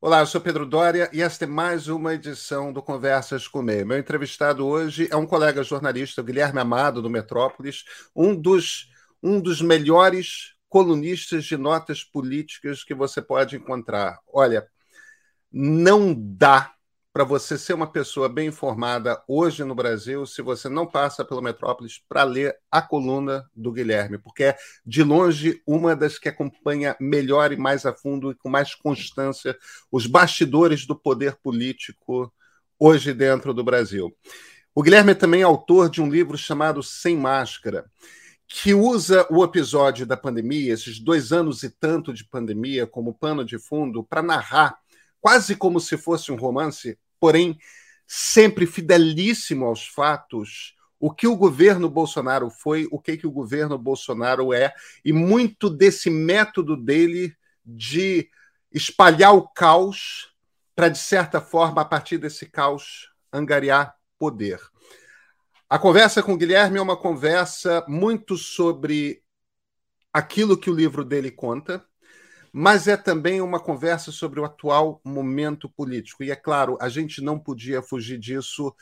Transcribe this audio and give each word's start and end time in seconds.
Olá, 0.00 0.20
eu 0.20 0.26
sou 0.26 0.40
Pedro 0.40 0.64
Dória 0.64 1.10
e 1.12 1.20
esta 1.20 1.44
é 1.44 1.48
mais 1.48 1.88
uma 1.88 2.14
edição 2.14 2.72
do 2.72 2.80
Conversas 2.80 3.48
com 3.48 3.60
Meio. 3.60 3.84
Meu 3.84 3.98
entrevistado 3.98 4.64
hoje 4.64 5.08
é 5.10 5.16
um 5.16 5.26
colega 5.26 5.60
jornalista, 5.64 6.22
Guilherme 6.22 6.60
Amado, 6.60 7.02
do 7.02 7.10
Metrópolis, 7.10 7.84
um 8.14 8.32
dos, 8.32 8.92
um 9.20 9.40
dos 9.40 9.60
melhores 9.60 10.54
colunistas 10.68 11.46
de 11.46 11.56
notas 11.56 12.04
políticas 12.04 12.84
que 12.84 12.94
você 12.94 13.20
pode 13.20 13.56
encontrar. 13.56 14.20
Olha, 14.32 14.68
não 15.50 16.14
dá 16.16 16.72
para 17.12 17.24
você 17.24 17.58
ser 17.58 17.72
uma 17.72 17.90
pessoa 17.90 18.28
bem 18.28 18.48
informada 18.48 19.22
hoje 19.26 19.64
no 19.64 19.74
Brasil 19.74 20.24
se 20.26 20.42
você 20.42 20.68
não 20.68 20.86
passa 20.86 21.24
pelo 21.24 21.42
Metrópolis 21.42 22.00
para 22.08 22.22
ler 22.22 22.56
a 22.70 22.80
coluna 22.80 23.48
do 23.54 23.72
Guilherme, 23.72 24.18
porque 24.18 24.44
é 24.44 24.56
de 24.84 25.02
longe 25.02 25.62
uma 25.66 25.96
das 25.96 26.18
que 26.18 26.28
acompanha 26.28 26.96
melhor 27.00 27.52
e 27.52 27.56
mais 27.56 27.84
a 27.86 27.92
fundo 27.92 28.30
e 28.30 28.34
com 28.34 28.48
mais 28.48 28.74
constância 28.74 29.56
os 29.90 30.06
bastidores 30.06 30.86
do 30.86 30.94
poder 30.94 31.36
político 31.36 32.32
hoje 32.78 33.12
dentro 33.12 33.52
do 33.52 33.64
Brasil. 33.64 34.14
O 34.74 34.82
Guilherme 34.82 35.10
é 35.10 35.14
também 35.14 35.42
autor 35.42 35.90
de 35.90 36.00
um 36.00 36.08
livro 36.08 36.38
chamado 36.38 36.82
Sem 36.82 37.16
Máscara, 37.16 37.84
que 38.46 38.72
usa 38.72 39.26
o 39.28 39.42
episódio 39.42 40.06
da 40.06 40.16
pandemia, 40.16 40.72
esses 40.72 41.00
dois 41.00 41.32
anos 41.32 41.62
e 41.64 41.70
tanto 41.70 42.14
de 42.14 42.24
pandemia, 42.24 42.86
como 42.86 43.12
pano 43.12 43.44
de 43.44 43.58
fundo, 43.58 44.04
para 44.04 44.22
narrar, 44.22 44.78
quase 45.20 45.56
como 45.56 45.80
se 45.80 45.98
fosse 45.98 46.30
um 46.30 46.36
romance, 46.36 46.96
porém 47.20 47.58
sempre 48.06 48.66
fidelíssimo 48.66 49.66
aos 49.66 49.86
fatos, 49.86 50.74
o 50.98 51.12
que 51.12 51.26
o 51.26 51.36
governo 51.36 51.88
Bolsonaro 51.88 52.50
foi, 52.50 52.88
o 52.90 52.98
que, 52.98 53.16
que 53.16 53.26
o 53.26 53.30
governo 53.30 53.78
Bolsonaro 53.78 54.52
é, 54.52 54.72
e 55.04 55.12
muito 55.12 55.70
desse 55.70 56.10
método 56.10 56.76
dele 56.76 57.36
de 57.64 58.28
espalhar 58.72 59.34
o 59.34 59.46
caos 59.48 60.34
para, 60.74 60.88
de 60.88 60.98
certa 60.98 61.40
forma, 61.40 61.82
a 61.82 61.84
partir 61.84 62.18
desse 62.18 62.46
caos, 62.46 63.10
angariar 63.32 63.94
poder. 64.18 64.60
A 65.68 65.78
conversa 65.78 66.22
com 66.22 66.32
o 66.32 66.36
Guilherme 66.36 66.78
é 66.78 66.82
uma 66.82 66.96
conversa 66.96 67.84
muito 67.86 68.36
sobre 68.36 69.22
aquilo 70.12 70.56
que 70.56 70.70
o 70.70 70.74
livro 70.74 71.04
dele 71.04 71.30
conta, 71.30 71.84
mas 72.52 72.88
é 72.88 72.96
também 72.96 73.40
uma 73.40 73.60
conversa 73.60 74.10
sobre 74.10 74.40
o 74.40 74.44
atual 74.44 75.00
momento 75.04 75.68
político. 75.68 76.22
E 76.22 76.30
é 76.30 76.36
claro, 76.36 76.76
a 76.80 76.88
gente 76.88 77.20
não 77.20 77.38
podia 77.38 77.82
fugir 77.82 78.18
disso. 78.18 78.74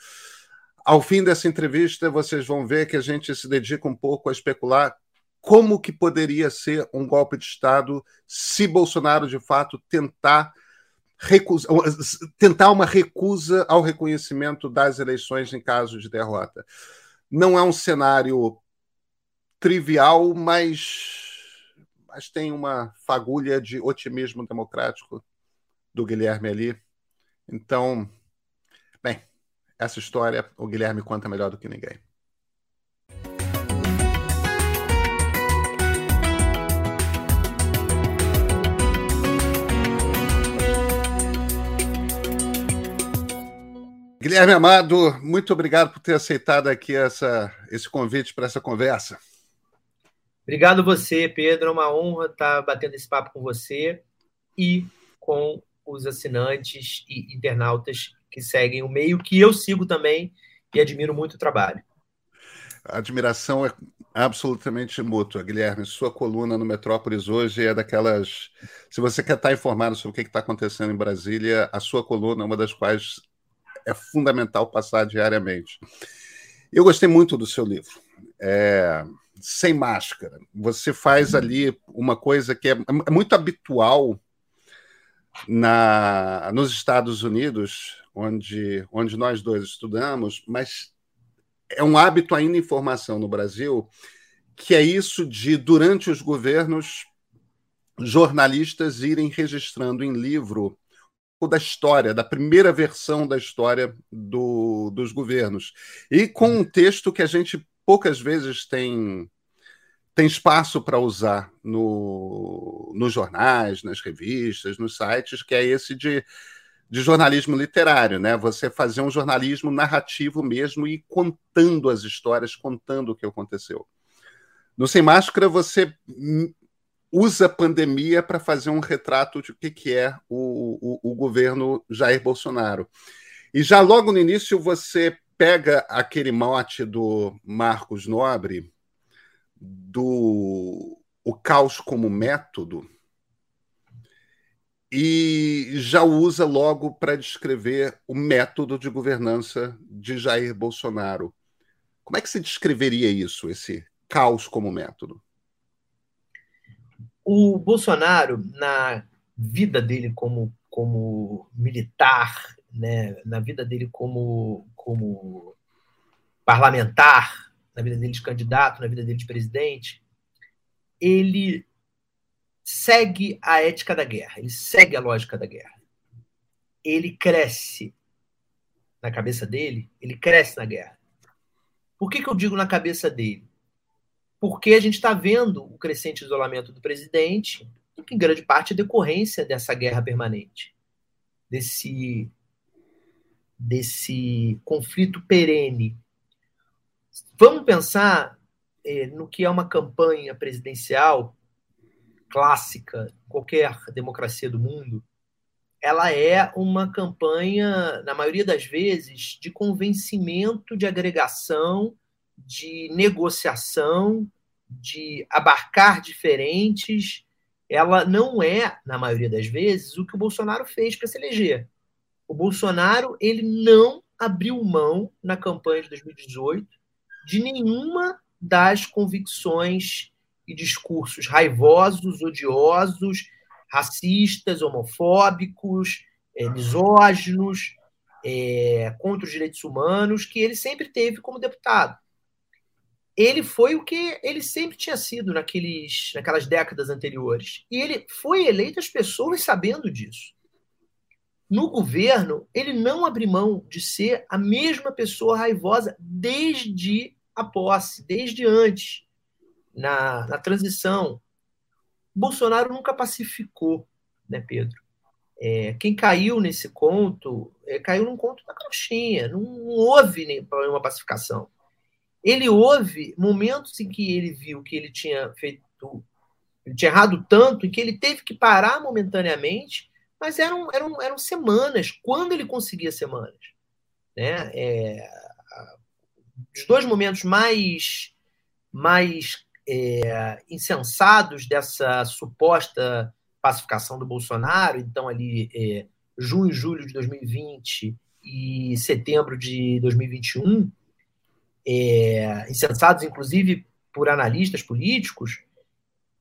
Ao 0.85 1.01
fim 1.01 1.23
dessa 1.23 1.47
entrevista, 1.47 2.09
vocês 2.09 2.45
vão 2.45 2.65
ver 2.65 2.87
que 2.87 2.95
a 2.95 3.01
gente 3.01 3.33
se 3.35 3.47
dedica 3.47 3.87
um 3.87 3.95
pouco 3.95 4.29
a 4.29 4.31
especular 4.31 4.95
como 5.41 5.79
que 5.79 5.91
poderia 5.91 6.49
ser 6.49 6.89
um 6.93 7.07
golpe 7.07 7.37
de 7.37 7.45
Estado 7.45 8.03
se 8.27 8.67
Bolsonaro 8.67 9.27
de 9.27 9.39
fato 9.39 9.81
tentar 9.89 10.51
recusa, 11.19 11.67
tentar 12.37 12.71
uma 12.71 12.85
recusa 12.85 13.65
ao 13.67 13.81
reconhecimento 13.81 14.69
das 14.69 14.99
eleições 14.99 15.53
em 15.53 15.61
caso 15.61 15.99
de 15.99 16.09
derrota. 16.09 16.65
Não 17.29 17.57
é 17.57 17.63
um 17.63 17.73
cenário 17.73 18.57
trivial, 19.59 20.33
mas 20.33 21.26
mas 22.17 22.31
tem 22.31 22.51
uma 22.51 22.91
fagulha 23.05 23.61
de 23.61 23.79
otimismo 23.79 24.47
democrático 24.47 25.23
do 25.93 26.03
Guilherme 26.03 26.49
ali. 26.49 26.81
Então, 27.47 28.09
bem, 29.03 29.21
essa 29.77 29.99
história 29.99 30.49
o 30.57 30.65
Guilherme 30.65 31.03
conta 31.03 31.29
melhor 31.29 31.51
do 31.51 31.59
que 31.59 31.69
ninguém. 31.69 31.99
Guilherme 44.19 44.53
Amado, 44.53 45.19
muito 45.21 45.53
obrigado 45.53 45.93
por 45.93 45.99
ter 45.99 46.15
aceitado 46.15 46.67
aqui 46.67 46.95
essa, 46.95 47.55
esse 47.69 47.87
convite 47.87 48.33
para 48.33 48.47
essa 48.47 48.59
conversa. 48.59 49.19
Obrigado 50.47 50.81
você, 50.81 51.27
Pedro. 51.27 51.67
É 51.67 51.71
uma 51.71 51.93
honra 51.93 52.27
estar 52.27 52.61
batendo 52.61 52.95
esse 52.95 53.07
papo 53.07 53.33
com 53.33 53.41
você 53.41 54.01
e 54.57 54.85
com 55.19 55.61
os 55.85 56.05
assinantes 56.05 57.03
e 57.09 57.35
internautas 57.35 58.13
que 58.31 58.41
seguem 58.41 58.81
o 58.81 58.87
meio, 58.87 59.17
que 59.17 59.37
eu 59.37 59.51
sigo 59.51 59.85
também 59.85 60.33
e 60.73 60.79
admiro 60.79 61.13
muito 61.13 61.33
o 61.33 61.37
trabalho. 61.37 61.83
A 62.85 62.99
admiração 62.99 63.65
é 63.65 63.73
absolutamente 64.13 65.01
mútua, 65.01 65.43
Guilherme. 65.43 65.85
Sua 65.85 66.09
coluna 66.09 66.57
no 66.57 66.63
Metrópolis 66.63 67.27
hoje 67.27 67.65
é 67.65 67.73
daquelas. 67.73 68.49
Se 68.89 69.01
você 69.01 69.21
quer 69.21 69.35
estar 69.35 69.51
informado 69.51 69.97
sobre 69.97 70.11
o 70.11 70.23
que 70.23 70.29
está 70.29 70.39
acontecendo 70.39 70.93
em 70.93 70.97
Brasília, 70.97 71.69
a 71.73 71.81
sua 71.81 72.05
coluna 72.05 72.43
é 72.43 72.45
uma 72.45 72.55
das 72.55 72.73
quais 72.73 73.15
é 73.85 73.93
fundamental 73.93 74.71
passar 74.71 75.05
diariamente. 75.05 75.77
Eu 76.71 76.85
gostei 76.85 77.09
muito 77.09 77.37
do 77.37 77.45
seu 77.45 77.65
livro. 77.65 77.91
É 78.41 79.03
sem 79.41 79.73
máscara. 79.73 80.37
Você 80.53 80.93
faz 80.93 81.33
uhum. 81.33 81.39
ali 81.39 81.79
uma 81.87 82.15
coisa 82.15 82.55
que 82.55 82.69
é, 82.69 82.77
é 83.05 83.11
muito 83.11 83.33
habitual 83.33 84.19
na, 85.47 86.51
nos 86.53 86.71
Estados 86.71 87.23
Unidos, 87.23 87.97
onde, 88.15 88.87
onde 88.91 89.17
nós 89.17 89.41
dois 89.41 89.63
estudamos, 89.63 90.43
mas 90.47 90.91
é 91.69 91.83
um 91.83 91.97
hábito 91.97 92.33
ainda 92.33 92.57
em 92.57 92.63
formação 92.63 93.19
no 93.19 93.27
Brasil, 93.27 93.87
que 94.55 94.73
é 94.73 94.81
isso 94.81 95.25
de, 95.25 95.57
durante 95.57 96.09
os 96.09 96.21
governos, 96.21 97.05
jornalistas 97.99 99.01
irem 99.01 99.29
registrando 99.29 100.03
em 100.03 100.13
livro 100.13 100.77
da 101.47 101.57
história, 101.57 102.13
da 102.13 102.23
primeira 102.23 102.73
versão 102.73 103.27
da 103.27 103.37
história 103.37 103.95
do, 104.11 104.89
dos 104.91 105.11
governos. 105.11 105.73
E 106.09 106.27
com 106.27 106.59
um 106.59 106.63
texto 106.63 107.13
que 107.13 107.21
a 107.21 107.27
gente 107.27 107.63
poucas 107.87 108.19
vezes 108.19 108.65
tem, 108.65 109.31
tem 110.13 110.27
espaço 110.27 110.81
para 110.81 110.99
usar 110.99 111.49
no, 111.63 112.91
nos 112.93 113.13
jornais, 113.13 113.81
nas 113.81 114.01
revistas, 114.01 114.77
nos 114.77 114.97
sites, 114.97 115.41
que 115.41 115.55
é 115.55 115.63
esse 115.63 115.95
de, 115.95 116.21
de 116.89 117.01
jornalismo 117.01 117.55
literário, 117.55 118.19
né? 118.19 118.35
Você 118.35 118.69
fazer 118.69 118.99
um 118.99 119.09
jornalismo 119.09 119.71
narrativo 119.71 120.43
mesmo 120.43 120.85
e 120.85 121.05
contando 121.07 121.89
as 121.89 122.03
histórias, 122.03 122.57
contando 122.57 123.13
o 123.13 123.15
que 123.15 123.25
aconteceu. 123.25 123.87
No 124.77 124.85
Sem 124.85 125.01
Máscara, 125.01 125.47
você 125.47 125.95
usa 127.09 127.45
a 127.45 127.49
pandemia 127.49 128.21
para 128.21 128.37
fazer 128.37 128.69
um 128.69 128.81
retrato 128.81 129.41
de 129.41 129.51
o 129.51 129.55
que, 129.55 129.71
que 129.71 129.93
é 129.93 130.13
o, 130.27 130.99
o, 131.01 131.11
o 131.13 131.15
governo 131.15 131.81
Jair 131.89 132.21
Bolsonaro. 132.21 132.85
E 133.53 133.63
já 133.63 133.79
logo 133.79 134.11
no 134.11 134.19
início 134.19 134.59
você 134.59 135.17
pega 135.37 135.79
aquele 135.89 136.31
mote 136.31 136.83
do 136.83 137.39
Marcos 137.43 138.07
Nobre, 138.07 138.73
do 139.55 140.99
o 141.23 141.33
caos 141.33 141.79
como 141.79 142.09
método, 142.09 142.89
e 144.91 145.71
já 145.75 146.01
usa 146.03 146.45
logo 146.45 146.93
para 146.93 147.17
descrever 147.17 147.99
o 148.07 148.15
método 148.15 148.79
de 148.79 148.89
governança 148.89 149.77
de 149.81 150.17
Jair 150.17 150.55
Bolsonaro. 150.55 151.33
Como 152.03 152.17
é 152.17 152.21
que 152.21 152.29
se 152.29 152.39
descreveria 152.39 153.11
isso, 153.11 153.49
esse 153.49 153.85
caos 154.07 154.47
como 154.47 154.71
método? 154.71 155.21
O 157.25 157.59
Bolsonaro, 157.59 158.41
na 158.53 159.05
vida 159.37 159.81
dele 159.81 160.13
como, 160.15 160.53
como 160.69 161.49
militar, 161.53 162.55
né, 162.71 163.21
na 163.25 163.41
vida 163.41 163.65
dele 163.65 163.89
como, 163.91 164.65
como 164.87 165.53
parlamentar, 166.45 167.51
na 167.75 167.83
vida 167.83 167.97
dele 167.97 168.13
de 168.13 168.21
candidato, 168.21 168.79
na 168.79 168.87
vida 168.87 169.03
dele 169.03 169.17
de 169.17 169.25
presidente, 169.25 170.01
ele 170.97 171.67
segue 172.63 173.37
a 173.41 173.61
ética 173.61 173.93
da 173.93 174.05
guerra, 174.05 174.35
ele 174.37 174.49
segue 174.49 174.95
a 174.95 175.01
lógica 175.01 175.37
da 175.37 175.45
guerra. 175.45 175.75
Ele 176.85 177.17
cresce 177.17 177.93
na 179.01 179.11
cabeça 179.11 179.45
dele, 179.45 179.91
ele 179.99 180.15
cresce 180.15 180.55
na 180.55 180.63
guerra. 180.63 180.97
Por 181.97 182.09
que, 182.09 182.23
que 182.23 182.29
eu 182.29 182.35
digo 182.35 182.55
na 182.55 182.65
cabeça 182.65 183.09
dele? 183.09 183.45
Porque 184.39 184.73
a 184.73 184.79
gente 184.79 184.93
está 184.93 185.13
vendo 185.13 185.65
o 185.65 185.77
crescente 185.77 186.23
isolamento 186.23 186.71
do 186.71 186.79
presidente, 186.79 187.69
que 188.05 188.15
em 188.15 188.17
grande 188.17 188.41
parte 188.41 188.71
é 188.71 188.77
decorrência 188.77 189.43
dessa 189.43 189.73
guerra 189.73 190.01
permanente, 190.01 190.73
desse 191.49 192.31
desse 193.57 194.59
conflito 194.63 195.21
perene. 195.25 195.97
Vamos 197.39 197.63
pensar 197.63 198.37
eh, 198.83 199.07
no 199.07 199.27
que 199.27 199.43
é 199.43 199.49
uma 199.49 199.67
campanha 199.67 200.35
presidencial 200.35 201.35
clássica, 202.29 203.11
qualquer 203.27 203.75
democracia 203.93 204.49
do 204.49 204.59
mundo. 204.59 205.03
Ela 205.81 206.11
é 206.11 206.51
uma 206.55 206.91
campanha, 206.91 208.01
na 208.03 208.13
maioria 208.13 208.43
das 208.43 208.65
vezes, 208.65 209.37
de 209.39 209.51
convencimento, 209.51 210.75
de 210.75 210.85
agregação, 210.85 211.95
de 212.37 212.89
negociação, 212.93 214.27
de 214.69 215.25
abarcar 215.29 216.01
diferentes 216.01 217.25
ela 217.69 218.05
não 218.05 218.41
é, 218.41 218.79
na 218.85 218.97
maioria 218.97 219.29
das 219.29 219.47
vezes, 219.47 219.97
o 219.97 220.05
que 220.05 220.15
o 220.15 220.17
Bolsonaro 220.17 220.65
fez 220.65 220.95
para 220.95 221.07
se 221.07 221.17
eleger. 221.17 221.67
O 222.27 222.33
Bolsonaro 222.33 223.15
ele 223.21 223.41
não 223.41 224.03
abriu 224.19 224.63
mão 224.63 225.11
na 225.23 225.37
campanha 225.37 225.83
de 225.83 225.89
2018 225.89 226.67
de 227.25 227.41
nenhuma 227.41 228.19
das 228.39 228.85
convicções 228.85 230.11
e 230.47 230.55
discursos 230.55 231.27
raivosos, 231.27 232.21
odiosos, 232.21 233.29
racistas, 233.69 234.61
homofóbicos, 234.61 236.05
é, 236.35 236.49
misóginos, 236.49 237.75
é, 238.23 238.95
contra 238.99 239.25
os 239.25 239.31
direitos 239.31 239.63
humanos, 239.63 240.25
que 240.25 240.39
ele 240.39 240.55
sempre 240.55 240.89
teve 240.89 241.17
como 241.17 241.39
deputado. 241.39 241.97
Ele 243.15 243.41
foi 243.41 243.75
o 243.75 243.83
que 243.83 244.19
ele 244.23 244.41
sempre 244.41 244.77
tinha 244.77 244.95
sido 244.95 245.33
naqueles, 245.33 246.11
naquelas 246.13 246.45
décadas 246.45 246.89
anteriores. 246.89 247.65
E 247.69 247.81
ele 247.81 248.05
foi 248.21 248.45
eleito 248.45 248.79
as 248.79 248.87
pessoas 248.87 249.41
sabendo 249.41 249.91
disso. 249.91 250.36
No 251.49 251.69
governo, 251.69 252.47
ele 252.53 252.73
não 252.73 253.05
abriu 253.05 253.29
mão 253.29 253.65
de 253.69 253.79
ser 253.79 254.25
a 254.29 254.37
mesma 254.37 254.91
pessoa 254.91 255.37
raivosa 255.37 255.95
desde 255.99 257.15
a 257.33 257.43
posse, 257.43 258.05
desde 258.05 258.45
antes, 258.45 259.05
na, 259.73 260.27
na 260.27 260.37
transição. 260.37 261.21
Bolsonaro 262.13 262.73
nunca 262.73 262.93
pacificou, 262.93 263.87
né, 264.27 264.41
Pedro? 264.41 264.81
É, 265.39 265.73
quem 265.75 265.95
caiu 265.95 266.41
nesse 266.41 266.67
conto, 266.69 267.53
é, 267.65 267.77
caiu 267.79 268.05
num 268.05 268.17
conto 268.17 268.43
da 268.45 268.55
crochinha, 268.55 269.27
não, 269.27 269.39
não 269.39 269.67
houve 269.67 270.25
nenhuma 270.25 270.81
pacificação. 270.81 271.47
Ele 272.23 272.49
houve 272.49 273.13
momentos 273.17 273.79
em 273.79 273.87
que 273.87 274.17
ele 274.17 274.33
viu 274.33 274.63
que 274.63 274.75
ele 274.75 274.91
tinha 274.91 275.31
feito, 275.35 275.63
ele 276.65 276.75
tinha 276.75 276.89
errado 276.89 277.25
tanto, 277.29 277.65
em 277.65 277.71
que 277.71 277.79
ele 277.79 277.97
teve 277.97 278.23
que 278.23 278.33
parar 278.33 278.81
momentaneamente, 278.81 279.86
mas 280.19 280.39
eram, 280.39 280.67
eram, 280.73 281.01
eram 281.01 281.17
semanas, 281.17 281.91
quando 282.03 282.31
ele 282.31 282.45
conseguia 282.45 282.91
semanas. 282.91 283.37
Né? 284.15 284.51
É, 284.53 285.09
os 286.55 286.65
dois 286.65 286.85
momentos 286.85 287.23
mais, 287.23 288.13
mais 288.71 289.45
é, 289.67 290.41
insensados 290.49 291.47
dessa 291.47 292.03
suposta 292.05 293.13
pacificação 293.41 293.99
do 293.99 294.05
Bolsonaro, 294.05 294.79
então 294.79 295.07
ali 295.07 295.49
é, 295.53 295.85
junho 296.17 296.49
e 296.49 296.53
julho 296.53 296.85
de 296.85 296.93
2020 296.93 297.95
e 298.23 298.75
setembro 298.77 299.37
de 299.37 299.79
2021, 299.81 300.69
é, 301.65 302.49
insensados 302.49 303.03
inclusive 303.03 303.65
por 303.93 304.09
analistas 304.09 304.61
políticos, 304.61 305.43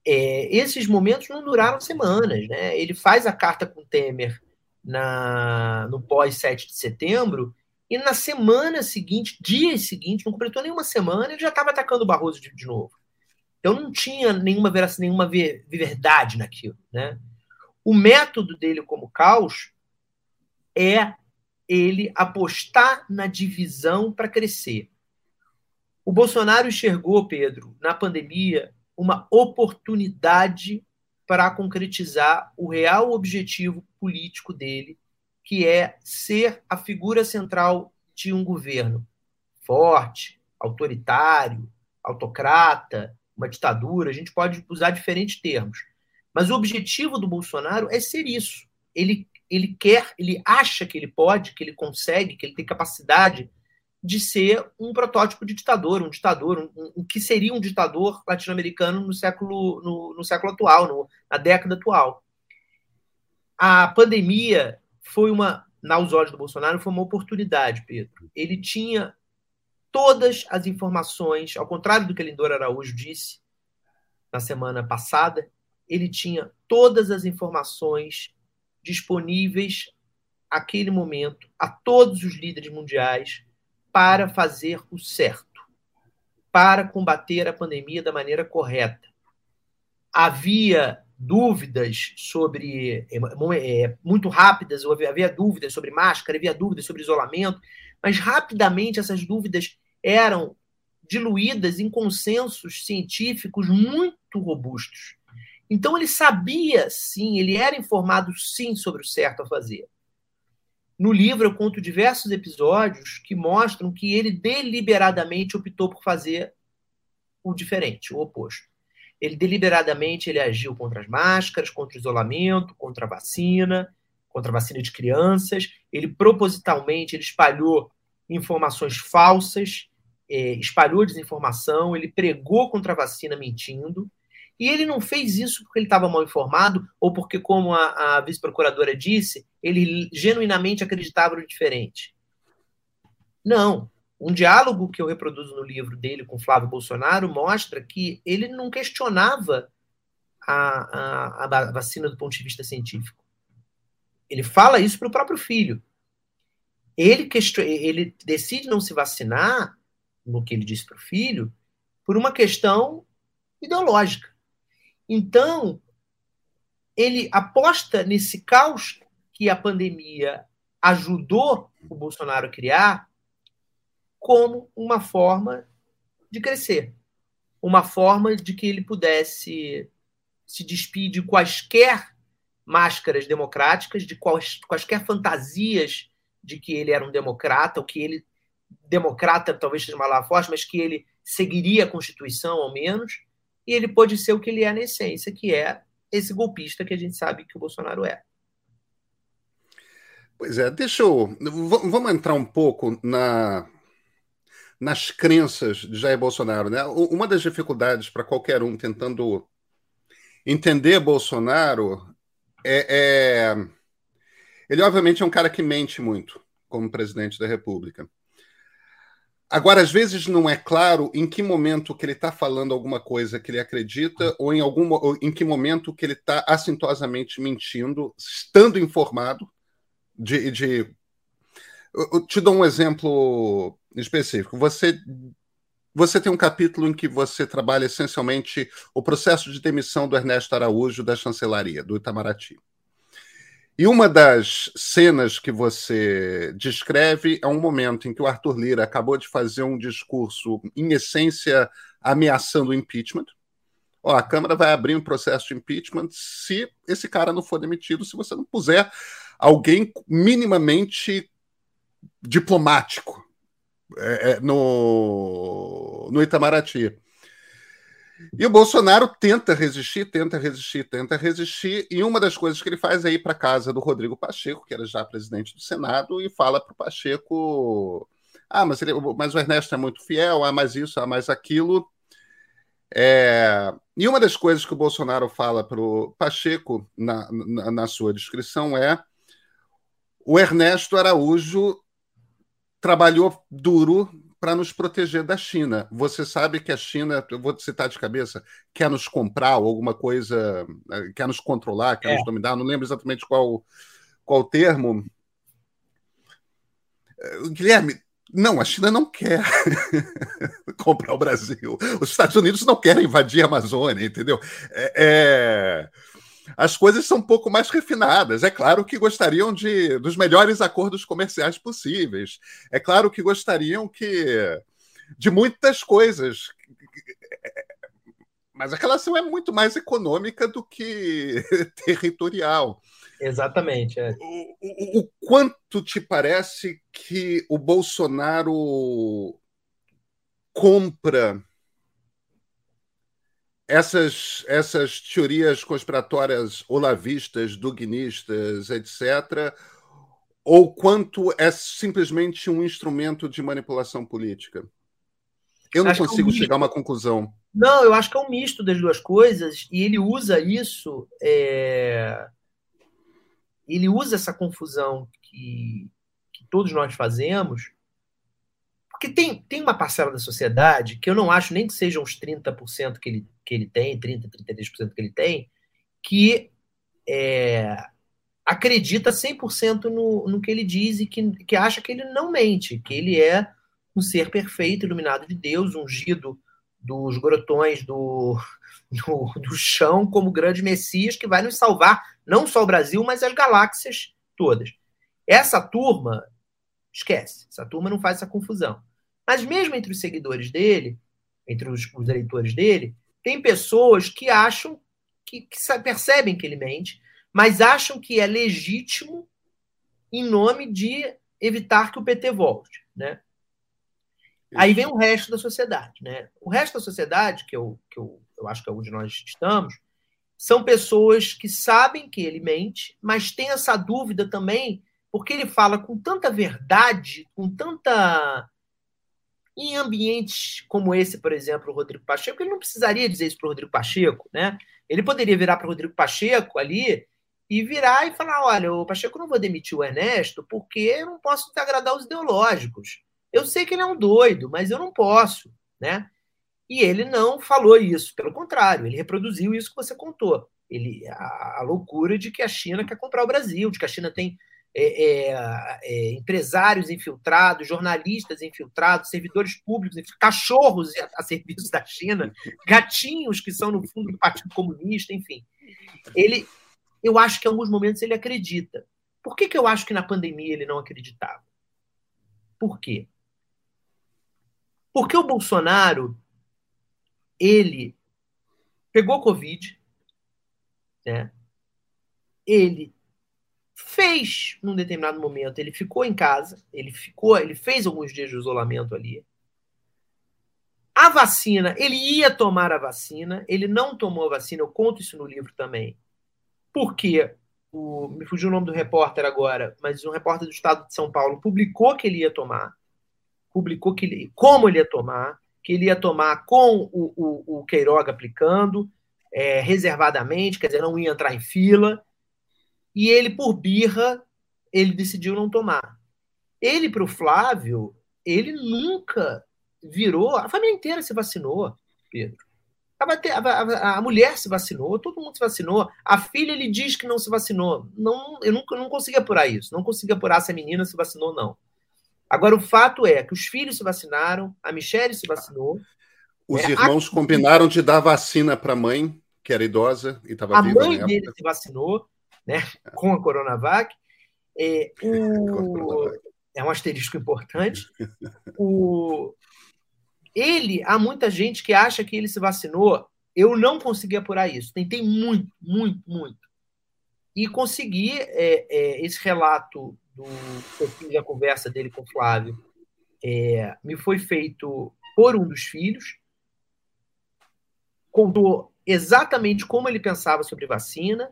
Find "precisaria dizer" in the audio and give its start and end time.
432.58-433.26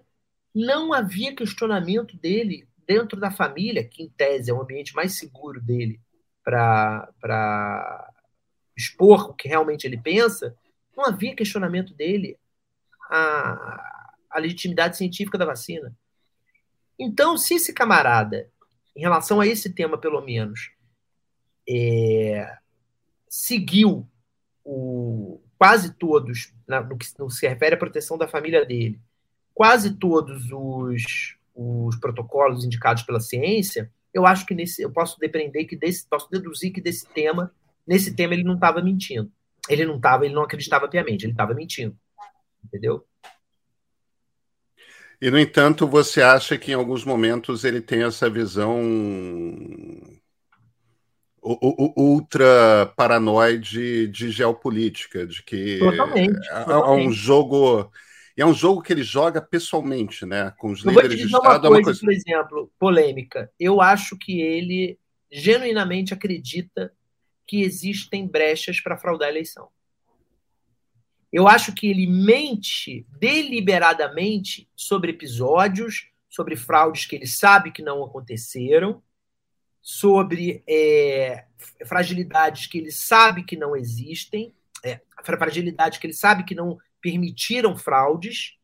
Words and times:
Não 0.55 0.93
havia 0.93 1.35
questionamento 1.35 2.17
dele 2.17 2.69
dentro 2.87 3.19
da 3.19 3.31
família, 3.31 3.85
que 3.85 4.03
em 4.03 4.09
tese 4.09 4.51
é 4.51 4.55
o 4.55 4.61
ambiente 4.61 4.95
mais 4.95 5.19
seguro 5.19 5.61
dele 5.61 6.01
para 6.45 8.13
expor 8.77 9.31
o 9.31 9.35
que 9.35 9.49
realmente 9.49 9.87
ele 9.87 9.97
pensa, 9.97 10.57
não 10.97 11.07
havia 11.07 11.35
questionamento 11.35 11.95
dele 11.95 12.39
a, 13.11 14.07
a 14.31 14.39
legitimidade 14.39 14.97
científica 14.97 15.39
da 15.39 15.47
vacina. 15.47 15.97
Então, 16.99 17.37
se 17.37 17.55
esse 17.55 17.73
camarada, 17.73 18.51
em 18.95 19.01
relação 19.01 19.41
a 19.41 19.47
esse 19.47 19.73
tema, 19.73 19.99
pelo 19.99 20.21
menos, 20.21 20.71
é, 21.69 22.57
seguiu 23.29 24.09
o, 24.65 25.41
quase 25.59 25.95
todos, 25.95 26.53
na, 26.67 26.81
no 26.81 26.97
que 26.97 27.07
no 27.19 27.31
se 27.31 27.49
refere 27.49 27.75
à 27.75 27.79
proteção 27.79 28.17
da 28.17 28.29
família 28.29 28.65
dele, 28.65 29.01
quase 29.55 29.95
todos 29.95 30.51
os, 30.51 31.37
os 31.55 31.97
protocolos 31.97 32.65
indicados 32.65 33.03
pela 33.05 33.21
ciência, 33.21 33.91
eu 34.13 34.27
acho 34.27 34.45
que 34.45 34.55
nesse, 34.55 34.83
eu 34.83 34.91
posso 34.91 35.19
depreender 35.19 35.67
que 35.67 35.77
desse, 35.77 36.07
posso 36.09 36.29
deduzir 36.31 36.73
que 36.73 36.81
desse 36.81 37.07
tema 37.09 37.53
Nesse 37.87 38.15
tema, 38.15 38.35
ele 38.35 38.45
não 38.45 38.55
estava 38.55 38.81
mentindo. 38.81 39.31
Ele 39.69 39.85
não 39.85 39.97
estava, 39.97 40.25
ele 40.25 40.35
não 40.35 40.43
acreditava 40.43 40.89
piamente, 40.89 41.25
ele 41.25 41.33
estava 41.33 41.55
mentindo. 41.55 41.97
Entendeu? 42.65 43.05
E, 45.21 45.31
no 45.31 45.39
entanto, 45.39 45.87
você 45.87 46.23
acha 46.23 46.59
que 46.59 46.73
em 46.73 46.75
alguns 46.75 47.05
momentos 47.05 47.65
ele 47.65 47.81
tem 47.81 48.03
essa 48.03 48.29
visão 48.29 48.81
ultra 51.43 52.91
paranoide 52.97 54.09
de 54.09 54.31
geopolítica, 54.31 55.27
de 55.27 55.43
que 55.43 55.79
totalmente, 55.79 56.49
é 56.51 56.91
um 56.91 57.13
jogo 57.13 57.91
é 58.43 58.47
um 58.47 58.55
jogo 58.55 58.83
que 58.83 58.93
ele 58.93 59.03
joga 59.03 59.41
pessoalmente, 59.41 60.27
né, 60.27 60.53
com 60.59 60.71
os 60.73 60.81
líderes 60.81 61.19
de 61.19 61.27
Estado. 61.27 61.39
Uma 61.43 61.51
coisa, 61.51 61.67
é 61.67 61.71
uma 61.71 61.83
coisa... 61.83 62.01
Por 62.01 62.13
exemplo, 62.13 62.73
polêmica. 62.79 63.53
Eu 63.59 63.81
acho 63.81 64.17
que 64.19 64.41
ele 64.41 64.99
genuinamente 65.31 66.13
acredita 66.13 66.93
que 67.47 67.63
existem 67.63 68.27
brechas 68.27 68.81
para 68.81 68.97
fraudar 68.97 69.29
a 69.29 69.31
eleição. 69.31 69.69
Eu 71.33 71.49
acho 71.49 71.75
que 71.75 71.89
ele 71.89 72.07
mente 72.07 73.07
deliberadamente 73.19 74.69
sobre 74.77 75.11
episódios, 75.11 76.09
sobre 76.29 76.57
fraudes 76.57 77.07
que 77.07 77.17
ele 77.17 77.27
sabe 77.27 77.73
que 77.73 77.83
não 77.83 78.05
aconteceram, 78.05 79.03
sobre 79.83 80.63
é, 80.69 81.45
fragilidades 81.87 82.67
que 82.67 82.79
ele 82.79 82.91
sabe 82.91 83.45
que 83.45 83.57
não 83.57 83.77
existem, 83.77 84.55
é, 84.83 85.01
fragilidades 85.25 85.99
que 85.99 86.07
ele 86.07 86.15
sabe 86.15 86.45
que 86.45 86.55
não 86.55 86.79
permitiram 87.05 87.77
fraudes, 87.77 88.57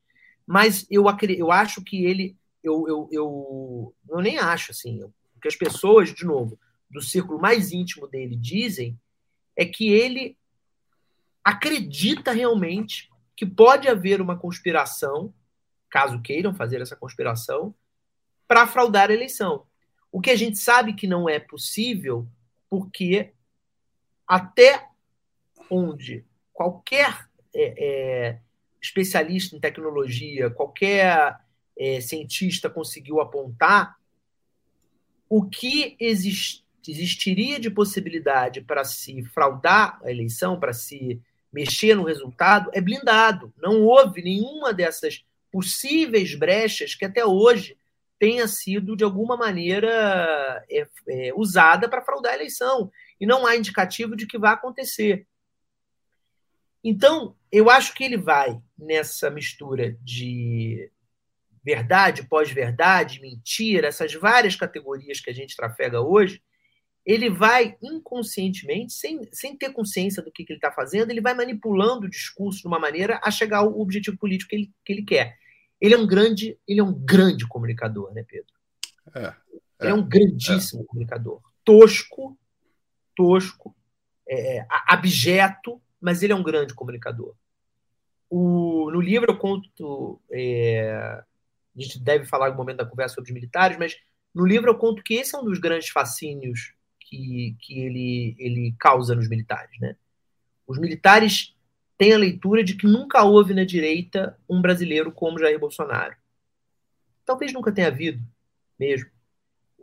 mas 0.47 0.87
eu, 0.91 1.05
eu 1.37 1.53
acho 1.53 1.85
que 1.85 2.07
ele. 2.07 2.39
Eu, 2.65 2.89
eu, 2.89 3.09
eu, 3.13 3.95
eu 4.09 4.21
nem 4.23 4.39
acho 4.39 4.71
assim, 4.71 5.07
que 5.43 5.47
as 5.49 5.57
pessoas, 5.57 6.15
de 6.15 6.25
novo, 6.25 6.59
do 6.91 7.03
círculo 7.03 7.39
mais 7.39 7.71
íntimo 7.71 8.07
dele 8.07 8.35
dizem 8.35 8.99
é 9.55 9.67
que 9.67 9.93
ele 9.93 10.39
acredita 11.45 12.33
realmente 12.33 13.11
que 13.37 13.45
pode 13.45 13.89
haver 13.89 14.23
uma 14.23 14.39
conspiração, 14.39 15.35
caso 15.91 16.23
queiram 16.23 16.55
fazer 16.55 16.81
essa 16.81 16.97
conspiração, 16.97 17.75
para 18.49 18.67
fraudar 18.67 19.11
a 19.11 19.15
eleição. 19.15 19.67
O 20.11 20.19
que 20.19 20.31
a 20.31 20.37
gente 20.37 20.59
sabe 20.59 20.95
que 20.95 21.07
não 21.07 21.29
é 21.29 21.39
possível, 21.39 22.27
porque 22.71 23.35
até 24.27 24.89
onde 25.71 26.25
qualquer 26.55 27.30
é, 27.55 27.75
é, 27.79 28.39
especialista 28.81 29.57
em 29.57 29.61
tecnologia, 29.61 30.51
qualquer 30.51 31.39
é, 31.79 32.01
cientista 32.01 32.71
conseguiu 32.71 33.21
apontar, 33.21 33.97
o 35.29 35.45
que 35.45 35.97
existe 36.01 36.65
existiria 36.89 37.61
de 37.61 37.71
possibilidade 37.71 38.63
para 38.63 38.85
se 38.85 39.23
fraudar 39.25 40.01
a 40.03 40.11
eleição, 40.11 40.59
para 40.59 40.73
se 40.73 41.21
mexer 41.53 41.95
no 41.95 42.05
resultado, 42.05 42.71
é 42.73 42.81
blindado. 42.81 43.53
Não 43.61 43.83
houve 43.83 44.23
nenhuma 44.23 44.73
dessas 44.73 45.25
possíveis 45.53 46.35
brechas 46.35 46.95
que 46.95 47.05
até 47.05 47.25
hoje 47.25 47.77
tenha 48.19 48.47
sido, 48.47 48.97
de 48.97 49.03
alguma 49.03 49.37
maneira, 49.37 50.65
é, 50.71 50.87
é, 51.09 51.33
usada 51.35 51.89
para 51.89 52.03
fraudar 52.03 52.33
a 52.33 52.37
eleição. 52.37 52.91
E 53.21 53.27
não 53.27 53.47
há 53.47 53.57
indicativo 53.57 54.15
de 54.15 54.27
que 54.27 54.39
vai 54.39 54.53
acontecer. 54.53 55.27
Então, 56.83 57.37
eu 57.53 57.69
acho 57.69 57.95
que 57.95 58.05
ele 58.05 58.17
vai 58.17 58.59
nessa 58.79 59.31
mistura 59.31 59.97
de 60.03 60.91
verdade, 61.63 62.27
pós-verdade, 62.27 63.21
mentira, 63.21 63.89
essas 63.89 64.15
várias 64.15 64.57
categorias 64.57 65.21
que 65.21 65.31
a 65.31 65.35
gente 65.35 65.55
trafega 65.55 66.01
hoje, 66.01 66.43
ele 67.05 67.29
vai 67.29 67.77
inconscientemente, 67.83 68.93
sem, 68.93 69.21
sem 69.33 69.57
ter 69.57 69.73
consciência 69.73 70.23
do 70.23 70.31
que, 70.31 70.45
que 70.45 70.53
ele 70.53 70.59
está 70.59 70.71
fazendo, 70.71 71.11
ele 71.11 71.21
vai 71.21 71.35
manipulando 71.35 72.07
o 72.07 72.11
discurso 72.11 72.61
de 72.61 72.67
uma 72.67 72.79
maneira 72.79 73.21
a 73.23 73.31
chegar 73.31 73.59
ao 73.59 73.81
objetivo 73.81 74.17
político 74.17 74.51
que 74.51 74.57
ele, 74.57 74.73
que 74.85 74.93
ele 74.93 75.03
quer. 75.03 75.37
Ele 75.81 75.95
é 75.95 75.99
um 75.99 76.07
grande, 76.07 76.59
ele 76.69 76.81
é 76.81 76.83
um 76.83 76.93
grande 76.93 77.47
comunicador, 77.47 78.13
né, 78.13 78.25
Pedro? 78.27 78.53
É, 79.15 79.25
é, 79.25 79.35
ele 79.81 79.91
é 79.91 79.95
um 79.95 80.07
grandíssimo 80.07 80.83
é. 80.83 80.87
comunicador. 80.87 81.41
Tosco, 81.65 82.39
tosco, 83.17 83.75
é, 84.29 84.65
abjeto, 84.87 85.81
mas 86.01 86.23
ele 86.23 86.33
é 86.33 86.37
um 86.37 86.43
grande 86.43 86.75
comunicador. 86.75 87.35
O, 88.29 88.91
no 88.93 89.01
livro 89.01 89.33
eu 89.33 89.37
conto, 89.37 90.21
é, 90.31 90.93
a 91.77 91.81
gente 91.81 91.99
deve 91.99 92.27
falar 92.27 92.51
no 92.51 92.57
momento 92.57 92.79
da 92.79 92.87
conversa 92.87 93.17
sobre 93.17 93.31
os 93.31 93.35
militares, 93.35 93.77
mas 93.77 93.97
no 94.35 94.47
livro 94.47 94.71
eu 94.71 94.79
conto 94.79 95.03
que 95.03 95.15
esse 95.15 95.35
é 95.35 95.39
um 95.39 95.45
dos 95.45 95.59
grandes 95.59 95.89
fascínios 95.89 96.73
que, 97.01 97.57
que 97.61 97.81
ele, 97.81 98.37
ele 98.39 98.75
causa 98.79 99.15
nos 99.15 99.29
militares. 99.29 99.79
Né? 99.81 99.97
Os 100.67 100.79
militares 100.79 101.57
têm 101.99 102.13
a 102.13 102.19
leitura 102.19 102.63
de 102.63 102.77
que 102.77 102.87
nunca 102.87 103.25
houve 103.25 103.53
na 103.53 103.65
direita 103.65 104.39
um 104.49 104.63
brasileiro 104.63 105.11
como 105.11 105.39
Jair 105.39 105.59
Bolsonaro. 105.59 106.17
Talvez 107.27 107.53
nunca 107.53 107.73
tenha 107.73 107.89
havido, 107.89 108.23
mesmo. 108.79 109.11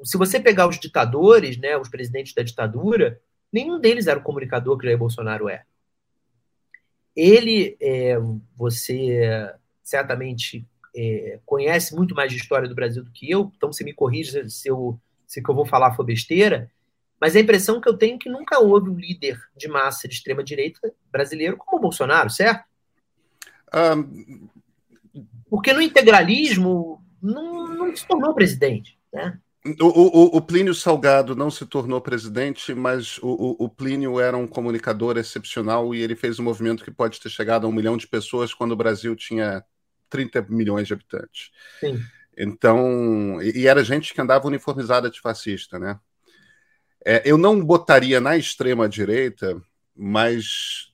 Se 0.04 0.18
você 0.18 0.40
pegar 0.40 0.68
os 0.68 0.80
ditadores, 0.80 1.58
né, 1.58 1.78
os 1.78 1.90
presidentes 1.90 2.34
da 2.34 2.44
ditadura, 2.44 3.22
nenhum 3.52 3.80
deles 3.80 4.08
era 4.08 4.20
o 4.20 4.24
comunicador 4.24 4.78
que 4.78 4.86
Jair 4.86 4.98
Bolsonaro 4.98 5.50
é. 5.50 5.66
Ele, 7.18 7.76
é, 7.82 8.16
você 8.56 9.52
certamente 9.84 10.64
é, 10.96 11.40
conhece 11.44 11.96
muito 11.96 12.14
mais 12.14 12.32
de 12.32 12.38
história 12.38 12.70
do 12.70 12.76
Brasil 12.76 13.04
do 13.04 13.12
que 13.12 13.30
eu, 13.30 13.52
então 13.58 13.74
você 13.74 13.84
me 13.84 13.92
corrija 13.92 14.48
se 14.48 14.68
eu, 14.68 15.00
se 15.26 15.40
o 15.40 15.44
que 15.44 15.50
eu 15.50 15.56
vou 15.56 15.66
falar 15.66 15.96
for 15.96 16.06
besteira, 16.06 16.72
mas 17.20 17.36
a 17.36 17.40
impressão 17.40 17.82
que 17.82 17.90
eu 17.90 17.98
tenho 17.98 18.16
é 18.16 18.20
que 18.20 18.30
nunca 18.30 18.60
houve 18.60 18.90
um 18.90 18.96
líder 18.96 19.40
de 19.56 19.68
massa 19.68 20.08
de 20.08 20.14
extrema-direita 20.14 20.94
brasileiro 21.12 21.58
como 21.58 21.78
o 21.78 21.82
Bolsonaro, 21.82 22.30
certo? 22.30 22.64
Um... 23.74 24.48
Porque 25.50 25.74
no 25.74 25.82
integralismo 25.82 27.04
não, 27.22 27.68
não 27.68 27.96
se 27.96 28.06
tornou 28.06 28.36
presidente. 28.36 29.00
Né? 29.12 29.40
O, 29.82 29.86
o, 29.86 30.38
o, 30.38 30.42
Plínio 30.42 30.74
Salgado 30.74 31.36
não 31.36 31.50
se 31.50 31.66
tornou 31.66 32.00
presidente, 32.00 32.74
mas 32.74 33.18
o, 33.20 33.56
o, 33.66 33.70
Plínio 33.70 34.20
era 34.20 34.38
um 34.38 34.48
comunicador 34.48 35.18
excepcional 35.18 35.94
e 35.96 36.02
ele 36.02 36.16
fez 36.16 36.40
um 36.40 36.44
movimento 36.44 36.84
que 36.84 36.92
pode 36.92 37.20
ter 37.20 37.30
chegado 37.30 37.66
a 37.66 37.70
um 37.70 37.74
milhão 37.74 37.98
de 37.98 38.08
pessoas 38.08 38.54
quando 38.54 38.72
o 38.72 38.76
Brasil 38.76 39.16
tinha 39.16 39.64
30 40.10 40.46
milhões 40.50 40.88
de 40.88 40.94
habitantes. 40.94 41.52
Sim. 41.80 42.00
Então, 42.38 43.42
e, 43.42 43.62
e 43.62 43.68
era 43.68 43.84
gente 43.84 44.14
que 44.14 44.22
andava 44.22 44.48
uniformizada 44.48 45.10
de 45.10 45.20
fascista, 45.20 45.80
né? 45.80 46.00
É, 47.06 47.24
eu 47.26 47.38
não 47.38 47.64
botaria 47.64 48.20
na 48.20 48.38
extrema 48.38 48.88
direita, 48.88 49.60
mas 49.96 50.92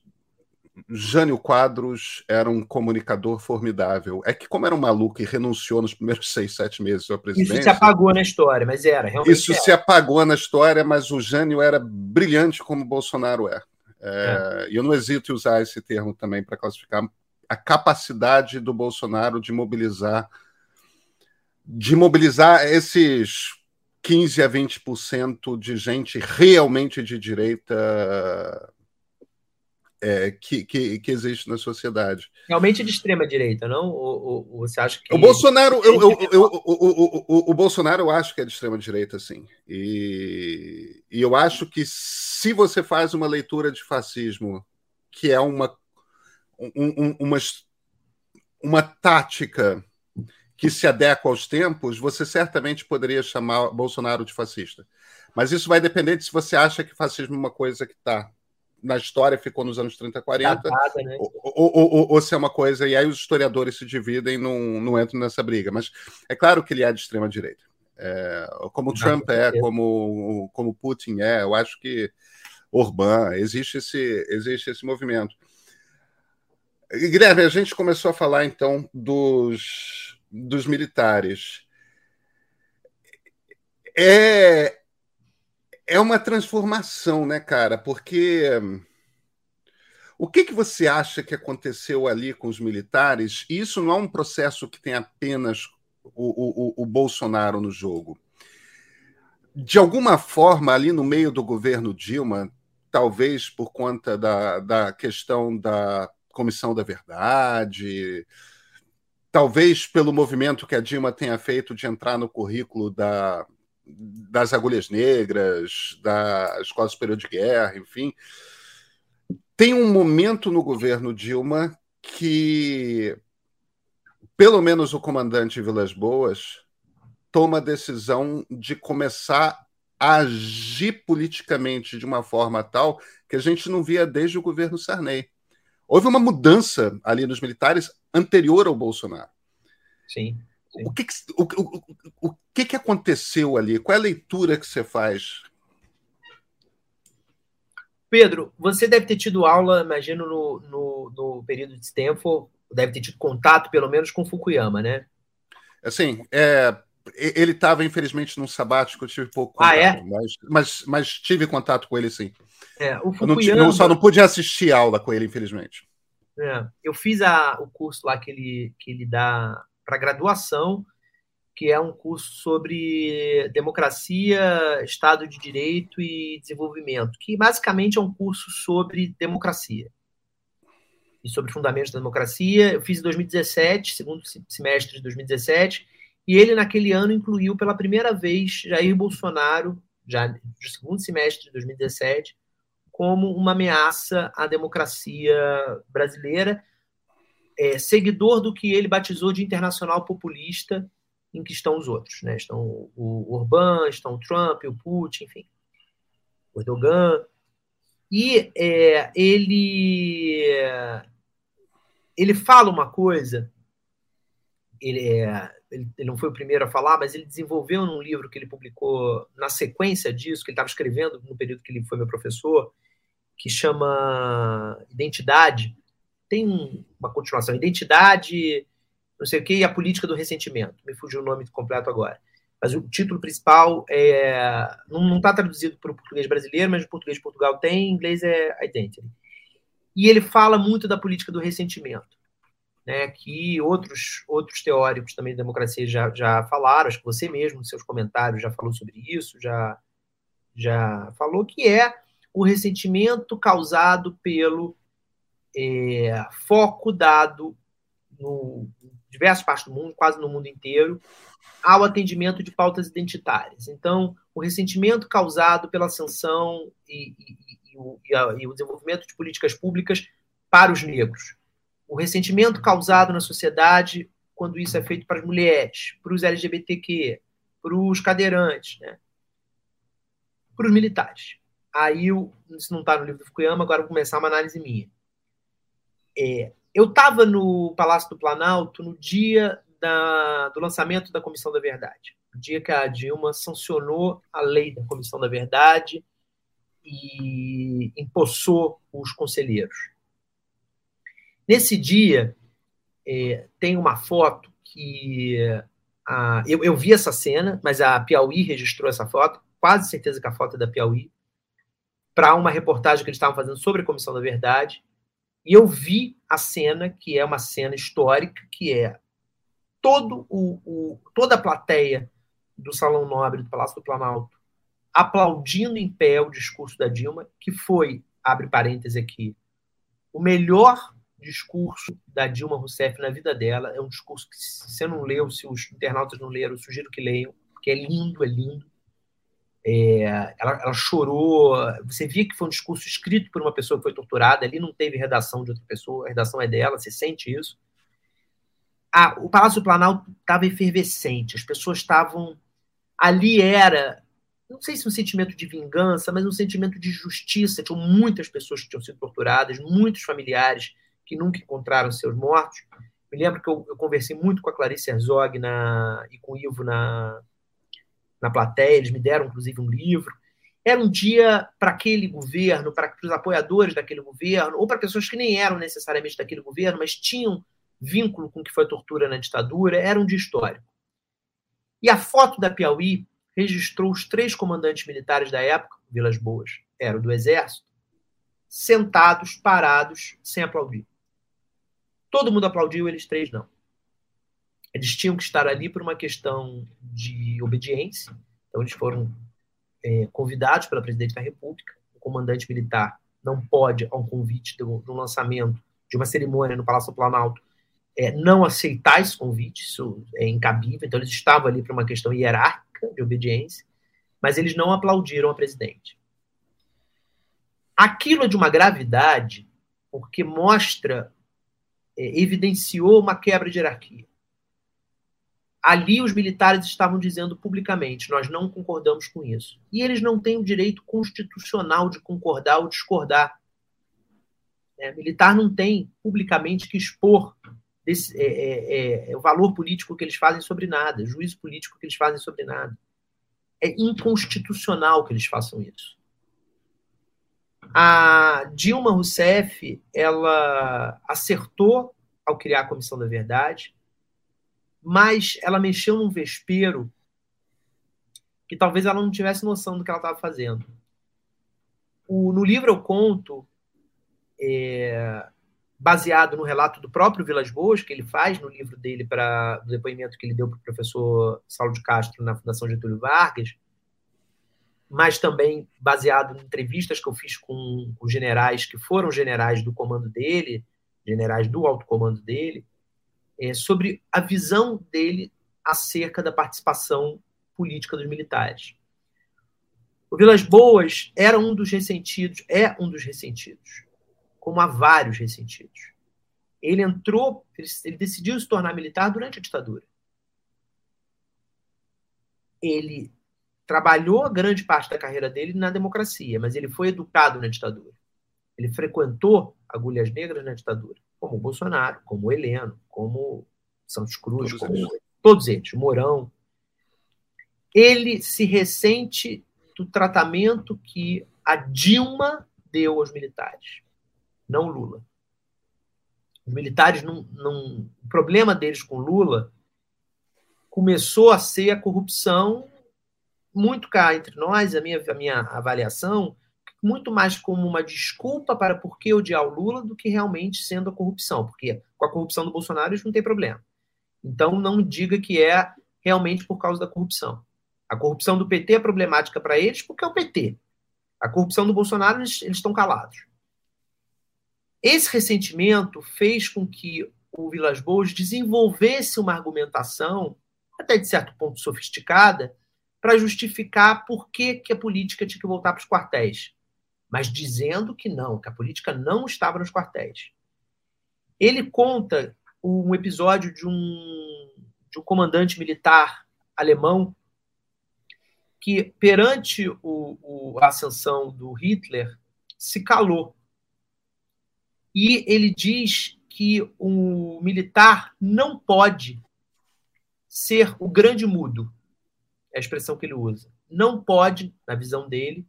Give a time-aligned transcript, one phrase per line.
[0.88, 4.22] Jânio Quadros era um comunicador formidável.
[4.24, 7.54] É que, como era um maluco e renunciou nos primeiros seis, sete meses da presidência.
[7.54, 9.32] Isso se apagou na história, mas era, realmente.
[9.32, 9.60] Isso era.
[9.60, 13.62] se apagou na história, mas o Jânio era brilhante como Bolsonaro é.
[14.00, 14.68] é, é.
[14.70, 17.02] E eu não hesito em usar esse termo também para classificar
[17.48, 20.28] a capacidade do Bolsonaro de mobilizar
[21.66, 23.54] de mobilizar esses
[24.02, 27.74] 15 a 20% de gente realmente de direita
[30.04, 32.30] é, que, que, que, existe na sociedade.
[32.46, 33.86] Realmente de extrema direita, não?
[33.86, 35.14] Ou, ou, você acha que.
[35.14, 38.76] O Bolsonaro, eu, eu, eu, o, o, o, Bolsonaro eu acho que é de extrema
[38.76, 39.46] direita, sim.
[39.66, 44.62] E, e eu acho que se você faz uma leitura de fascismo,
[45.10, 45.74] que é uma,
[46.58, 47.38] um, uma,
[48.62, 49.82] uma tática
[50.54, 54.86] que se adequa aos tempos, você certamente poderia chamar Bolsonaro de fascista.
[55.34, 58.30] Mas isso vai depender de se você acha que fascismo é uma coisa que está
[58.84, 61.16] na história ficou nos anos 30, 40, Datada, né?
[61.18, 64.58] ou, ou, ou, ou, se é uma coisa, e aí os historiadores se dividem, não,
[64.80, 65.72] não entram nessa briga.
[65.72, 65.90] Mas
[66.28, 67.64] é claro que ele é de extrema direita.
[67.96, 72.12] É, como não, Trump é, como, como Putin é, eu acho que
[72.70, 75.34] Orbán, existe esse, existe esse movimento.
[76.92, 81.62] Guilherme, a gente começou a falar então dos, dos militares.
[83.96, 84.76] É,
[85.86, 87.76] é uma transformação, né, cara?
[87.76, 88.48] Porque
[90.18, 93.44] o que, que você acha que aconteceu ali com os militares?
[93.48, 95.68] Isso não é um processo que tem apenas
[96.02, 98.18] o, o, o Bolsonaro no jogo.
[99.54, 102.50] De alguma forma, ali no meio do governo Dilma,
[102.90, 108.26] talvez por conta da, da questão da Comissão da Verdade,
[109.30, 113.46] talvez pelo movimento que a Dilma tenha feito de entrar no currículo da,
[113.86, 118.12] das agulhas negras, da Escola Superior de Guerra, enfim.
[119.56, 123.16] Tem um momento no governo Dilma que,
[124.36, 126.64] pelo menos o comandante Vilas Boas,
[127.30, 129.58] toma a decisão de começar
[129.98, 134.78] a agir politicamente de uma forma tal que a gente não via desde o governo
[134.78, 135.28] Sarney.
[135.86, 139.30] Houve uma mudança ali nos militares anterior ao Bolsonaro.
[140.08, 140.38] Sim.
[140.74, 143.78] O, que, que o, o, o que, que aconteceu ali?
[143.78, 145.42] Qual é a leitura que você faz?
[148.10, 153.00] Pedro, você deve ter tido aula, imagino, no, no, no período de Stanford, deve ter
[153.00, 155.06] tido contato, pelo menos, com Fukuyama, né?
[155.82, 156.76] Assim, é,
[157.16, 160.02] ele estava, infelizmente, num sabático, eu tive pouco contato, ah, é?
[160.02, 162.32] mas, mas, mas, tive contato com ele, sim.
[162.78, 163.62] É, o Fukuyama...
[163.62, 165.86] não, só não pude assistir aula com ele, infelizmente.
[166.38, 170.84] É, eu fiz a, o curso lá que ele, que ele dá para graduação,
[171.54, 178.12] que é um curso sobre democracia, Estado de Direito e desenvolvimento, que basicamente é um
[178.12, 179.90] curso sobre democracia
[181.22, 182.72] e sobre fundamentos da democracia.
[182.72, 185.86] Eu fiz em 2017, segundo semestre de 2017,
[186.26, 191.52] e ele naquele ano incluiu pela primeira vez Jair Bolsonaro, já no segundo semestre de
[191.52, 192.36] 2017,
[192.90, 195.36] como uma ameaça à democracia
[195.88, 196.62] brasileira
[197.58, 200.90] é, seguidor do que ele batizou de internacional populista,
[201.32, 202.22] em que estão os outros.
[202.22, 202.36] Né?
[202.36, 205.46] Estão o Orbán, estão o Trump, o Putin, enfim,
[206.54, 207.24] o Erdogan.
[208.10, 210.44] E é, ele,
[212.16, 213.50] ele fala uma coisa,
[214.80, 218.30] ele, é, ele, ele, não foi o primeiro a falar, mas ele desenvolveu num livro
[218.30, 221.98] que ele publicou na sequência disso, que ele estava escrevendo no período que ele foi
[221.98, 222.72] meu professor,
[223.36, 225.76] que chama Identidade,
[226.34, 227.54] tem uma continuação.
[227.54, 228.66] Identidade,
[229.18, 230.82] não sei o que, e a política do ressentimento.
[230.84, 232.20] Me fugiu o nome completo agora.
[232.60, 237.18] Mas o título principal é, não está traduzido para o português brasileiro, mas o português
[237.18, 239.06] de Portugal tem, em inglês é Identity.
[239.94, 242.16] E ele fala muito da política do ressentimento,
[242.84, 247.58] né, que outros, outros teóricos também de democracia já, já falaram, acho que você mesmo,
[247.58, 249.78] nos seus comentários, já falou sobre isso, já,
[250.56, 251.94] já falou que é
[252.32, 254.76] o ressentimento causado pelo
[255.56, 257.56] é, foco dado
[258.18, 258.68] no
[259.10, 261.00] diversas partes do mundo, quase no mundo inteiro,
[261.62, 263.68] ao atendimento de pautas identitárias.
[263.68, 268.00] Então, o ressentimento causado pela sanção e, e, e, o,
[268.38, 270.08] e, o, desenvolvimento de políticas públicas
[270.50, 271.36] para os negros.
[271.86, 277.20] O ressentimento causado na sociedade quando isso é feito para as mulheres, para os LGBTQ,
[277.62, 278.98] para os cadeirantes, né?
[280.56, 281.36] para os militares.
[281.72, 282.08] Aí,
[282.50, 284.88] isso não está no livro do Fukuyama, agora vou começar uma análise minha.
[286.16, 291.60] É, eu estava no Palácio do Planalto no dia da, do lançamento da Comissão da
[291.60, 296.04] Verdade, o dia que a Dilma sancionou a lei da Comissão da Verdade
[296.84, 299.76] e empossou os conselheiros.
[301.46, 302.36] Nesse dia,
[303.06, 305.38] é, tem uma foto que.
[306.06, 310.26] A, eu, eu vi essa cena, mas a Piauí registrou essa foto, quase certeza que
[310.26, 311.10] a foto é da Piauí,
[312.14, 314.82] para uma reportagem que eles estavam fazendo sobre a Comissão da Verdade.
[315.44, 318.98] E eu vi a cena, que é uma cena histórica, que é
[319.80, 322.10] todo o, o, toda a plateia
[322.56, 324.34] do Salão Nobre do Palácio do Planalto
[324.94, 329.36] aplaudindo em pé o discurso da Dilma, que foi, abre parênteses aqui,
[330.12, 333.74] o melhor discurso da Dilma Rousseff na vida dela.
[333.74, 336.90] É um discurso que, se você não leu, se os internautas não leram, eu sugiro
[336.90, 338.64] que leiam, porque é lindo, é lindo.
[339.66, 341.56] É, ela, ela, chorou.
[341.86, 344.44] Você via que foi um discurso escrito por uma pessoa que foi torturada.
[344.44, 347.58] Ali não teve redação de outra pessoa, a redação é dela, você sente isso.
[348.92, 352.38] Ah, o Palácio do Planalto estava efervescente, as pessoas estavam.
[352.96, 354.02] Ali era,
[354.48, 357.62] não sei se um sentimento de vingança, mas um sentimento de justiça.
[357.62, 360.74] Tinham muitas pessoas que tinham sido torturadas, muitos familiares
[361.06, 362.62] que nunca encontraram seus mortos.
[363.10, 366.36] Me lembro que eu, eu conversei muito com a Clarice Herzog na, e com o
[366.36, 367.20] Ivo na,
[368.20, 370.12] na plateia, eles me deram, inclusive, um livro.
[370.64, 375.16] Era um dia para aquele governo, para os apoiadores daquele governo, ou para pessoas que
[375.16, 377.44] nem eram necessariamente daquele governo, mas tinham
[377.80, 380.64] vínculo com o que foi tortura na ditadura, era um dia histórico.
[381.82, 386.98] E a foto da Piauí registrou os três comandantes militares da época, Vilas Boas, era
[386.98, 387.66] do Exército,
[388.48, 390.86] sentados, parados, sem aplaudir.
[392.10, 393.46] Todo mundo aplaudiu, eles três não.
[394.74, 398.12] Eles tinham que estar ali por uma questão de obediência.
[398.48, 399.08] Então, eles foram
[399.84, 401.72] é, convidados pela presidente da República.
[401.94, 406.64] O comandante militar não pode, a um convite de um, lançamento de uma cerimônia no
[406.64, 407.40] Palácio do Planalto,
[407.96, 409.62] é, não aceitar esse convite.
[409.62, 410.80] Isso é incabível.
[410.82, 413.64] Então, eles estavam ali por uma questão hierárquica de obediência,
[414.20, 415.96] mas eles não aplaudiram a presidente.
[417.76, 419.48] Aquilo é de uma gravidade
[419.88, 421.12] porque mostra,
[421.96, 424.04] é, evidenciou uma quebra de hierarquia
[425.64, 429.58] ali os militares estavam dizendo publicamente: nós não concordamos com isso.
[429.72, 433.40] E eles não têm o direito constitucional de concordar ou discordar.
[434.78, 437.34] É, militar não tem publicamente que expor
[437.86, 438.74] desse, é, é,
[439.06, 442.18] é, é, o valor político que eles fazem sobre nada, juízo político que eles fazem
[442.18, 442.76] sobre nada.
[443.58, 445.96] É inconstitucional que eles façam isso.
[447.72, 451.94] A Dilma Rousseff, ela acertou
[452.26, 453.73] ao criar a Comissão da Verdade,
[454.84, 456.92] mas ela mexeu num vespeiro
[458.46, 460.66] que talvez ela não tivesse noção do que ela estava fazendo.
[462.06, 463.46] O, no livro eu conto,
[464.38, 465.26] é,
[465.78, 469.68] baseado no relato do próprio Vilas Boas, que ele faz no livro dele, para o
[469.68, 473.56] depoimento que ele deu para o professor Saulo de Castro na Fundação Getúlio Vargas,
[474.88, 479.72] mas também baseado em entrevistas que eu fiz com, com generais que foram generais do
[479.72, 480.62] comando dele,
[481.06, 482.64] generais do alto comando dele,
[483.38, 485.32] é, sobre a visão dele
[485.64, 487.22] acerca da participação
[487.56, 488.74] política dos militares.
[490.10, 493.84] O Vilas Boas era um dos ressentidos, é um dos ressentidos,
[494.38, 495.92] como há vários ressentidos.
[496.62, 497.44] Ele entrou,
[497.84, 499.84] ele, decidiu se tornar militar durante a ditadura.
[502.62, 503.12] Ele
[503.66, 507.92] trabalhou grande parte da carreira dele na democracia, mas ele foi educado na ditadura.
[508.56, 513.46] Ele frequentou agulhas negras na ditadura como o Bolsonaro, como o Heleno, como
[513.86, 515.00] Santos Cruz, todos, como, eles.
[515.22, 516.30] todos eles, Mourão.
[517.74, 519.44] Ele se ressente
[519.76, 523.82] do tratamento que a Dilma deu aos militares,
[524.48, 525.04] não Lula.
[526.46, 527.88] Os militares não, não.
[528.04, 529.52] O problema deles com Lula
[530.68, 532.68] começou a ser a corrupção,
[533.54, 536.36] muito cá entre nós, a minha, a minha avaliação,
[536.84, 540.90] muito mais como uma desculpa para por que odiar o Lula do que realmente sendo
[540.90, 543.64] a corrupção, porque com a corrupção do Bolsonaro isso não tem problema.
[544.22, 547.42] Então não diga que é realmente por causa da corrupção.
[547.88, 550.58] A corrupção do PT é problemática para eles porque é o PT.
[551.18, 553.24] A corrupção do Bolsonaro eles, eles estão calados.
[554.82, 560.36] Esse ressentimento fez com que o Vilas Boas desenvolvesse uma argumentação,
[560.78, 562.54] até de certo ponto sofisticada,
[563.00, 566.53] para justificar por que, que a política tinha que voltar para os quartéis
[567.14, 570.32] mas dizendo que não, que a política não estava nos quartéis.
[571.38, 574.50] Ele conta um episódio de um,
[574.90, 577.14] de um comandante militar alemão
[578.60, 582.18] que, perante o, o, a ascensão do Hitler,
[582.58, 583.36] se calou.
[584.92, 589.22] E ele diz que o militar não pode
[590.28, 591.72] ser o grande mudo,
[592.52, 593.52] é a expressão que ele usa.
[593.70, 595.46] Não pode, na visão dele,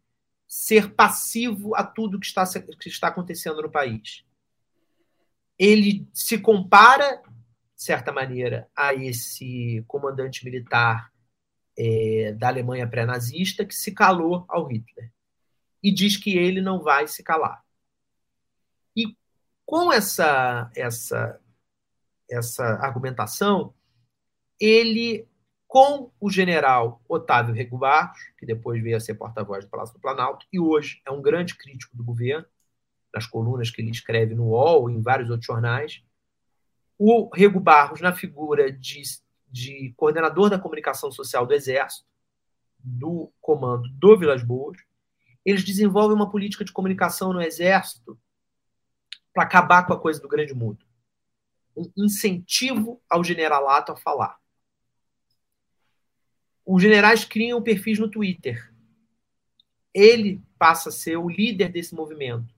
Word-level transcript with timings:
ser 0.55 0.95
passivo 0.95 1.75
a 1.75 1.83
tudo 1.83 2.17
que 2.17 2.25
está, 2.25 2.45
que 2.79 2.87
está 2.87 3.09
acontecendo 3.09 3.61
no 3.61 3.69
país. 3.69 4.25
Ele 5.59 6.07
se 6.13 6.37
compara, 6.37 7.21
de 7.75 7.83
certa 7.83 8.09
maneira, 8.13 8.69
a 8.73 8.93
esse 8.93 9.83
comandante 9.85 10.45
militar 10.45 11.11
é, 11.77 12.31
da 12.31 12.47
Alemanha 12.47 12.87
pré-nazista 12.87 13.65
que 13.65 13.75
se 13.75 13.91
calou 13.93 14.45
ao 14.47 14.65
Hitler. 14.67 15.11
E 15.83 15.93
diz 15.93 16.15
que 16.15 16.37
ele 16.37 16.61
não 16.61 16.81
vai 16.81 17.05
se 17.05 17.21
calar. 17.21 17.61
E 18.95 19.13
com 19.65 19.91
essa, 19.91 20.71
essa, 20.73 21.37
essa 22.29 22.63
argumentação, 22.75 23.73
ele 24.57 25.27
com 25.75 26.09
o 26.21 26.31
general 26.31 27.03
Otávio 27.05 27.53
Rego 27.53 27.77
Barros, 27.77 28.17
que 28.37 28.45
depois 28.45 28.81
veio 28.81 28.95
a 28.95 28.99
ser 29.01 29.15
porta-voz 29.15 29.65
do 29.65 29.69
Palácio 29.69 29.93
do 29.93 29.99
Planalto, 29.99 30.45
e 30.49 30.57
hoje 30.57 31.01
é 31.05 31.11
um 31.11 31.21
grande 31.21 31.53
crítico 31.53 31.97
do 31.97 32.01
governo, 32.01 32.45
nas 33.13 33.27
colunas 33.27 33.69
que 33.69 33.81
ele 33.81 33.91
escreve 33.91 34.33
no 34.33 34.45
UOL 34.51 34.89
e 34.89 34.93
em 34.93 35.01
vários 35.01 35.29
outros 35.29 35.45
jornais. 35.45 36.01
O 36.97 37.29
Rego 37.35 37.59
Barros, 37.59 37.99
na 37.99 38.13
figura 38.13 38.71
de, 38.71 39.01
de 39.49 39.93
coordenador 39.97 40.49
da 40.49 40.57
comunicação 40.57 41.11
social 41.11 41.45
do 41.45 41.53
Exército, 41.53 42.07
do 42.79 43.29
comando 43.41 43.89
do 43.89 44.17
Vilas 44.17 44.43
Boas, 44.43 44.77
eles 45.43 45.65
desenvolvem 45.65 46.15
uma 46.15 46.31
política 46.31 46.63
de 46.63 46.71
comunicação 46.71 47.33
no 47.33 47.41
Exército 47.41 48.17
para 49.33 49.43
acabar 49.43 49.85
com 49.85 49.91
a 49.91 49.99
coisa 49.99 50.21
do 50.21 50.29
grande 50.29 50.53
mundo. 50.53 50.85
Um 51.75 51.91
incentivo 51.97 53.01
ao 53.09 53.21
generalato 53.25 53.91
a 53.91 53.97
falar 53.97 54.39
os 56.65 56.81
generais 56.81 57.23
criam 57.23 57.61
perfis 57.61 57.99
no 57.99 58.09
Twitter. 58.09 58.73
Ele 59.93 60.41
passa 60.57 60.89
a 60.89 60.91
ser 60.91 61.17
o 61.17 61.29
líder 61.29 61.69
desse 61.69 61.93
movimento. 61.93 62.53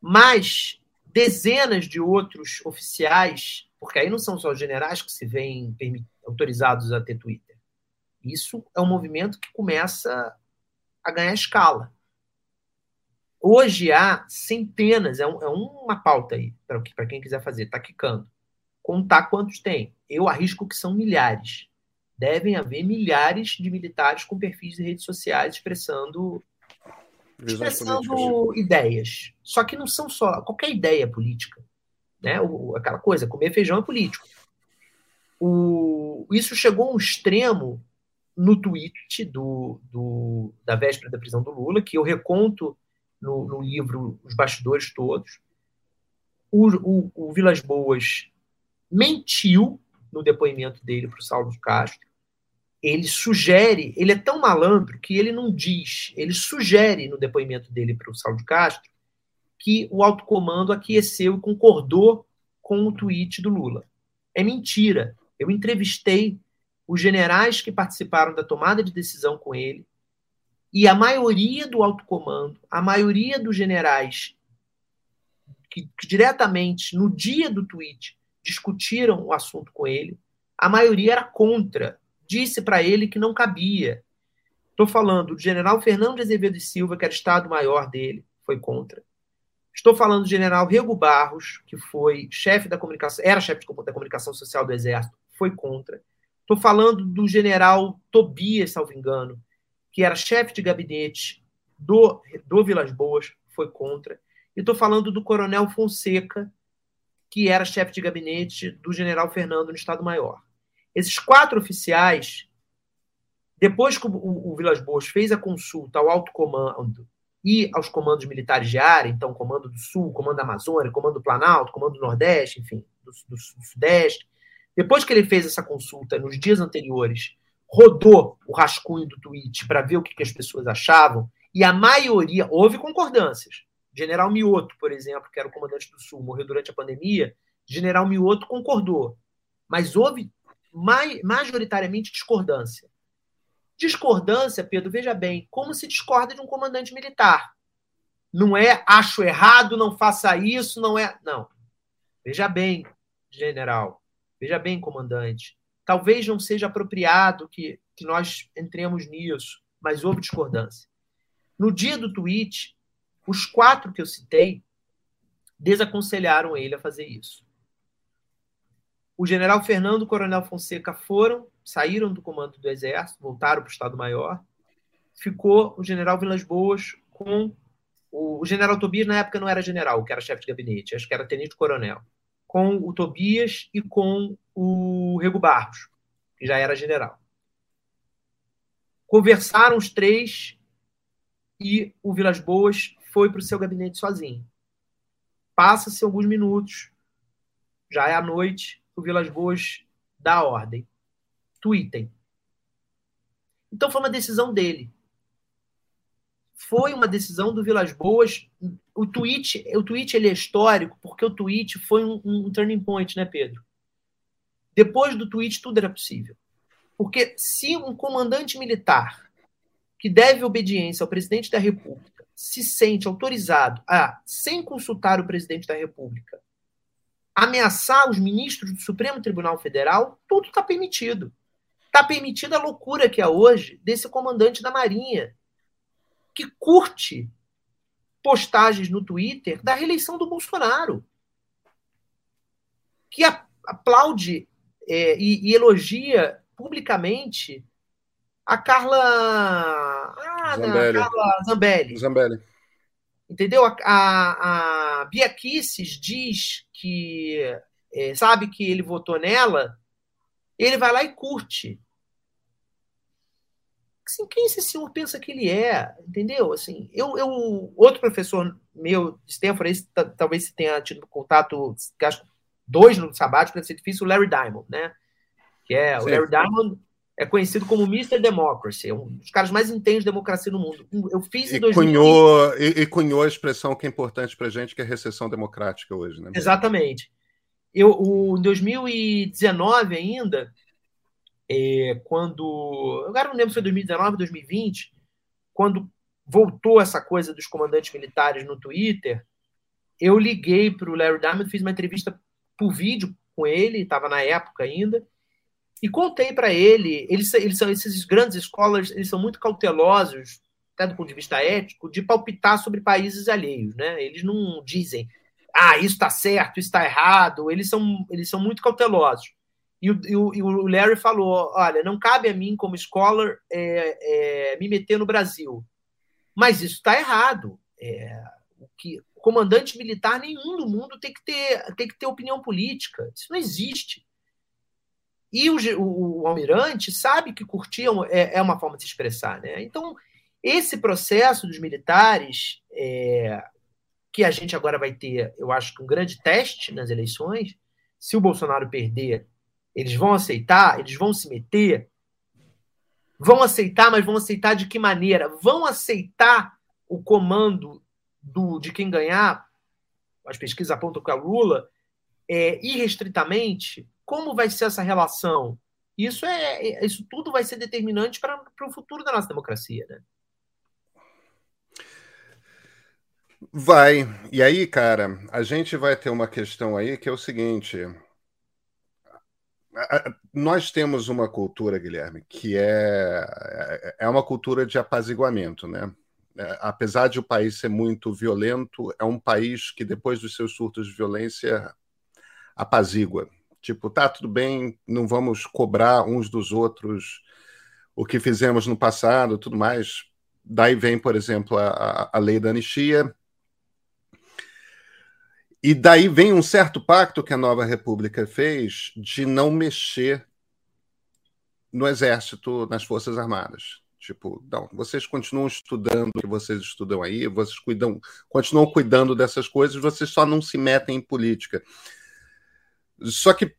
Mas 0.00 0.80
dezenas 1.06 1.86
de 1.86 2.00
outros 2.00 2.60
oficiais, 2.64 3.68
porque 3.78 3.98
aí 3.98 4.10
não 4.10 4.18
são 4.18 4.38
só 4.38 4.50
os 4.50 4.58
generais 4.58 5.00
que 5.00 5.12
se 5.12 5.24
veem 5.24 5.74
autorizados 6.26 6.92
a 6.92 7.00
ter 7.00 7.16
Twitter. 7.16 7.56
Isso 8.22 8.64
é 8.76 8.80
um 8.80 8.86
movimento 8.86 9.38
que 9.38 9.52
começa 9.52 10.34
a 11.02 11.10
ganhar 11.10 11.32
escala. 11.32 11.92
Hoje 13.40 13.92
há 13.92 14.26
centenas, 14.28 15.20
é, 15.20 15.26
um, 15.26 15.42
é 15.42 15.48
uma 15.48 16.02
pauta 16.02 16.34
aí, 16.34 16.52
para 16.66 17.06
quem 17.06 17.20
quiser 17.20 17.42
fazer, 17.42 17.64
está 17.64 17.78
quicando. 17.78 18.28
Contar 18.82 19.26
quantos 19.26 19.60
tem. 19.60 19.94
Eu 20.08 20.28
arrisco 20.28 20.66
que 20.66 20.74
são 20.74 20.92
milhares 20.92 21.68
devem 22.18 22.56
haver 22.56 22.82
milhares 22.82 23.50
de 23.50 23.70
militares 23.70 24.24
com 24.24 24.38
perfis 24.38 24.74
de 24.74 24.82
redes 24.82 25.04
sociais 25.04 25.54
expressando, 25.54 26.42
expressando 27.46 28.56
ideias. 28.56 29.32
Só 29.42 29.62
que 29.62 29.76
não 29.76 29.86
são 29.86 30.08
só 30.08 30.42
qualquer 30.42 30.70
ideia 30.70 31.06
política. 31.06 31.64
Né? 32.20 32.40
Aquela 32.74 32.98
coisa, 32.98 33.28
comer 33.28 33.52
feijão 33.52 33.78
é 33.78 33.82
político. 33.82 34.26
O, 35.38 36.26
isso 36.32 36.56
chegou 36.56 36.90
a 36.90 36.94
um 36.94 36.96
extremo 36.96 37.80
no 38.36 38.60
tweet 38.60 39.24
do, 39.24 39.80
do, 39.92 40.52
da 40.64 40.74
véspera 40.74 41.10
da 41.10 41.18
prisão 41.18 41.42
do 41.42 41.52
Lula, 41.52 41.80
que 41.80 41.96
eu 41.96 42.02
reconto 42.02 42.76
no, 43.20 43.46
no 43.46 43.60
livro 43.60 44.18
Os 44.24 44.34
Bastidores 44.34 44.92
Todos. 44.92 45.38
O, 46.50 46.66
o, 46.66 47.12
o 47.14 47.32
Vilas 47.32 47.60
Boas 47.60 48.28
mentiu 48.90 49.80
no 50.12 50.22
depoimento 50.22 50.84
dele 50.84 51.06
para 51.06 51.18
o 51.18 51.22
Saulo 51.22 51.52
Castro 51.60 52.07
ele 52.82 53.04
sugere, 53.04 53.92
ele 53.96 54.12
é 54.12 54.18
tão 54.18 54.40
malandro 54.40 54.98
que 55.00 55.16
ele 55.16 55.32
não 55.32 55.52
diz, 55.52 56.12
ele 56.16 56.32
sugere 56.32 57.08
no 57.08 57.18
depoimento 57.18 57.72
dele 57.72 57.94
para 57.94 58.10
o 58.10 58.14
Saulo 58.14 58.38
de 58.38 58.44
Castro 58.44 58.88
que 59.58 59.88
o 59.90 60.04
alto 60.04 60.24
comando 60.24 60.72
aqueceu 60.72 61.36
e 61.36 61.40
concordou 61.40 62.24
com 62.62 62.86
o 62.86 62.92
tweet 62.92 63.42
do 63.42 63.48
Lula. 63.48 63.84
É 64.32 64.44
mentira. 64.44 65.16
Eu 65.36 65.50
entrevistei 65.50 66.38
os 66.86 67.00
generais 67.00 67.60
que 67.60 67.72
participaram 67.72 68.34
da 68.34 68.44
tomada 68.44 68.82
de 68.84 68.92
decisão 68.92 69.36
com 69.36 69.54
ele 69.54 69.84
e 70.72 70.86
a 70.86 70.94
maioria 70.94 71.66
do 71.66 71.82
alto 71.82 72.04
comando, 72.04 72.60
a 72.70 72.80
maioria 72.80 73.38
dos 73.38 73.56
generais 73.56 74.36
que, 75.70 75.88
que 75.98 76.06
diretamente 76.06 76.96
no 76.96 77.10
dia 77.10 77.50
do 77.50 77.66
tweet 77.66 78.16
discutiram 78.42 79.24
o 79.24 79.32
assunto 79.32 79.72
com 79.72 79.86
ele, 79.86 80.18
a 80.56 80.68
maioria 80.68 81.12
era 81.12 81.24
contra 81.24 81.98
disse 82.28 82.60
para 82.62 82.82
ele 82.82 83.08
que 83.08 83.18
não 83.18 83.32
cabia. 83.32 84.04
Estou 84.70 84.86
falando 84.86 85.34
do 85.34 85.38
general 85.38 85.80
Fernando 85.80 86.16
de 86.16 86.22
Azevedo 86.22 86.56
e 86.56 86.60
Silva, 86.60 86.96
que 86.96 87.04
era 87.04 87.12
Estado-Maior 87.12 87.90
dele, 87.90 88.24
foi 88.44 88.60
contra. 88.60 89.02
Estou 89.74 89.94
falando 89.94 90.22
do 90.22 90.28
general 90.28 90.66
Rego 90.66 90.94
Barros, 90.94 91.62
que 91.66 91.76
foi 91.76 92.28
chefe 92.30 92.68
da 92.68 92.78
comunicação, 92.78 93.24
era 93.24 93.40
chefe 93.40 93.66
da 93.84 93.92
comunicação 93.92 94.34
social 94.34 94.66
do 94.66 94.72
Exército, 94.72 95.16
foi 95.34 95.50
contra. 95.50 96.02
Estou 96.42 96.56
falando 96.56 97.04
do 97.04 97.26
general 97.26 98.00
Tobias, 98.10 98.72
salvo 98.72 98.92
engano, 98.92 99.40
que 99.92 100.02
era 100.02 100.14
chefe 100.14 100.52
de 100.52 100.62
gabinete 100.62 101.44
do, 101.78 102.22
do 102.46 102.64
Vilas 102.64 102.92
Boas, 102.92 103.32
foi 103.48 103.70
contra. 103.70 104.20
E 104.56 104.60
estou 104.60 104.74
falando 104.74 105.12
do 105.12 105.22
coronel 105.22 105.68
Fonseca, 105.70 106.52
que 107.30 107.48
era 107.48 107.64
chefe 107.64 107.92
de 107.92 108.00
gabinete 108.00 108.70
do 108.70 108.92
general 108.92 109.30
Fernando 109.30 109.68
no 109.68 109.74
Estado-Maior. 109.74 110.42
Esses 110.98 111.16
quatro 111.16 111.60
oficiais, 111.60 112.48
depois 113.56 113.96
que 113.96 114.08
o, 114.08 114.10
o 114.12 114.56
Vilas 114.56 114.80
Boas 114.80 115.06
fez 115.06 115.30
a 115.30 115.36
consulta 115.36 116.00
ao 116.00 116.10
alto 116.10 116.32
comando 116.32 117.06
e 117.44 117.70
aos 117.72 117.88
comandos 117.88 118.26
militares 118.26 118.68
de 118.68 118.78
área, 118.78 119.08
então 119.08 119.32
Comando 119.32 119.68
do 119.68 119.78
Sul, 119.78 120.12
Comando 120.12 120.40
Amazônia, 120.40 120.90
Comando 120.90 121.14
do 121.14 121.22
Planalto, 121.22 121.70
Comando 121.70 121.92
do 121.92 122.00
Nordeste, 122.00 122.60
enfim, 122.60 122.84
do, 123.04 123.12
do, 123.12 123.36
do 123.36 123.64
Sudeste, 123.64 124.28
depois 124.76 125.04
que 125.04 125.12
ele 125.12 125.24
fez 125.24 125.46
essa 125.46 125.62
consulta 125.62 126.18
nos 126.18 126.36
dias 126.36 126.58
anteriores, 126.58 127.36
rodou 127.68 128.36
o 128.44 128.52
rascunho 128.52 129.06
do 129.06 129.20
tweet 129.20 129.68
para 129.68 129.82
ver 129.82 129.98
o 129.98 130.02
que, 130.02 130.16
que 130.16 130.22
as 130.24 130.32
pessoas 130.32 130.66
achavam, 130.66 131.30
e 131.54 131.62
a 131.62 131.72
maioria, 131.72 132.48
houve 132.50 132.76
concordâncias. 132.76 133.62
General 133.94 134.28
Mioto, 134.32 134.74
por 134.80 134.90
exemplo, 134.90 135.30
que 135.32 135.38
era 135.38 135.48
o 135.48 135.52
comandante 135.52 135.88
do 135.92 136.00
Sul, 136.02 136.24
morreu 136.24 136.44
durante 136.44 136.72
a 136.72 136.74
pandemia, 136.74 137.36
General 137.64 138.04
Mioto 138.04 138.48
concordou. 138.48 139.16
Mas 139.68 139.94
houve 139.94 140.32
majoritariamente 140.72 142.12
discordância. 142.12 142.88
Discordância, 143.76 144.64
Pedro, 144.64 144.90
veja 144.90 145.14
bem, 145.14 145.46
como 145.50 145.72
se 145.72 145.86
discorda 145.86 146.34
de 146.34 146.40
um 146.40 146.46
comandante 146.46 146.92
militar. 146.92 147.52
Não 148.32 148.56
é 148.56 148.84
acho 148.86 149.22
errado, 149.22 149.76
não 149.76 149.96
faça 149.96 150.36
isso, 150.36 150.80
não 150.80 150.98
é. 150.98 151.18
Não. 151.24 151.48
Veja 152.24 152.48
bem, 152.48 152.84
general. 153.30 154.02
Veja 154.40 154.58
bem, 154.58 154.80
comandante. 154.80 155.56
Talvez 155.84 156.26
não 156.26 156.38
seja 156.38 156.66
apropriado 156.66 157.48
que, 157.48 157.80
que 157.96 158.04
nós 158.04 158.50
entremos 158.56 159.08
nisso, 159.08 159.62
mas 159.80 160.04
houve 160.04 160.20
discordância. 160.20 160.88
No 161.58 161.72
dia 161.72 161.96
do 161.96 162.12
tweet, 162.12 162.76
os 163.26 163.46
quatro 163.46 163.92
que 163.92 164.02
eu 164.02 164.06
citei 164.06 164.62
desaconselharam 165.58 166.56
ele 166.56 166.74
a 166.74 166.78
fazer 166.78 167.06
isso. 167.06 167.44
O 169.18 169.26
general 169.26 169.64
Fernando 169.64 170.02
e 170.02 170.04
o 170.04 170.06
coronel 170.06 170.44
Fonseca 170.44 170.94
foram, 170.94 171.48
saíram 171.64 172.12
do 172.14 172.22
comando 172.22 172.56
do 172.56 172.68
Exército, 172.68 173.20
voltaram 173.20 173.62
para 173.62 173.68
o 173.68 173.72
Estado-Maior. 173.72 174.40
Ficou 175.12 175.74
o 175.76 175.82
general 175.82 176.20
Vilas 176.20 176.44
Boas 176.44 176.94
com. 177.10 177.52
O, 178.12 178.46
general 178.46 178.78
Tobias, 178.78 179.08
na 179.08 179.18
época, 179.18 179.40
não 179.40 179.48
era 179.48 179.60
general, 179.60 180.04
que 180.04 180.12
era 180.12 180.20
chefe 180.20 180.42
de 180.42 180.46
gabinete, 180.46 180.94
acho 180.94 181.08
que 181.08 181.12
era 181.12 181.26
tenente-coronel. 181.26 182.00
Com 182.46 182.76
o 182.76 182.94
Tobias 182.94 183.68
e 183.74 183.82
com 183.82 184.38
o 184.54 185.18
Rego 185.20 185.40
Barros, 185.40 185.90
que 186.38 186.46
já 186.46 186.56
era 186.56 186.76
general. 186.76 187.20
Conversaram 189.04 189.76
os 189.76 189.90
três 189.90 190.56
e 191.60 191.92
o 192.02 192.14
Vilas 192.14 192.38
Boas 192.38 192.94
foi 193.12 193.30
para 193.30 193.40
o 193.40 193.42
seu 193.42 193.58
gabinete 193.58 193.98
sozinho. 193.98 194.46
Passa-se 195.56 196.04
alguns 196.04 196.24
minutos, 196.24 196.92
já 197.90 198.08
é 198.08 198.14
a 198.14 198.22
noite, 198.22 198.80
o 198.98 199.02
Vilas 199.02 199.30
Boas 199.30 199.84
dá 200.18 200.42
ordem. 200.42 200.86
Tweetem. 201.60 202.10
Então 203.72 203.90
foi 203.90 204.00
uma 204.00 204.10
decisão 204.10 204.52
dele. 204.52 204.90
Foi 206.54 206.92
uma 206.92 207.06
decisão 207.06 207.54
do 207.54 207.62
Vilas 207.62 207.92
Boas. 207.92 208.48
O 208.92 209.06
tweet, 209.06 209.64
o 209.76 209.84
tweet 209.84 210.16
ele 210.16 210.28
é 210.28 210.32
histórico 210.32 210.98
porque 211.00 211.24
o 211.24 211.30
tweet 211.30 211.78
foi 211.78 212.04
um, 212.04 212.20
um 212.24 212.50
turning 212.50 212.80
point, 212.80 213.16
né, 213.16 213.24
Pedro? 213.24 213.64
Depois 214.74 215.16
do 215.16 215.30
tweet 215.30 215.62
tudo 215.62 215.78
era 215.78 215.88
possível. 215.88 216.36
Porque 216.96 217.34
se 217.36 217.76
um 217.76 217.94
comandante 217.94 218.58
militar 218.58 219.30
que 219.96 220.10
deve 220.10 220.44
obediência 220.44 221.04
ao 221.04 221.08
presidente 221.08 221.50
da 221.50 221.58
República 221.58 222.26
se 222.34 222.64
sente 222.64 223.06
autorizado 223.06 223.80
a, 223.86 224.20
sem 224.26 224.62
consultar 224.62 225.20
o 225.20 225.26
presidente 225.26 225.68
da 225.68 225.74
República, 225.74 226.40
ameaçar 227.38 228.10
os 228.10 228.18
ministros 228.18 228.72
do 228.72 228.80
Supremo 228.80 229.22
Tribunal 229.22 229.56
Federal, 229.58 230.20
tudo 230.26 230.48
está 230.48 230.60
permitido. 230.60 231.32
Está 231.86 232.02
permitida 232.02 232.56
a 232.56 232.62
loucura 232.62 233.08
que 233.08 233.22
é 233.22 233.28
hoje 233.28 233.80
desse 233.84 234.08
comandante 234.08 234.60
da 234.60 234.72
Marinha, 234.72 235.32
que 236.34 236.50
curte 236.58 237.30
postagens 238.22 238.88
no 238.88 239.04
Twitter 239.04 239.62
da 239.62 239.72
reeleição 239.74 240.18
do 240.18 240.28
Bolsonaro, 240.28 241.04
que 243.08 243.22
aplaude 243.64 244.48
é, 244.88 245.16
e, 245.16 245.48
e, 245.48 245.54
elogia 245.54 246.42
publicamente 246.56 247.64
a 248.44 248.58
Carla, 248.58 248.98
ah, 248.98 250.56
Zambelli. 250.56 250.98
Carla 250.98 251.42
Zambelli. 251.46 251.96
Zambelli. 251.98 252.42
Entendeu? 253.28 253.64
A, 253.64 253.76
a, 253.82 255.00
a 255.02 255.04
Bia 255.06 255.28
Kisses 255.28 255.90
diz 256.00 256.64
que 256.72 257.40
é, 257.92 258.14
sabe 258.14 258.48
que 258.48 258.70
ele 258.70 258.82
votou 258.82 259.18
nela, 259.18 259.76
ele 260.58 260.78
vai 260.78 260.92
lá 260.92 261.04
e 261.04 261.14
curte 261.14 261.80
assim, 264.08 264.26
quem 264.26 264.46
esse 264.46 264.62
senhor 264.62 264.90
pensa 264.90 265.20
que 265.20 265.30
ele 265.30 265.50
é? 265.50 265.94
Entendeu? 266.06 266.52
Assim, 266.52 266.88
eu, 266.92 267.16
eu 267.18 267.72
outro 267.76 268.00
professor 268.00 268.58
meu 268.74 269.18
de 269.24 269.32
Stanford, 269.32 269.70
esse, 269.70 269.88
talvez 270.16 270.46
você 270.46 270.52
tenha 270.54 270.80
tido 270.80 271.06
contato, 271.06 271.74
acho 272.02 272.24
dois 272.66 272.96
no 272.98 273.14
sabático, 273.14 273.56
deve 273.56 273.66
ser 273.66 273.74
difícil, 273.74 274.06
o 274.06 274.08
Larry 274.08 274.28
Diamond, 274.28 274.66
né? 274.68 274.92
Que 275.64 275.74
é, 275.74 276.00
Sim. 276.00 276.06
o 276.06 276.10
Larry 276.10 276.30
Diamond 276.30 276.80
é 277.18 277.26
conhecido 277.26 277.66
como 277.66 277.82
Mr. 277.82 278.20
Democracy, 278.20 278.88
é 278.88 278.94
um 278.94 279.08
dos 279.08 279.30
caras 279.32 279.50
mais 279.50 279.70
intensos 279.70 280.04
de 280.04 280.10
democracia 280.10 280.52
no 280.52 280.60
mundo. 280.60 280.86
Eu 281.10 281.20
fiz 281.20 281.52
em 281.52 281.58
2015... 281.58 281.74
Cunhou, 281.74 282.56
e, 282.56 282.82
e 282.82 282.86
cunhou 282.86 283.22
a 283.22 283.26
expressão 283.26 283.74
que 283.74 283.86
é 283.86 283.88
importante 283.88 284.36
para 284.36 284.48
gente, 284.48 284.72
que 284.72 284.80
é 284.80 284.84
recessão 284.84 285.28
democrática 285.28 285.96
hoje, 285.96 286.22
né? 286.22 286.30
Exatamente. 286.32 287.10
Eu, 287.74 287.90
o, 287.90 288.38
em 288.38 288.42
2019 288.42 289.96
ainda, 289.96 290.52
é, 291.50 292.00
quando. 292.04 293.04
Agora 293.08 293.28
não 293.28 293.34
lembro 293.34 293.50
se 293.50 293.54
foi 293.54 293.62
2019 293.62 294.10
ou 294.12 294.16
2020, 294.18 294.94
quando 295.52 295.90
voltou 296.24 296.80
essa 296.80 297.00
coisa 297.00 297.34
dos 297.34 297.48
comandantes 297.48 297.92
militares 297.92 298.46
no 298.46 298.58
Twitter, 298.58 299.26
eu 300.00 300.16
liguei 300.20 300.70
para 300.70 300.88
o 300.88 300.94
Larry 300.94 301.18
Diamond, 301.18 301.50
fiz 301.50 301.62
uma 301.62 301.72
entrevista 301.72 302.18
por 302.56 302.72
vídeo 302.72 303.12
com 303.34 303.44
ele, 303.44 303.78
estava 303.78 304.08
na 304.08 304.22
época 304.22 304.62
ainda, 304.62 305.04
e 305.82 305.88
contei 305.88 306.32
para 306.32 306.52
ele, 306.52 307.06
eles, 307.08 307.32
eles 307.34 307.58
são 307.58 307.70
esses 307.70 308.04
grandes 308.04 308.42
scholars, 308.44 308.90
eles 308.90 309.08
são 309.08 309.20
muito 309.20 309.38
cautelosos, 309.38 310.40
até 310.74 310.86
do 310.86 310.96
ponto 310.96 311.08
de 311.08 311.14
vista 311.14 311.42
ético, 311.42 311.90
de 311.90 312.02
palpitar 312.02 312.62
sobre 312.62 312.80
países 312.80 313.28
alheios, 313.28 313.74
né? 313.74 314.02
Eles 314.02 314.22
não 314.22 314.62
dizem, 314.64 315.08
ah, 315.54 315.76
isso 315.78 315.94
está 315.94 316.10
certo, 316.10 316.58
isso 316.58 316.68
está 316.68 316.84
errado, 316.84 317.50
eles 317.50 317.68
são, 317.68 318.06
eles 318.10 318.28
são 318.28 318.40
muito 318.40 318.62
cautelosos. 318.62 319.32
E 319.80 319.90
o, 319.90 320.34
e, 320.34 320.42
o, 320.42 320.66
Larry 320.66 320.96
falou: 320.96 321.52
olha, 321.54 321.82
não 321.84 321.98
cabe 321.98 322.28
a 322.28 322.34
mim, 322.34 322.56
como 322.56 322.76
scholar, 322.76 323.38
é, 323.50 324.54
é, 324.54 324.58
me 324.58 324.68
meter 324.68 324.98
no 324.98 325.06
Brasil. 325.06 325.64
Mas 326.34 326.62
isso 326.62 326.76
está 326.76 326.98
errado. 326.98 327.58
É, 327.80 328.22
o, 328.58 328.68
que, 328.76 329.00
comandante 329.16 329.78
militar 329.78 330.18
nenhum 330.18 330.56
do 330.56 330.68
mundo 330.68 330.98
tem 330.98 331.12
que, 331.12 331.24
ter, 331.24 331.74
tem 331.76 331.86
que 331.86 331.98
ter 331.98 332.06
opinião 332.06 332.42
política. 332.42 333.08
Isso 333.14 333.26
não 333.30 333.38
existe. 333.38 334.04
E 335.32 335.50
o, 335.50 335.56
o, 335.78 336.22
o 336.22 336.26
almirante 336.26 336.90
sabe 336.90 337.32
que 337.32 337.44
curtir 337.44 337.86
é, 338.10 338.36
é, 338.36 338.42
uma 338.42 338.58
forma 338.58 338.76
de 338.76 338.84
se 338.84 338.88
expressar. 338.88 339.40
Né? 339.40 339.62
Então, 339.62 339.94
esse 340.42 340.78
processo 340.78 341.46
dos 341.46 341.58
militares, 341.58 342.62
é, 342.72 343.42
que 344.12 344.24
a 344.24 344.30
gente 344.30 344.56
agora 344.56 344.78
vai 344.78 344.92
ter, 344.92 345.34
eu 345.38 345.52
acho 345.52 345.74
que 345.74 345.82
um 345.82 345.86
grande 345.86 346.20
teste 346.22 346.72
nas 346.72 346.90
eleições, 346.90 347.56
se 347.98 348.16
o 348.16 348.20
Bolsonaro 348.20 348.68
perder 348.70 349.26
eles 349.78 349.94
vão 349.94 350.12
aceitar? 350.12 350.80
Eles 350.80 350.96
vão 350.96 351.14
se 351.14 351.28
meter? 351.28 351.88
Vão 353.16 353.40
aceitar, 353.40 353.92
mas 353.92 354.04
vão 354.04 354.16
aceitar 354.16 354.54
de 354.54 354.66
que 354.66 354.76
maneira? 354.76 355.28
Vão 355.40 355.64
aceitar 355.64 356.58
o 356.88 357.00
comando 357.00 357.80
do, 358.20 358.58
de 358.58 358.72
quem 358.72 358.90
ganhar? 358.90 359.46
As 360.26 360.36
pesquisas 360.36 360.72
apontam 360.72 361.00
que 361.00 361.12
é 361.12 361.14
Lula, 361.14 361.68
é, 362.28 362.58
irrestritamente. 362.60 363.88
Como 364.08 364.34
vai 364.34 364.48
ser 364.48 364.64
essa 364.64 364.80
relação? 364.80 365.58
Isso 365.94 366.24
é, 366.24 366.82
isso 366.82 367.06
tudo 367.10 367.30
vai 367.30 367.44
ser 367.44 367.56
determinante 367.56 368.18
para 368.18 368.42
o 368.66 368.72
futuro 368.72 369.04
da 369.04 369.12
nossa 369.12 369.28
democracia, 369.28 369.84
né? 369.86 370.00
Vai. 373.52 374.08
E 374.32 374.42
aí, 374.42 374.66
cara, 374.66 375.18
a 375.30 375.42
gente 375.42 375.76
vai 375.76 375.94
ter 375.94 376.08
uma 376.08 376.26
questão 376.26 376.74
aí 376.74 376.96
que 376.96 377.06
é 377.06 377.12
o 377.12 377.18
seguinte: 377.18 377.76
nós 380.32 380.70
temos 380.70 381.10
uma 381.10 381.28
cultura, 381.28 381.78
Guilherme, 381.78 382.24
que 382.26 382.56
é, 382.56 383.26
é, 383.28 383.96
é 384.06 384.08
uma 384.08 384.22
cultura 384.22 384.64
de 384.64 384.78
apaziguamento, 384.78 385.68
né? 385.68 385.94
É, 386.38 386.58
apesar 386.62 387.08
de 387.08 387.18
o 387.18 387.22
país 387.22 387.60
ser 387.60 387.68
muito 387.68 388.10
violento, 388.14 388.90
é 388.98 389.04
um 389.04 389.20
país 389.20 389.70
que 389.70 389.84
depois 389.84 390.18
dos 390.18 390.34
seus 390.34 390.56
surtos 390.56 390.86
de 390.86 390.94
violência 390.94 391.70
apazigua. 392.56 393.28
Tipo, 393.60 393.90
tá 393.90 394.08
tudo 394.08 394.28
bem, 394.28 394.78
não 394.86 395.06
vamos 395.06 395.44
cobrar 395.46 396.04
uns 396.04 396.28
dos 396.28 396.52
outros 396.52 397.22
o 397.94 398.04
que 398.06 398.20
fizemos 398.20 398.66
no 398.66 398.76
passado, 398.76 399.38
tudo 399.38 399.56
mais. 399.56 400.04
Daí 400.44 400.74
vem, 400.74 400.98
por 400.98 401.16
exemplo, 401.16 401.58
a, 401.58 402.10
a 402.12 402.18
lei 402.18 402.38
da 402.38 402.50
anistia, 402.50 403.14
e 405.62 405.74
daí 405.74 406.08
vem 406.08 406.32
um 406.32 406.42
certo 406.42 406.80
pacto 406.80 407.22
que 407.22 407.34
a 407.34 407.36
nova 407.36 407.64
república 407.64 408.26
fez 408.26 408.92
de 408.96 409.26
não 409.26 409.50
mexer 409.50 410.24
no 411.72 411.86
exército, 411.86 412.66
nas 412.70 412.84
forças 412.84 413.18
armadas. 413.18 413.82
Tipo, 413.98 414.42
não, 414.50 414.68
vocês 414.72 415.04
continuam 415.04 415.48
estudando 415.48 416.10
o 416.14 416.20
que 416.20 416.26
vocês 416.26 416.60
estudam 416.60 417.02
aí, 417.02 417.26
vocês 417.26 417.58
cuidam, 417.58 418.00
continuam 418.28 418.70
cuidando 418.70 419.14
dessas 419.16 419.48
coisas, 419.48 419.82
vocês 419.82 420.10
só 420.10 420.24
não 420.24 420.40
se 420.40 420.56
metem 420.56 420.96
em 420.96 421.00
política. 421.00 421.60
Só 423.02 423.32
que 423.32 423.54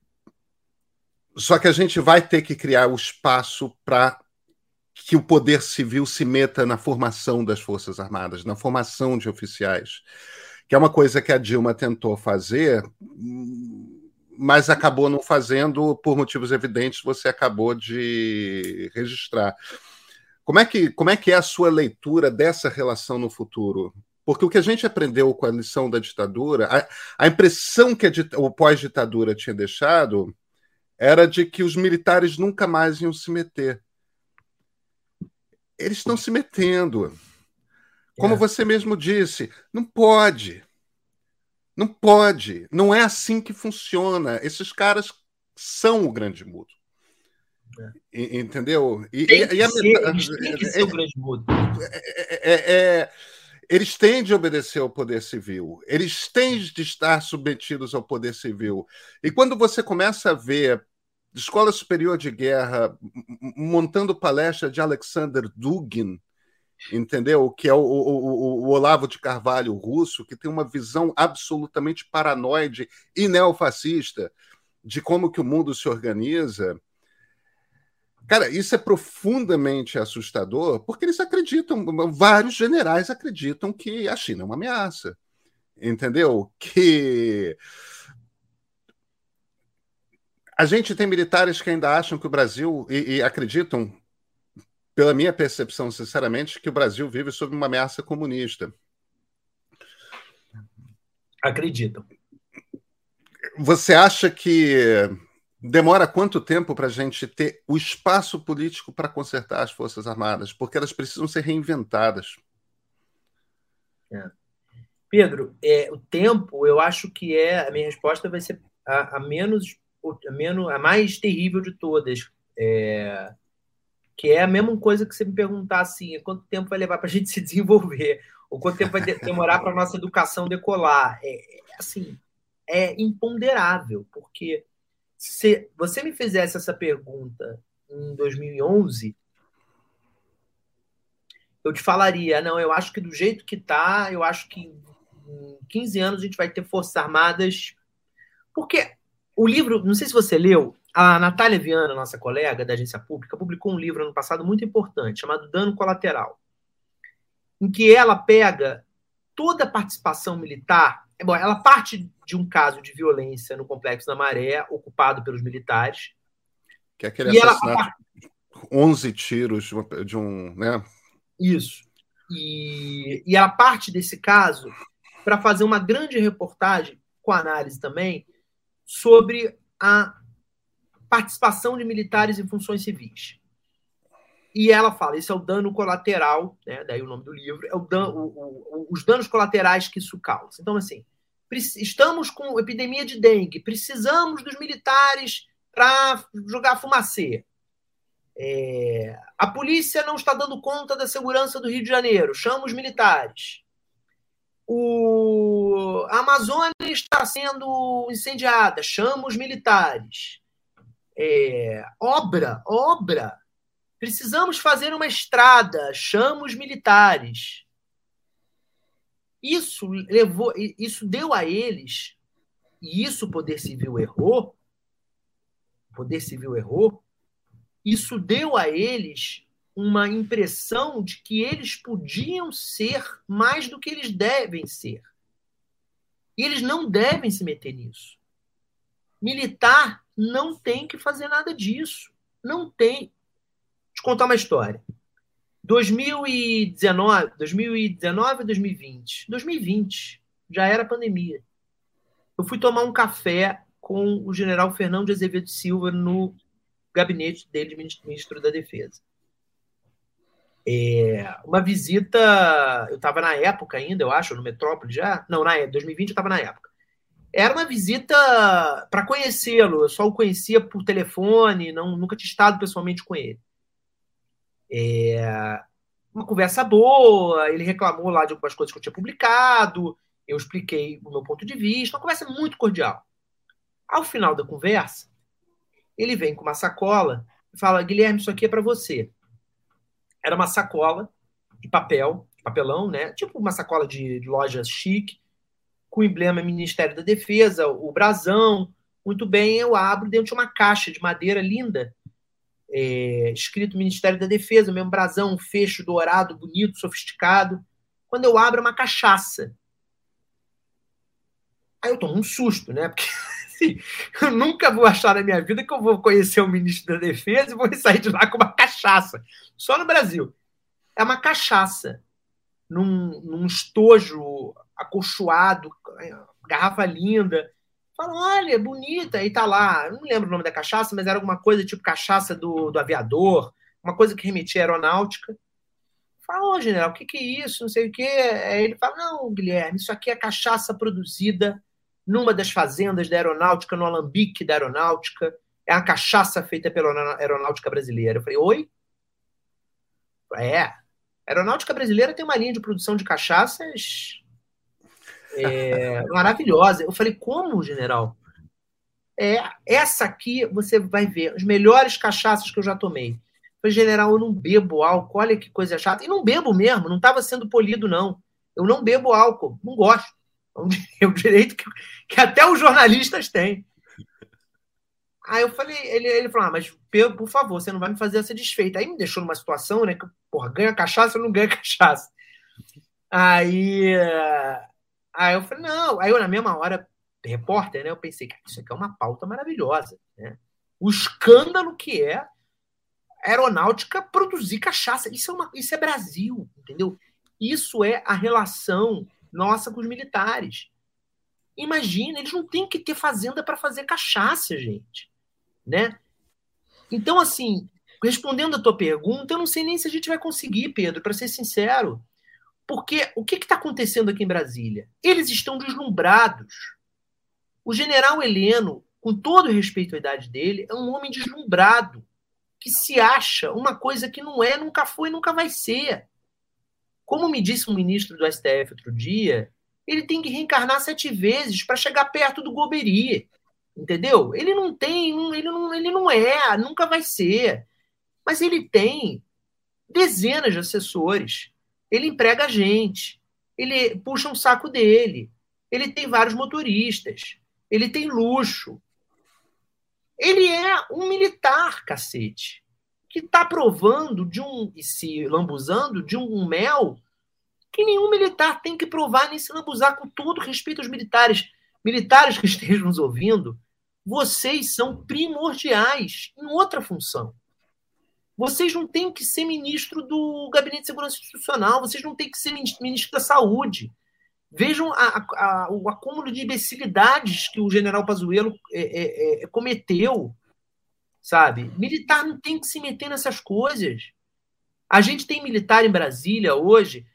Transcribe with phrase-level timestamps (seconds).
[1.37, 4.19] só que a gente vai ter que criar o espaço para
[4.93, 10.01] que o poder civil se meta na formação das Forças Armadas, na formação de oficiais
[10.69, 12.83] que é uma coisa que a Dilma tentou fazer,
[14.37, 19.55] mas acabou não fazendo por motivos evidentes, você acabou de registrar.
[20.45, 23.91] Como é que, como é, que é a sua leitura dessa relação no futuro?
[24.29, 28.05] Porque o que a gente aprendeu com a lição da ditadura, a, a impressão que
[28.05, 30.31] a, o pós-ditadura tinha deixado
[30.99, 33.83] era de que os militares nunca mais iam se meter.
[35.79, 37.11] Eles estão se metendo.
[38.19, 38.37] Como é.
[38.37, 40.63] você mesmo disse, não pode.
[41.75, 42.67] Não pode.
[42.71, 44.39] Não é assim que funciona.
[44.43, 45.11] Esses caras
[45.55, 46.69] são o grande mudo.
[48.13, 48.37] É.
[48.37, 49.03] Entendeu?
[49.11, 51.45] E, tem e, e a, ser, eles têm que ser é, o grande mudo.
[51.51, 53.11] É, é, é,
[53.69, 58.85] eles têm de obedecer ao poder civil, eles têm de estar submetidos ao poder civil.
[59.23, 60.85] E quando você começa a ver
[61.33, 62.97] Escola Superior de Guerra
[63.55, 66.19] montando palestra de Alexander Dugin,
[66.91, 67.51] entendeu?
[67.51, 72.89] Que é o, o, o, Olavo de Carvalho russo, que tem uma visão absolutamente paranoide
[73.15, 74.31] e neofascista
[74.83, 76.79] de como que o mundo se organiza.
[78.29, 84.45] Cara, isso é profundamente assustador, porque eles acreditam, vários generais acreditam que a China é
[84.45, 85.17] uma ameaça,
[85.81, 86.53] entendeu?
[86.59, 87.57] Que
[90.55, 93.91] a gente tem militares que ainda acham que o Brasil e, e acreditam
[94.93, 98.71] pela minha percepção, sinceramente, que o Brasil vive sob uma ameaça comunista.
[101.41, 102.05] Acreditam.
[103.57, 105.09] Você acha que
[105.61, 110.53] demora quanto tempo para a gente ter o espaço político para consertar as Forças Armadas?
[110.53, 112.37] Porque elas precisam ser reinventadas.
[114.11, 114.31] É.
[115.09, 119.19] Pedro, é, o tempo, eu acho que é a minha resposta vai ser a, a
[119.19, 119.77] menos,
[120.27, 123.33] a menos, a mais terrível de todas, é,
[124.15, 127.07] que é a mesma coisa que você me perguntar assim, quanto tempo vai levar para
[127.07, 131.19] a gente se desenvolver, ou quanto tempo vai demorar para a nossa educação decolar.
[131.23, 132.17] É, é, assim,
[132.67, 134.63] é imponderável, porque
[135.19, 139.13] se você me fizesse essa pergunta em 2011,
[141.61, 145.59] eu te falaria, não, eu acho que do jeito que está, eu acho que em
[145.67, 147.75] 15 anos a gente vai ter Forças Armadas.
[148.53, 148.95] Porque
[149.35, 153.35] o livro, não sei se você leu, a Natália Viana, nossa colega da agência pública,
[153.35, 156.39] publicou um livro ano passado muito importante, chamado Dano Colateral,
[157.59, 158.85] em que ela pega
[159.35, 161.08] toda a participação militar.
[161.23, 166.11] Bom, ela parte de um caso de violência no Complexo da Maré, ocupado pelos militares.
[166.97, 167.93] Que é aquele assassinato, ela,
[168.71, 169.71] 11 tiros
[170.05, 170.53] de um.
[170.55, 170.83] Né?
[171.39, 171.83] Isso.
[172.31, 174.69] E, e ela parte desse caso
[175.23, 178.25] para fazer uma grande reportagem, com análise também,
[178.85, 180.13] sobre a
[181.09, 183.38] participação de militares em funções civis.
[184.53, 186.83] E ela fala, isso é o dano colateral, né?
[186.83, 190.57] daí o nome do livro, é o, o, o, os danos colaterais que isso causa.
[190.61, 191.05] Então, assim,
[191.51, 197.45] estamos com epidemia de dengue, precisamos dos militares para jogar fumacê.
[198.37, 202.73] É, a polícia não está dando conta da segurança do Rio de Janeiro, chama os
[202.73, 203.63] militares
[204.71, 210.39] o, a Amazônia está sendo incendiada, chama os militares.
[211.17, 213.35] É, obra, obra.
[213.99, 217.65] Precisamos fazer uma estrada, chama os militares.
[219.43, 222.15] Isso levou, isso deu a eles,
[222.81, 224.57] e isso o Poder Civil errou,
[225.91, 227.03] o Poder Civil errou,
[227.83, 229.45] isso deu a eles
[229.75, 235.01] uma impressão de que eles podiam ser mais do que eles devem ser.
[236.37, 238.17] E eles não devem se meter nisso.
[239.21, 242.11] Militar não tem que fazer nada disso.
[242.43, 243.13] Não tem.
[243.99, 244.81] Eu contar uma história.
[245.63, 249.25] 2019, 2019 2020.
[249.29, 251.41] 2020, já era pandemia.
[252.37, 256.33] Eu fui tomar um café com o general Fernando de Azevedo Silva no
[256.93, 259.01] gabinete dele de ministro da Defesa.
[260.67, 265.25] É, uma visita, eu estava na época ainda, eu acho, no Metrópole já.
[265.29, 266.69] Não, na 2020 eu estava na época.
[267.33, 268.15] Era uma visita
[268.89, 273.39] para conhecê-lo, eu só o conhecia por telefone, não, nunca tinha estado pessoalmente com ele.
[274.71, 275.61] É,
[276.13, 279.97] uma conversa boa, ele reclamou lá de algumas coisas que eu tinha publicado,
[280.27, 283.03] eu expliquei o meu ponto de vista, uma conversa muito cordial.
[283.87, 285.09] Ao final da conversa,
[285.97, 289.11] ele vem com uma sacola e fala: Guilherme, isso aqui é para você
[290.23, 291.09] era uma sacola
[291.59, 293.11] de papel, papelão, né?
[293.13, 295.19] Tipo uma sacola de, de loja chique,
[295.89, 298.73] com o emblema Ministério da Defesa, o brasão.
[299.05, 301.95] Muito bem, eu abro dentro de uma caixa de madeira linda,
[302.71, 307.63] é, escrito Ministério da Defesa, mesmo brasão, fecho dourado, bonito, sofisticado.
[308.07, 309.55] Quando eu abro, é uma cachaça.
[311.81, 312.89] Aí eu tomo um susto, né?
[312.89, 313.03] Porque
[313.47, 313.79] assim,
[314.21, 317.51] eu nunca vou achar na minha vida que eu vou conhecer o ministro da Defesa
[317.51, 319.23] e vou sair de lá com uma cachaça.
[319.57, 320.33] Só no Brasil.
[320.95, 322.03] É uma cachaça.
[322.69, 325.71] Num, num estojo acolchoado,
[326.47, 327.51] garrafa linda.
[327.99, 329.17] Fala, olha, bonita.
[329.17, 332.33] Aí tá lá, não lembro o nome da cachaça, mas era alguma coisa tipo cachaça
[332.33, 335.37] do, do aviador, uma coisa que remetia à aeronáutica.
[336.25, 337.61] Fala, ô, general, o que, que é isso?
[337.61, 338.03] Não sei o quê.
[338.03, 341.61] Aí ele fala, não, Guilherme, isso aqui é cachaça produzida
[342.07, 345.35] numa das fazendas da aeronáutica, no alambique da aeronáutica.
[345.67, 348.19] É uma cachaça feita pela aeronáutica brasileira.
[348.19, 348.69] Eu falei, oi?
[350.37, 350.61] É.
[350.61, 350.77] A
[351.27, 354.23] aeronáutica brasileira tem uma linha de produção de cachaças
[355.45, 356.83] é, maravilhosa.
[356.83, 358.15] Eu falei, como, general?
[359.19, 363.11] É, essa aqui você vai ver, as melhores cachaças que eu já tomei.
[363.11, 363.17] Eu
[363.61, 366.03] falei, general, eu não bebo álcool, olha que coisa chata.
[366.03, 368.21] E não bebo mesmo, não estava sendo polido, não.
[368.55, 370.07] Eu não bebo álcool, não gosto.
[371.01, 371.63] É um direito que,
[372.09, 373.65] que até os jornalistas têm.
[375.25, 376.75] Aí eu falei, ele, ele falou, ah, mas
[377.15, 378.79] por favor, você não vai me fazer essa desfeita.
[378.79, 382.09] Aí me deixou numa situação, né, que, porra, ganha cachaça ou não ganha cachaça.
[383.11, 383.95] Aí,
[385.13, 385.99] aí eu falei, não.
[385.99, 386.87] Aí eu, na mesma hora,
[387.23, 390.37] repórter, né, eu pensei, que isso aqui é uma pauta maravilhosa, né?
[390.79, 392.25] O escândalo que é
[393.23, 395.13] aeronáutica produzir cachaça.
[395.13, 396.97] Isso é, uma, isso é Brasil, entendeu?
[397.39, 400.69] Isso é a relação nossa com os militares.
[401.57, 405.11] Imagina, eles não têm que ter fazenda para fazer cachaça, gente.
[405.65, 405.99] Né?
[406.89, 407.69] Então, assim,
[408.03, 411.13] respondendo a tua pergunta, eu não sei nem se a gente vai conseguir, Pedro, para
[411.13, 412.01] ser sincero.
[412.69, 414.87] Porque o que está acontecendo aqui em Brasília?
[415.01, 416.53] Eles estão deslumbrados.
[417.65, 422.05] O general Heleno, com todo respeito à idade dele, é um homem deslumbrado,
[422.59, 426.07] que se acha uma coisa que não é, nunca foi, nunca vai ser.
[427.07, 429.51] Como me disse um ministro do STF outro dia,
[429.87, 433.27] ele tem que reencarnar sete vezes para chegar perto do Goberi.
[433.75, 434.35] Entendeu?
[434.35, 437.65] Ele não tem, ele não, ele não é, nunca vai ser.
[438.23, 439.23] Mas ele tem
[439.89, 441.51] dezenas de assessores.
[441.91, 443.21] Ele emprega gente.
[443.57, 445.31] Ele puxa um saco dele.
[445.71, 447.37] Ele tem vários motoristas.
[447.69, 448.81] Ele tem luxo.
[450.17, 452.63] Ele é um militar, cacete,
[453.09, 456.99] que está provando de um e se lambuzando de um mel
[457.71, 461.49] que nenhum militar tem que provar nem se lambuzar com todo respeito aos militares.
[461.85, 463.57] Militares que estejam nos ouvindo,
[464.05, 467.33] vocês são primordiais em outra função.
[468.39, 472.37] Vocês não têm que ser ministro do Gabinete de Segurança Institucional, vocês não têm que
[472.37, 473.91] ser ministro da Saúde.
[474.49, 480.33] Vejam a, a, o acúmulo de imbecilidades que o general Pazuello é, é, é, cometeu,
[481.21, 481.69] sabe?
[481.77, 484.03] Militar não tem que se meter nessas coisas.
[484.89, 487.05] A gente tem militar em Brasília hoje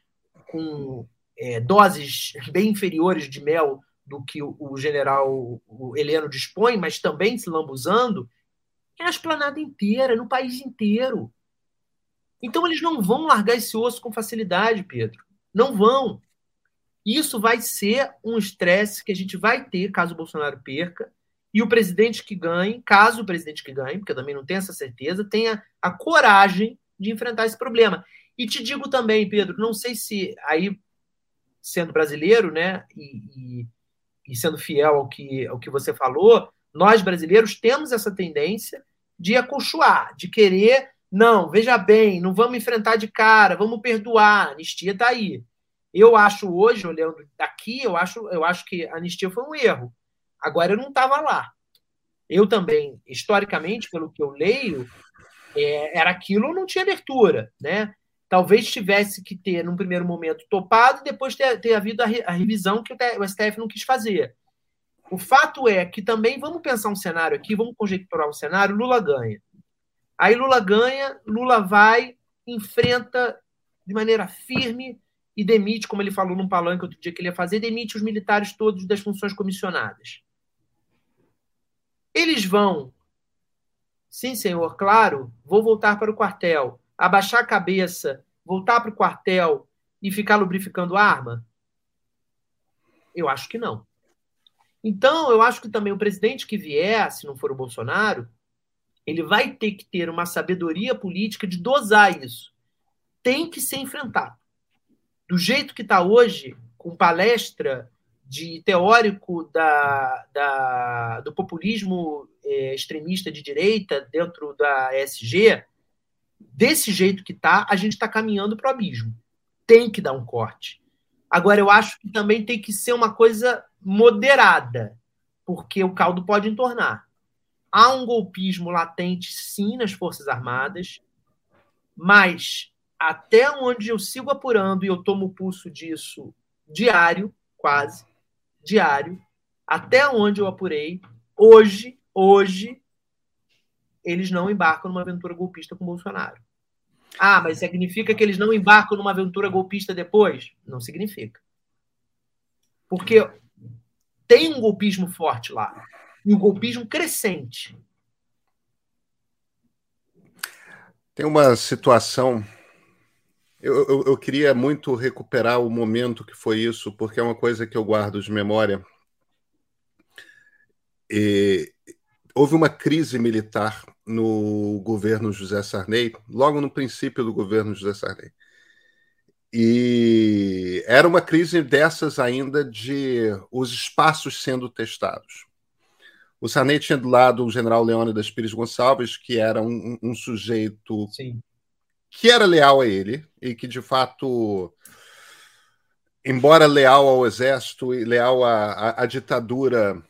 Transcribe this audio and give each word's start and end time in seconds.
com 0.51 1.07
é, 1.39 1.59
doses 1.59 2.33
bem 2.51 2.69
inferiores 2.69 3.27
de 3.27 3.41
mel 3.41 3.79
do 4.05 4.23
que 4.23 4.43
o, 4.43 4.55
o 4.59 4.77
general 4.77 5.59
Heleno 5.95 6.29
dispõe, 6.29 6.77
mas 6.77 6.99
também 6.99 7.35
se 7.35 7.49
lambuzando, 7.49 8.29
é 8.99 9.03
a 9.03 9.09
esplanada 9.09 9.59
inteira, 9.59 10.15
no 10.15 10.27
país 10.27 10.61
inteiro. 10.61 11.31
Então 12.41 12.65
eles 12.65 12.81
não 12.81 13.01
vão 13.01 13.25
largar 13.25 13.55
esse 13.55 13.75
osso 13.75 14.01
com 14.01 14.11
facilidade, 14.11 14.83
Pedro. 14.83 15.23
Não 15.53 15.75
vão. 15.75 16.21
Isso 17.05 17.39
vai 17.39 17.61
ser 17.61 18.11
um 18.23 18.37
estresse 18.37 19.03
que 19.03 19.11
a 19.11 19.15
gente 19.15 19.37
vai 19.37 19.69
ter 19.69 19.91
caso 19.91 20.13
o 20.13 20.17
Bolsonaro 20.17 20.59
perca. 20.63 21.11
E 21.53 21.61
o 21.61 21.69
presidente 21.69 22.23
que 22.23 22.35
ganhe, 22.35 22.81
caso 22.85 23.21
o 23.21 23.25
presidente 23.25 23.63
que 23.63 23.71
ganhe, 23.71 23.97
porque 23.97 24.11
eu 24.11 24.15
também 24.15 24.35
não 24.35 24.45
tenho 24.45 24.57
essa 24.57 24.73
certeza, 24.73 25.23
tenha 25.23 25.63
a 25.81 25.89
coragem 25.89 26.77
de 26.99 27.11
enfrentar 27.11 27.45
esse 27.45 27.57
problema. 27.57 28.03
E 28.37 28.45
te 28.45 28.61
digo 28.61 28.89
também, 28.89 29.29
Pedro, 29.29 29.57
não 29.57 29.73
sei 29.73 29.95
se 29.95 30.35
aí, 30.43 30.77
sendo 31.61 31.93
brasileiro, 31.93 32.51
né, 32.51 32.85
e, 32.93 33.61
e, 33.61 33.67
e 34.27 34.35
sendo 34.35 34.57
fiel 34.57 34.95
ao 34.95 35.07
que, 35.07 35.47
ao 35.47 35.57
que 35.57 35.69
você 35.69 35.93
falou, 35.93 36.51
nós 36.75 37.01
brasileiros 37.01 37.57
temos 37.57 37.93
essa 37.93 38.13
tendência 38.13 38.83
de 39.17 39.37
acolchoar, 39.37 40.13
de 40.17 40.27
querer, 40.27 40.89
não, 41.09 41.49
veja 41.49 41.77
bem, 41.77 42.19
não 42.19 42.33
vamos 42.33 42.57
enfrentar 42.57 42.97
de 42.97 43.07
cara, 43.07 43.55
vamos 43.55 43.79
perdoar, 43.79 44.49
a 44.49 44.51
anistia 44.51 44.91
está 44.91 45.07
aí. 45.07 45.41
Eu 45.93 46.17
acho 46.17 46.53
hoje, 46.53 46.85
olhando 46.85 47.15
daqui, 47.37 47.81
eu 47.81 47.95
acho, 47.95 48.27
eu 48.27 48.43
acho 48.43 48.65
que 48.65 48.85
a 48.87 48.97
anistia 48.97 49.31
foi 49.31 49.45
um 49.45 49.55
erro. 49.55 49.93
Agora 50.41 50.73
eu 50.73 50.77
não 50.77 50.89
estava 50.89 51.21
lá. 51.21 51.49
Eu 52.29 52.45
também, 52.45 53.01
historicamente, 53.07 53.89
pelo 53.89 54.11
que 54.11 54.21
eu 54.21 54.31
leio, 54.31 54.85
é, 55.55 55.97
era 55.97 56.09
aquilo, 56.09 56.53
não 56.53 56.65
tinha 56.65 56.83
abertura, 56.83 57.53
né? 57.61 57.93
Talvez 58.27 58.69
tivesse 58.69 59.23
que 59.23 59.37
ter, 59.37 59.63
num 59.63 59.77
primeiro 59.77 60.03
momento, 60.03 60.43
topado 60.49 60.99
e 60.99 61.03
depois 61.05 61.35
ter, 61.35 61.61
ter 61.61 61.73
havido 61.73 62.03
a, 62.03 62.05
re, 62.05 62.21
a 62.25 62.31
revisão 62.31 62.83
que 62.83 62.91
o 62.91 63.27
STF 63.27 63.57
não 63.57 63.67
quis 63.67 63.83
fazer. 63.83 64.35
O 65.11 65.17
fato 65.17 65.67
é 65.67 65.85
que 65.85 66.01
também, 66.01 66.39
vamos 66.39 66.61
pensar 66.61 66.89
um 66.89 66.95
cenário 66.95 67.37
aqui, 67.37 67.55
vamos 67.55 67.75
conjecturar 67.77 68.27
um 68.27 68.33
cenário, 68.33 68.75
Lula 68.75 68.99
ganha. 68.99 69.41
Aí 70.17 70.35
Lula 70.35 70.59
ganha, 70.59 71.19
Lula 71.25 71.59
vai, 71.61 72.17
enfrenta 72.47 73.39
de 73.85 73.93
maneira 73.93 74.27
firme 74.27 74.99
e 75.37 75.43
demite, 75.43 75.87
como 75.87 76.01
ele 76.01 76.11
falou 76.11 76.35
num 76.35 76.47
palanque 76.47 76.83
outro 76.83 76.99
dia 76.99 77.13
que 77.13 77.21
ele 77.21 77.29
ia 77.29 77.35
fazer, 77.35 77.59
demite 77.59 77.97
os 77.97 78.01
militares 78.01 78.53
todos 78.53 78.87
das 78.87 79.01
funções 79.01 79.33
comissionadas. 79.33 80.21
Eles 82.13 82.45
vão, 82.45 82.93
sim, 84.09 84.35
senhor, 84.35 84.77
claro, 84.77 85.33
vou 85.43 85.61
voltar 85.61 85.99
para 85.99 86.09
o 86.09 86.15
quartel, 86.15 86.79
abaixar 86.97 87.41
a 87.41 87.45
cabeça, 87.45 88.23
voltar 88.45 88.79
para 88.79 88.89
o 88.89 88.95
quartel 88.95 89.67
e 90.01 90.09
ficar 90.11 90.37
lubrificando 90.37 90.95
a 90.95 91.03
arma? 91.03 91.45
Eu 93.13 93.27
acho 93.27 93.49
que 93.49 93.57
não. 93.57 93.85
Então, 94.87 95.31
eu 95.31 95.41
acho 95.41 95.59
que 95.59 95.67
também 95.67 95.91
o 95.91 95.97
presidente 95.97 96.45
que 96.45 96.59
vier, 96.59 97.11
se 97.11 97.25
não 97.25 97.35
for 97.35 97.51
o 97.51 97.55
Bolsonaro, 97.55 98.29
ele 99.03 99.23
vai 99.23 99.51
ter 99.51 99.71
que 99.71 99.83
ter 99.83 100.11
uma 100.11 100.27
sabedoria 100.27 100.93
política 100.93 101.47
de 101.47 101.57
dosar 101.57 102.23
isso. 102.23 102.53
Tem 103.23 103.49
que 103.49 103.59
ser 103.59 103.77
enfrentado. 103.77 104.35
Do 105.27 105.39
jeito 105.39 105.73
que 105.73 105.81
está 105.81 106.03
hoje, 106.03 106.55
com 106.77 106.95
palestra 106.95 107.91
de 108.23 108.61
teórico 108.63 109.49
da, 109.51 110.27
da 110.31 111.21
do 111.21 111.33
populismo 111.33 112.29
é, 112.43 112.75
extremista 112.75 113.31
de 113.31 113.41
direita 113.41 114.07
dentro 114.11 114.53
da 114.55 114.91
ESG, 114.99 115.63
desse 116.39 116.91
jeito 116.91 117.23
que 117.23 117.33
está, 117.33 117.65
a 117.67 117.75
gente 117.75 117.93
está 117.93 118.07
caminhando 118.07 118.55
para 118.55 118.69
o 118.69 118.73
abismo. 118.75 119.11
Tem 119.65 119.89
que 119.89 119.99
dar 119.99 120.13
um 120.13 120.23
corte. 120.23 120.79
Agora, 121.27 121.59
eu 121.59 121.71
acho 121.71 121.99
que 121.99 122.07
também 122.11 122.45
tem 122.45 122.61
que 122.61 122.71
ser 122.71 122.93
uma 122.93 123.11
coisa 123.11 123.63
moderada, 123.85 124.97
porque 125.45 125.83
o 125.83 125.93
caldo 125.93 126.25
pode 126.25 126.49
entornar. 126.49 127.07
Há 127.71 127.93
um 127.93 128.03
golpismo 128.03 128.71
latente, 128.71 129.31
sim, 129.31 129.77
nas 129.77 129.91
Forças 129.91 130.27
Armadas, 130.27 130.99
mas 131.95 132.71
até 132.97 133.51
onde 133.51 133.89
eu 133.89 133.99
sigo 133.99 134.31
apurando, 134.31 134.83
e 134.83 134.87
eu 134.87 135.03
tomo 135.03 135.29
pulso 135.29 135.69
disso 135.69 136.33
diário, 136.67 137.31
quase, 137.55 138.05
diário, 138.63 139.21
até 139.67 140.09
onde 140.09 140.41
eu 140.41 140.47
apurei, 140.47 140.99
hoje, 141.37 141.99
hoje, 142.11 142.81
eles 144.03 144.31
não 144.31 144.49
embarcam 144.49 144.89
numa 144.89 145.01
aventura 145.01 145.35
golpista 145.35 145.75
com 145.75 145.85
Bolsonaro. 145.85 146.41
Ah, 147.19 147.39
mas 147.39 147.59
significa 147.59 148.15
que 148.15 148.23
eles 148.23 148.37
não 148.37 148.51
embarcam 148.51 148.97
numa 148.97 149.11
aventura 149.11 149.47
golpista 149.47 149.93
depois? 149.93 150.53
Não 150.65 150.79
significa. 150.81 151.39
Porque 152.89 153.29
tem 154.27 154.53
um 154.53 154.61
golpismo 154.61 155.07
forte 155.07 155.51
lá. 155.51 155.85
E 156.25 156.33
um 156.33 156.39
golpismo 156.39 156.85
crescente. 156.87 157.77
Tem 161.13 161.25
uma 161.25 161.55
situação. 161.55 162.43
Eu, 163.61 163.87
eu, 163.87 164.03
eu, 164.07 164.17
queria 164.17 164.53
muito 164.53 164.93
recuperar 164.95 165.61
o 165.61 165.69
momento 165.69 166.25
que 166.25 166.35
foi 166.35 166.59
isso, 166.59 166.91
porque 166.91 167.19
é 167.19 167.23
uma 167.23 167.35
coisa 167.35 167.65
que 167.65 167.77
eu 167.77 167.85
guardo 167.85 168.21
de 168.21 168.31
memória. 168.31 168.85
E 171.09 171.71
houve 172.35 172.53
uma 172.53 172.69
crise 172.69 173.17
militar 173.17 173.83
no 174.05 174.81
governo 174.83 175.31
José 175.31 175.63
Sarney, 175.63 176.13
logo 176.29 176.59
no 176.59 176.69
princípio 176.69 177.23
do 177.23 177.33
governo 177.33 177.73
José 177.73 177.93
Sarney. 177.93 178.31
E 179.57 180.83
era 180.85 181.07
uma 181.07 181.21
crise 181.21 181.61
dessas 181.61 182.19
ainda 182.19 182.61
de 182.61 183.29
os 183.49 183.71
espaços 183.71 184.43
sendo 184.43 184.69
testados. 184.69 185.45
O 186.41 186.49
Sarney 186.49 186.77
tinha 186.77 186.97
do 186.97 187.07
lado 187.07 187.45
o 187.45 187.49
general 187.49 187.81
Leônidas 187.81 188.29
Pires 188.29 188.53
Gonçalves, 188.53 189.15
que 189.15 189.39
era 189.39 189.61
um, 189.61 189.97
um 190.03 190.13
sujeito 190.13 191.07
Sim. 191.09 191.41
que 192.09 192.29
era 192.29 192.45
leal 192.45 192.81
a 192.81 192.85
ele 192.85 193.25
e 193.41 193.55
que, 193.55 193.65
de 193.65 193.81
fato, 193.81 194.73
embora 196.25 196.65
leal 196.65 197.07
ao 197.07 197.25
exército 197.25 197.93
e 197.93 198.03
leal 198.03 198.43
à, 198.43 198.73
à, 198.73 199.03
à 199.03 199.05
ditadura 199.05 200.03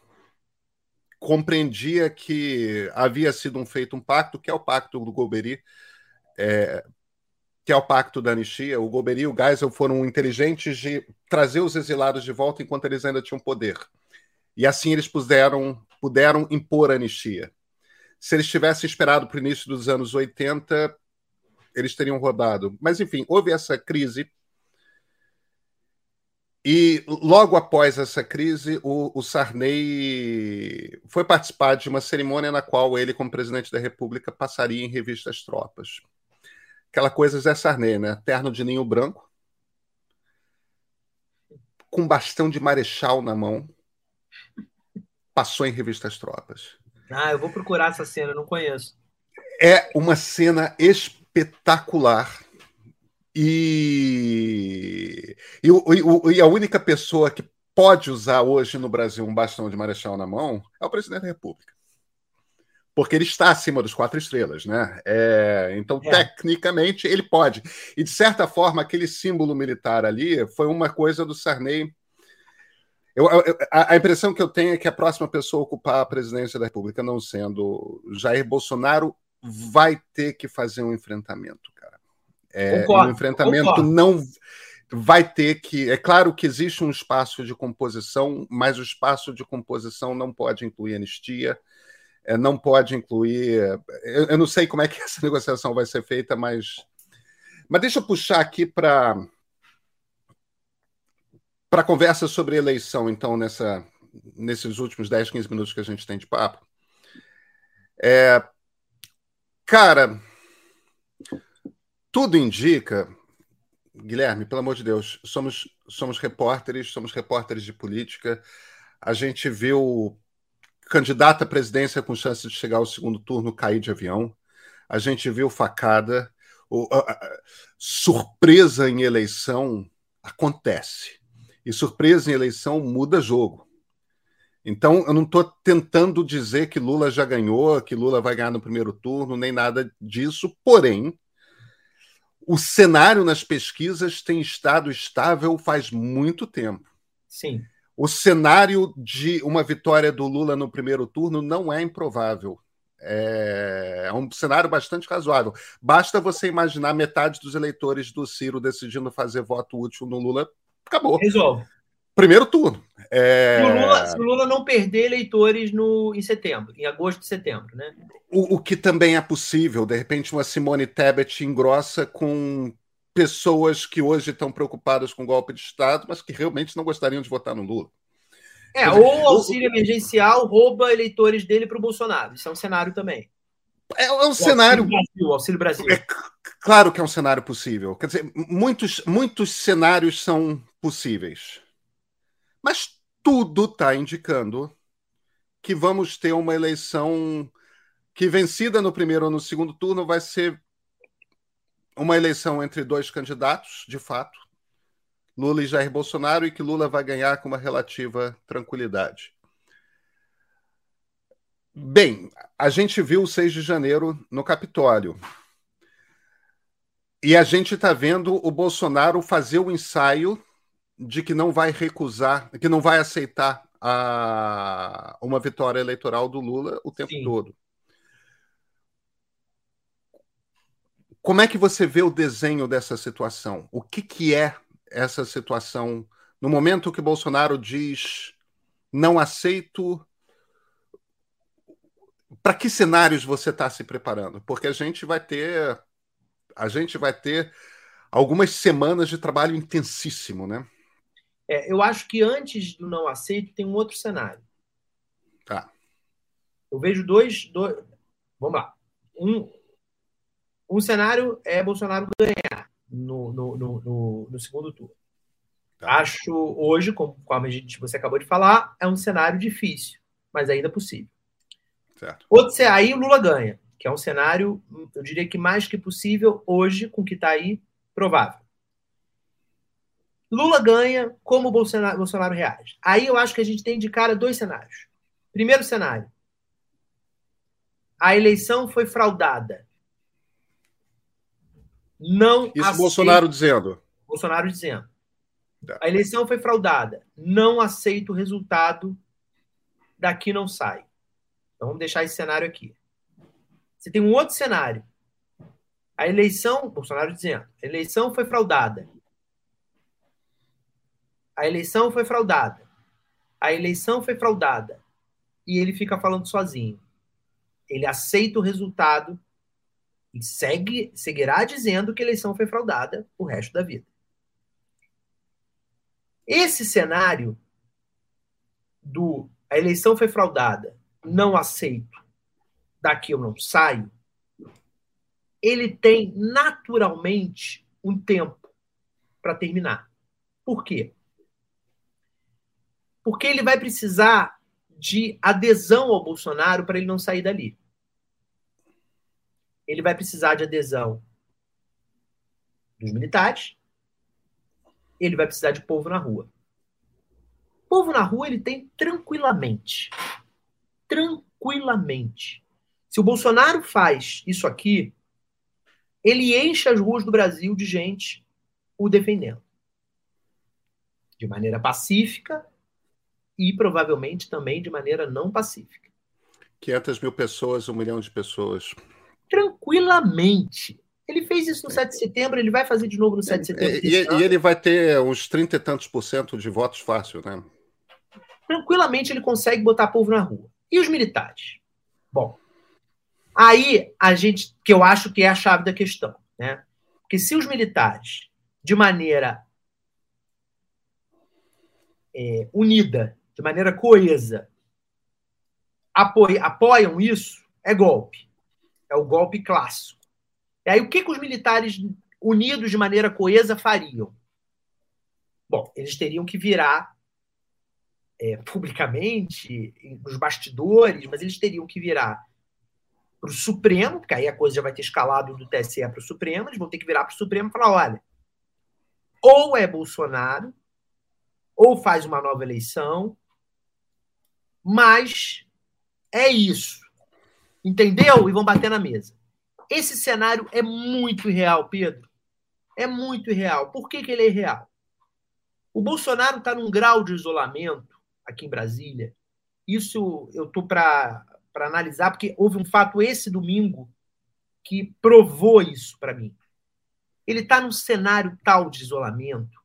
compreendia 1.19 2.09
que 2.09 2.91
havia 2.95 3.31
sido 3.31 3.59
um 3.59 3.65
feito 3.65 3.95
um 3.95 4.01
pacto, 4.01 4.39
que 4.39 4.49
é 4.49 4.53
o 4.55 4.59
pacto 4.59 4.99
do 4.99 5.11
Golbery, 5.11 5.61
é, 6.35 6.83
que 7.65 7.71
é 7.71 7.75
o 7.75 7.81
pacto 7.81 8.21
da 8.21 8.31
anistia. 8.31 8.79
O 8.79 8.87
Golbery 8.87 9.21
e 9.21 9.27
o 9.27 9.35
Geisel 9.35 9.71
foram 9.71 10.05
inteligentes 10.05 10.77
de 10.77 11.03
trazer 11.27 11.61
os 11.61 11.75
exilados 11.75 12.23
de 12.23 12.31
volta 12.31 12.61
enquanto 12.61 12.85
eles 12.85 13.03
ainda 13.03 13.23
tinham 13.23 13.39
poder. 13.39 13.75
E 14.55 14.67
assim 14.67 14.93
eles 14.93 15.07
puderam, 15.07 15.81
puderam 15.99 16.47
impor 16.51 16.91
a 16.91 16.95
anistia. 16.95 17.51
Se 18.19 18.35
eles 18.35 18.47
tivessem 18.47 18.87
esperado 18.87 19.27
para 19.27 19.37
o 19.37 19.39
início 19.39 19.67
dos 19.67 19.89
anos 19.89 20.13
80, 20.13 20.95
eles 21.75 21.95
teriam 21.95 22.19
rodado. 22.19 22.77
Mas, 22.79 22.99
enfim, 22.99 23.25
houve 23.27 23.51
essa 23.51 23.77
crise. 23.77 24.29
E 26.63 27.03
logo 27.07 27.55
após 27.55 27.97
essa 27.97 28.23
crise, 28.23 28.79
o, 28.83 29.11
o, 29.17 29.21
Sarney 29.21 30.99
foi 31.07 31.23
participar 31.23 31.75
de 31.75 31.89
uma 31.89 32.01
cerimônia 32.01 32.51
na 32.51 32.61
qual 32.61 32.97
ele, 32.97 33.13
como 33.13 33.29
presidente 33.29 33.71
da 33.71 33.77
República, 33.77 34.31
passaria 34.31 34.83
em 34.83 34.89
revista 34.89 35.29
as 35.29 35.43
tropas. 35.43 36.01
Aquela 36.95 37.09
coisa 37.09 37.41
Zé 37.41 37.53
Sarney, 37.53 37.99
né? 37.99 38.21
Terno 38.23 38.49
de 38.49 38.63
ninho 38.63 38.85
branco, 38.85 39.29
com 41.89 42.07
bastão 42.07 42.49
de 42.49 42.57
marechal 42.57 43.21
na 43.21 43.35
mão, 43.35 43.67
passou 45.33 45.65
em 45.65 45.73
revista 45.73 46.07
as 46.07 46.17
tropas. 46.17 46.77
Ah, 47.11 47.33
eu 47.33 47.37
vou 47.37 47.49
procurar 47.49 47.89
essa 47.89 48.05
cena, 48.05 48.33
não 48.33 48.45
conheço. 48.45 48.97
É 49.61 49.91
uma 49.93 50.15
cena 50.15 50.73
espetacular. 50.79 52.41
E, 53.35 54.55
e, 55.61 55.67
e, 55.67 56.33
e, 56.33 56.39
a 56.39 56.47
única 56.47 56.79
pessoa 56.79 57.29
que 57.29 57.43
pode 57.75 58.09
usar 58.09 58.41
hoje 58.41 58.77
no 58.77 58.87
Brasil 58.87 59.27
um 59.27 59.35
bastão 59.35 59.69
de 59.69 59.75
marechal 59.75 60.15
na 60.15 60.25
mão 60.25 60.63
é 60.81 60.85
o 60.85 60.89
presidente 60.89 61.23
da 61.23 61.27
República. 61.27 61.74
Porque 62.95 63.15
ele 63.15 63.25
está 63.25 63.49
acima 63.49 63.83
dos 63.83 63.93
quatro 63.93 64.17
estrelas, 64.17 64.65
né? 64.65 64.99
É, 65.05 65.75
então, 65.77 65.99
é. 66.03 66.09
tecnicamente, 66.09 67.05
ele 67.05 67.23
pode. 67.23 67.61
E, 67.95 68.03
de 68.03 68.09
certa 68.09 68.47
forma, 68.47 68.81
aquele 68.81 69.07
símbolo 69.07 69.53
militar 69.53 70.05
ali 70.05 70.47
foi 70.55 70.65
uma 70.65 70.89
coisa 70.89 71.25
do 71.25 71.35
Sarney 71.35 71.93
eu, 73.15 73.29
eu, 73.29 73.57
a, 73.71 73.95
impressão 73.95 74.33
que 74.33 74.41
eu 74.41 74.47
tenho 74.49 74.73
é 74.73 74.77
que 74.77 74.89
a 74.89 74.91
próxima 74.91 75.25
pessoa 75.25 75.61
a 75.61 75.63
ocupar 75.63 76.01
a 76.01 76.05
presidência 76.05 76.59
da 76.59 76.65
República, 76.65 77.01
não 77.01 77.17
sendo 77.17 78.03
Jair 78.11 78.45
Bolsonaro, 78.45 79.15
vai 79.41 80.01
ter 80.13 80.33
que 80.33 80.49
fazer 80.49 80.83
um 80.83 80.93
enfrentamento, 80.93 81.71
cara. 81.73 81.97
É, 82.53 82.81
concordo, 82.81 83.07
um 83.07 83.11
enfrentamento 83.13 83.69
concordo. 83.69 83.89
não 83.89 84.21
vai 84.91 85.23
ter 85.23 85.61
que. 85.61 85.89
É 85.89 85.95
claro 85.95 86.35
que 86.35 86.45
existe 86.45 86.83
um 86.83 86.89
espaço 86.89 87.45
de 87.45 87.55
composição, 87.55 88.45
mas 88.49 88.77
o 88.77 88.83
espaço 88.83 89.33
de 89.33 89.45
composição 89.45 90.13
não 90.13 90.33
pode 90.33 90.65
incluir 90.65 90.95
anistia, 90.95 91.57
é, 92.25 92.37
não 92.37 92.57
pode 92.57 92.95
incluir. 92.95 93.81
Eu, 94.03 94.25
eu, 94.29 94.37
não 94.37 94.47
sei 94.47 94.67
como 94.67 94.81
é 94.81 94.87
que 94.87 95.01
essa 95.03 95.21
negociação 95.21 95.73
vai 95.73 95.85
ser 95.85 96.03
feita, 96.03 96.35
mas. 96.35 96.85
Mas 97.69 97.81
deixa 97.81 97.99
eu 97.99 98.03
puxar 98.03 98.39
aqui 98.39 98.65
para 98.65 99.15
para 101.69 101.81
a 101.81 101.85
conversa 101.85 102.25
sobre 102.25 102.55
eleição, 102.55 103.09
então, 103.09 103.35
nessa, 103.35 103.85
nesses 104.33 104.79
últimos 104.79 105.09
10, 105.09 105.29
15 105.29 105.49
minutos 105.49 105.73
que 105.73 105.81
a 105.81 105.83
gente 105.83 106.07
tem 106.07 106.17
de 106.17 106.25
papo. 106.25 106.65
É, 108.01 108.41
cara, 109.65 110.21
tudo 112.13 112.37
indica, 112.37 113.13
Guilherme, 113.93 114.45
pelo 114.45 114.59
amor 114.59 114.75
de 114.75 114.85
Deus, 114.85 115.19
somos, 115.25 115.67
somos 115.89 116.17
repórteres, 116.17 116.93
somos 116.93 117.11
repórteres 117.11 117.63
de 117.63 117.73
política. 117.73 118.41
A 119.01 119.11
gente 119.11 119.49
viu 119.49 120.17
candidato 120.85 121.43
à 121.43 121.45
presidência 121.45 122.01
com 122.01 122.15
chance 122.15 122.47
de 122.47 122.53
chegar 122.53 122.77
ao 122.77 122.85
segundo 122.85 123.19
turno 123.19 123.53
cair 123.53 123.79
de 123.79 123.91
avião. 123.91 124.35
A 124.87 124.99
gente 124.99 125.29
viu 125.29 125.49
facada. 125.49 126.31
O, 126.69 126.87
a, 126.91 126.99
a, 126.99 127.41
surpresa 127.77 128.89
em 128.89 129.01
eleição 129.01 129.89
acontece. 130.21 131.19
E 131.65 131.73
surpresa 131.73 132.31
em 132.31 132.33
eleição 132.33 132.79
muda 132.79 133.21
jogo. 133.21 133.65
Então, 134.63 135.05
eu 135.05 135.13
não 135.13 135.23
estou 135.23 135.43
tentando 135.63 136.23
dizer 136.23 136.69
que 136.69 136.79
Lula 136.79 137.11
já 137.11 137.23
ganhou, 137.23 137.79
que 137.81 137.93
Lula 137.93 138.19
vai 138.19 138.35
ganhar 138.35 138.49
no 138.49 138.61
primeiro 138.61 138.91
turno, 138.91 139.37
nem 139.37 139.51
nada 139.51 139.91
disso. 140.01 140.55
Porém, 140.63 141.17
o 142.47 142.57
cenário 142.57 143.23
nas 143.23 143.43
pesquisas 143.43 144.21
tem 144.21 144.41
estado 144.41 144.89
estável 144.89 145.57
faz 145.57 145.91
muito 145.91 146.47
tempo. 146.47 146.89
Sim. 147.27 147.63
O 147.97 148.07
cenário 148.07 148.93
de 148.97 149.41
uma 149.43 149.63
vitória 149.63 150.11
do 150.11 150.27
Lula 150.27 150.55
no 150.55 150.69
primeiro 150.69 151.07
turno 151.07 151.41
não 151.41 151.71
é 151.71 151.81
improvável. 151.81 152.59
É, 153.01 154.05
é 154.07 154.13
um 154.13 154.29
cenário 154.31 154.69
bastante 154.69 155.07
razoável. 155.07 155.53
Basta 155.81 156.19
você 156.19 156.47
imaginar 156.47 156.93
metade 156.93 157.39
dos 157.41 157.55
eleitores 157.55 158.11
do 158.11 158.25
Ciro 158.25 158.59
decidindo 158.59 159.11
fazer 159.11 159.41
voto 159.41 159.79
útil 159.79 160.07
no 160.07 160.19
Lula 160.19 160.47
acabou. 160.85 161.17
Resolve. 161.17 161.65
Primeiro 162.15 162.45
turno. 162.45 162.81
É... 163.11 163.59
Se, 163.59 163.65
o 163.65 163.73
Lula, 163.73 164.05
se, 164.07 164.17
o 164.17 164.23
Lula, 164.23 164.45
não 164.45 164.63
perder 164.63 165.05
eleitores 165.05 165.71
no, 165.71 166.13
em 166.15 166.21
setembro, 166.21 166.73
em 166.77 166.85
agosto 166.85 167.21
e 167.21 167.25
setembro, 167.25 167.75
né? 167.75 167.93
O, 168.31 168.55
o 168.55 168.59
que 168.59 168.77
também 168.77 169.17
é 169.17 169.21
possível, 169.21 169.85
de 169.85 169.97
repente, 169.97 170.31
uma 170.33 170.43
Simone 170.43 170.87
Tebet 170.87 171.43
engrossa 171.43 172.05
com 172.05 172.73
pessoas 173.15 173.85
que 173.85 174.01
hoje 174.01 174.31
estão 174.31 174.51
preocupadas 174.51 175.13
com 175.13 175.23
o 175.23 175.25
golpe 175.25 175.53
de 175.53 175.61
Estado, 175.61 176.05
mas 176.07 176.21
que 176.21 176.33
realmente 176.33 176.75
não 176.75 176.83
gostariam 176.83 177.21
de 177.21 177.29
votar 177.29 177.55
no 177.55 177.63
Lula. 177.63 177.89
É, 178.75 178.89
ou 178.89 179.21
o 179.21 179.27
auxílio 179.29 179.69
emergencial 179.69 180.45
rouba 180.45 180.91
eleitores 180.91 181.45
dele 181.45 181.65
para 181.65 181.77
o 181.77 181.81
Bolsonaro. 181.81 182.35
Isso 182.35 182.49
é 182.49 182.51
um 182.51 182.55
cenário 182.55 182.93
também. 182.93 183.31
É, 183.95 184.07
é 184.07 184.11
um 184.11 184.31
o 184.31 184.35
cenário. 184.35 184.83
Auxílio 184.83 185.05
Brasil, 185.13 185.31
auxílio 185.31 185.59
Brasil. 185.59 185.85
É, 185.89 186.05
claro 186.59 186.91
que 186.91 186.99
é 186.99 187.03
um 187.03 187.07
cenário 187.07 187.41
possível. 187.41 187.95
Quer 187.95 188.07
dizer, 188.07 188.31
muitos, 188.35 189.01
muitos 189.05 189.51
cenários 189.51 190.21
são 190.21 190.61
possíveis. 190.81 191.61
Mas 192.61 192.99
tudo 193.23 193.63
está 193.63 193.95
indicando 193.95 194.75
que 195.61 195.73
vamos 195.73 196.17
ter 196.17 196.33
uma 196.33 196.53
eleição 196.53 197.49
que, 198.13 198.27
vencida 198.27 198.81
no 198.81 198.91
primeiro 198.91 199.25
ou 199.25 199.31
no 199.31 199.39
segundo 199.39 199.73
turno, 199.73 200.05
vai 200.05 200.19
ser 200.19 200.61
uma 201.95 202.17
eleição 202.17 202.63
entre 202.63 202.83
dois 202.83 203.09
candidatos, 203.09 203.85
de 203.87 203.97
fato, 203.97 204.37
Lula 205.37 205.63
e 205.63 205.67
Jair 205.67 205.89
Bolsonaro, 205.89 206.45
e 206.45 206.51
que 206.51 206.63
Lula 206.63 206.87
vai 206.87 207.03
ganhar 207.03 207.37
com 207.37 207.47
uma 207.47 207.57
relativa 207.57 208.35
tranquilidade. 208.47 209.33
Bem, 211.73 212.31
a 212.57 212.69
gente 212.69 213.01
viu 213.01 213.23
o 213.23 213.27
6 213.27 213.51
de 213.51 213.61
janeiro 213.61 214.17
no 214.31 214.43
Capitólio. 214.43 215.19
E 217.21 217.35
a 217.35 217.43
gente 217.43 217.75
está 217.75 217.91
vendo 217.91 218.35
o 218.45 218.51
Bolsonaro 218.51 219.21
fazer 219.21 219.59
o 219.59 219.71
ensaio 219.71 220.41
de 220.97 221.21
que 221.21 221.33
não 221.33 221.51
vai 221.51 221.71
recusar, 221.71 222.49
que 222.51 222.69
não 222.69 222.79
vai 222.79 222.99
aceitar 222.99 223.67
a, 223.81 225.17
uma 225.21 225.39
vitória 225.39 225.79
eleitoral 225.79 226.29
do 226.29 226.39
Lula 226.39 226.79
o 226.83 226.91
tempo 226.91 227.11
Sim. 227.11 227.23
todo. 227.23 227.55
Como 231.25 231.41
é 231.41 231.47
que 231.47 231.57
você 231.57 231.87
vê 231.87 232.03
o 232.03 232.11
desenho 232.11 232.67
dessa 232.67 232.95
situação? 232.95 233.67
O 233.71 233.81
que, 233.81 234.03
que 234.03 234.35
é 234.35 234.55
essa 234.91 235.25
situação 235.25 236.07
no 236.39 236.47
momento 236.47 236.91
que 236.91 237.01
Bolsonaro 237.01 237.57
diz 237.57 238.35
não 238.93 239.17
aceito? 239.17 240.05
Para 242.43 242.53
que 242.53 242.69
cenários 242.69 243.23
você 243.23 243.49
está 243.49 243.67
se 243.71 243.83
preparando? 243.83 244.39
Porque 244.41 244.67
a 244.67 244.71
gente 244.71 245.03
vai 245.03 245.19
ter 245.19 245.81
a 246.55 246.67
gente 246.67 246.95
vai 246.95 247.11
ter 247.11 247.51
algumas 248.11 248.51
semanas 248.51 249.09
de 249.09 249.17
trabalho 249.17 249.55
intensíssimo, 249.55 250.45
né? 250.45 250.63
É, 251.49 251.71
eu 251.71 251.81
acho 251.81 252.07
que 252.07 252.21
antes 252.21 252.77
do 252.77 252.87
não 252.87 253.07
aceito 253.07 253.55
tem 253.55 253.65
um 253.65 253.73
outro 253.73 253.97
cenário. 253.97 254.43
Tá. 255.43 255.71
Eu 256.71 256.79
vejo 256.79 257.03
dois, 257.03 257.45
dois 257.45 257.83
vamos 258.39 258.61
lá. 258.61 258.75
Um, 259.19 259.51
um 260.69 260.79
cenário 260.79 261.39
é 261.43 261.63
Bolsonaro 261.63 262.07
ganhar 262.19 262.69
no, 262.89 263.31
no, 263.31 263.57
no, 263.57 264.27
no, 264.29 264.39
segundo 264.39 264.71
turno. 264.71 264.93
Tá. 265.79 265.99
Acho 265.99 266.33
hoje, 266.33 266.93
como, 266.93 267.17
a 267.29 267.49
gente, 267.49 267.79
você 267.79 267.97
acabou 267.97 268.19
de 268.19 268.25
falar, 268.25 268.75
é 268.79 268.87
um 268.87 268.95
cenário 268.95 269.37
difícil, 269.37 269.99
mas 270.33 270.49
ainda 270.49 270.69
possível. 270.69 271.09
Certo. 271.95 272.25
Outro, 272.29 272.55
aí 272.69 272.93
o 272.93 272.97
Lula 272.97 273.19
ganha, 273.19 273.59
que 273.77 273.87
é 273.87 273.91
um 273.91 273.97
cenário, 273.97 274.61
eu 274.93 275.03
diria 275.03 275.27
que 275.27 275.37
mais 275.37 275.67
que 275.67 275.77
possível 275.77 276.43
hoje, 276.45 276.89
com 276.89 277.01
o 277.01 277.05
que 277.05 277.15
está 277.15 277.29
aí, 277.29 277.61
provável. 277.93 278.45
Lula 280.31 280.61
ganha, 280.61 281.15
como 281.23 281.51
Bolsonaro, 281.51 281.97
Bolsonaro 281.97 282.33
reage? 282.33 282.77
Aí 282.81 283.05
eu 283.05 283.15
acho 283.15 283.33
que 283.33 283.41
a 283.41 283.45
gente 283.45 283.63
tem 283.63 283.77
de 283.77 283.89
cara 283.89 284.15
dois 284.15 284.37
cenários. 284.37 284.87
Primeiro 285.31 285.63
cenário: 285.63 286.11
a 287.99 288.15
eleição 288.15 288.67
foi 288.67 288.85
fraudada. 288.85 289.64
Não 292.07 292.47
Isso 292.47 292.61
aceito... 292.61 292.77
Bolsonaro 292.77 293.27
dizendo. 293.27 293.81
Bolsonaro 294.07 294.47
dizendo. 294.47 294.87
Tá. 295.65 295.79
A 295.81 295.87
eleição 295.87 296.27
foi 296.27 296.37
fraudada. 296.37 297.05
Não 297.17 297.59
aceito 297.59 298.11
o 298.11 298.15
resultado. 298.15 298.97
Daqui 299.97 300.31
não 300.31 300.47
sai. 300.47 300.85
Então 301.55 301.69
vamos 301.69 301.79
deixar 301.79 302.03
esse 302.03 302.15
cenário 302.15 302.47
aqui. 302.47 302.75
Você 303.77 303.89
tem 303.89 304.01
um 304.01 304.11
outro 304.13 304.35
cenário. 304.35 304.83
A 305.97 306.07
eleição, 306.07 306.69
Bolsonaro 306.69 307.13
dizendo, 307.13 307.45
a 307.63 307.65
eleição 307.65 308.13
foi 308.13 308.25
fraudada. 308.25 308.87
A 311.35 311.47
eleição 311.47 311.91
foi 311.91 312.05
fraudada. 312.05 312.61
A 313.39 313.53
eleição 313.53 314.01
foi 314.01 314.15
fraudada. 314.15 314.83
E 315.47 315.57
ele 315.59 315.73
fica 315.73 315.99
falando 315.99 316.27
sozinho. 316.27 316.79
Ele 317.69 317.85
aceita 317.85 318.39
o 318.39 318.41
resultado 318.41 319.19
e 320.15 320.23
segue, 320.23 320.93
seguirá 320.95 321.43
dizendo 321.43 321.93
que 321.93 322.01
a 322.01 322.05
eleição 322.05 322.33
foi 322.33 322.47
fraudada 322.47 323.05
o 323.17 323.25
resto 323.25 323.51
da 323.51 323.61
vida. 323.61 323.85
Esse 326.25 326.63
cenário 326.63 327.37
do 328.81 329.29
a 329.49 329.57
eleição 329.57 329.95
foi 329.95 330.07
fraudada, 330.07 330.75
não 331.03 331.35
aceito, 331.35 332.03
daqui 332.81 333.11
eu 333.11 333.19
não 333.19 333.37
saio, 333.37 333.91
ele 335.41 335.75
tem 335.75 336.13
naturalmente 336.15 337.67
um 337.83 337.99
tempo 337.99 338.49
para 339.21 339.35
terminar. 339.35 339.91
Por 340.43 340.63
quê? 340.63 340.93
Porque 343.03 343.27
ele 343.27 343.43
vai 343.43 343.59
precisar 343.59 344.39
de 344.77 345.19
adesão 345.21 345.91
ao 345.91 346.03
Bolsonaro 346.03 346.65
para 346.65 346.77
ele 346.77 346.87
não 346.87 346.97
sair 346.97 347.21
dali. 347.21 347.57
Ele 349.67 349.81
vai 349.81 349.95
precisar 349.95 350.35
de 350.35 350.43
adesão 350.43 351.01
dos 352.79 352.91
militares, 352.91 353.57
ele 354.99 355.15
vai 355.15 355.25
precisar 355.25 355.51
de 355.51 355.61
povo 355.61 355.89
na 355.89 355.97
rua. 355.97 356.29
Povo 357.67 357.91
na 357.91 358.03
rua 358.03 358.27
ele 358.27 358.39
tem 358.39 358.69
tranquilamente. 358.77 359.89
Tranquilamente. 360.87 362.43
Se 362.89 362.99
o 362.99 363.03
Bolsonaro 363.03 363.61
faz 363.61 364.23
isso 364.25 364.47
aqui, 364.47 364.93
ele 366.03 366.37
enche 366.37 366.69
as 366.69 366.79
ruas 366.79 367.03
do 367.03 367.11
Brasil 367.11 367.55
de 367.55 367.65
gente 367.65 368.25
o 368.77 368.87
defendendo. 368.87 369.41
De 371.17 371.27
maneira 371.27 371.59
pacífica 371.59 372.45
e 373.37 373.53
provavelmente 373.55 374.29
também 374.29 374.61
de 374.61 374.69
maneira 374.69 375.09
não 375.09 375.31
pacífica. 375.31 375.89
500 376.61 376.99
mil 376.99 377.11
pessoas, 377.11 377.67
um 377.67 377.73
milhão 377.73 377.99
de 377.99 378.09
pessoas. 378.09 378.73
Tranquilamente. 379.29 380.79
Ele 381.07 381.25
fez 381.25 381.47
isso 381.47 381.63
no 381.65 381.71
7 381.71 381.91
de 381.91 381.99
setembro, 381.99 382.39
ele 382.39 382.49
vai 382.49 382.65
fazer 382.65 382.87
de 382.87 382.97
novo 382.97 383.15
no 383.15 383.23
7 383.23 383.41
de 383.41 383.47
setembro. 383.47 383.85
E, 383.85 383.89
e, 383.89 384.19
e 384.19 384.23
ele 384.23 384.37
vai 384.37 384.55
ter 384.55 384.99
uns 384.99 385.27
30 385.27 385.55
e 385.55 385.59
tantos 385.59 385.87
por 385.87 386.01
cento 386.01 386.37
de 386.37 386.49
votos 386.49 386.79
fácil, 386.79 387.21
né? 387.23 387.43
Tranquilamente 388.47 389.11
ele 389.11 389.21
consegue 389.21 389.61
botar 389.61 389.87
povo 389.87 390.11
na 390.11 390.21
rua. 390.21 390.49
E 390.71 390.79
os 390.79 390.87
militares? 390.87 391.59
Bom, 392.11 392.37
aí 393.35 393.93
a 393.99 394.15
gente, 394.15 394.55
que 394.63 394.73
eu 394.73 394.83
acho 394.83 395.11
que 395.11 395.23
é 395.23 395.29
a 395.29 395.35
chave 395.35 395.63
da 395.63 395.73
questão, 395.73 396.15
né? 396.39 396.63
Porque 397.01 397.19
se 397.19 397.35
os 397.35 397.45
militares, 397.45 398.29
de 398.63 398.73
maneira 398.73 399.43
é, 402.15 402.47
unida, 402.51 403.15
de 403.35 403.43
maneira 403.43 403.71
coesa, 403.71 404.47
apoiam 405.93 406.99
isso, 406.99 407.43
é 407.63 407.73
golpe. 407.73 408.24
É 408.89 408.95
o 408.95 409.05
golpe 409.05 409.41
clássico. 409.41 409.99
E 410.65 410.69
aí, 410.69 410.81
o 410.81 410.89
que, 410.89 411.03
que 411.03 411.11
os 411.11 411.19
militares 411.19 411.77
unidos 412.21 412.71
de 412.71 412.77
maneira 412.77 413.09
coesa 413.09 413.57
fariam? 413.57 414.15
Bom, 415.47 415.71
eles 415.75 415.95
teriam 415.95 416.25
que 416.25 416.37
virar 416.37 416.95
é, 418.19 418.37
publicamente, 418.37 419.73
nos 420.03 420.17
bastidores, 420.17 421.05
mas 421.07 421.21
eles 421.21 421.37
teriam 421.37 421.67
que 421.67 421.79
virar 421.79 422.25
para 423.19 423.29
o 423.29 423.33
Supremo, 423.33 423.99
porque 423.99 424.13
aí 424.13 424.27
a 424.27 424.35
coisa 424.35 424.55
já 424.55 424.61
vai 424.61 424.73
ter 424.73 424.81
escalado 424.81 425.35
do 425.35 425.47
TSE 425.47 425.81
para 425.81 425.99
o 425.99 426.01
Supremo, 426.01 426.49
eles 426.49 426.59
vão 426.59 426.69
ter 426.69 426.77
que 426.77 426.85
virar 426.85 427.03
para 427.03 427.13
o 427.13 427.17
Supremo 427.17 427.49
e 427.49 427.51
falar: 427.51 427.71
olha, 427.71 428.03
ou 429.21 429.57
é 429.57 429.65
Bolsonaro, 429.67 430.53
ou 431.55 431.81
faz 431.81 432.05
uma 432.05 432.21
nova 432.21 432.43
eleição, 432.43 433.17
mas 434.63 435.45
é 436.11 436.29
isso. 436.29 436.84
Entendeu? 437.65 438.29
E 438.29 438.31
vão 438.31 438.45
bater 438.45 438.69
na 438.69 438.77
mesa. 438.77 439.15
Esse 439.67 439.97
cenário 439.97 440.47
é 440.51 440.61
muito 440.61 441.27
irreal, 441.27 441.67
Pedro. 441.67 442.07
É 442.77 442.85
muito 442.85 443.31
irreal. 443.31 443.71
Por 443.71 443.89
que, 443.89 444.03
que 444.03 444.11
ele 444.11 444.21
é 444.21 444.27
irreal? 444.27 444.69
O 445.73 445.81
Bolsonaro 445.81 446.37
está 446.37 446.53
num 446.53 446.69
grau 446.69 447.03
de 447.03 447.15
isolamento 447.15 447.99
aqui 448.23 448.45
em 448.45 448.49
Brasília. 448.49 449.15
Isso 449.67 450.29
eu 450.33 450.45
estou 450.45 450.67
para 450.67 451.25
analisar, 451.55 452.11
porque 452.11 452.35
houve 452.37 452.57
um 452.59 452.65
fato 452.65 453.01
esse 453.01 453.31
domingo 453.31 453.89
que 454.63 454.93
provou 455.01 455.59
isso 455.61 455.97
para 455.99 456.13
mim. 456.13 456.35
Ele 457.25 457.39
está 457.39 457.59
num 457.59 457.71
cenário 457.71 458.37
tal 458.43 458.69
de 458.69 458.83
isolamento 458.83 459.59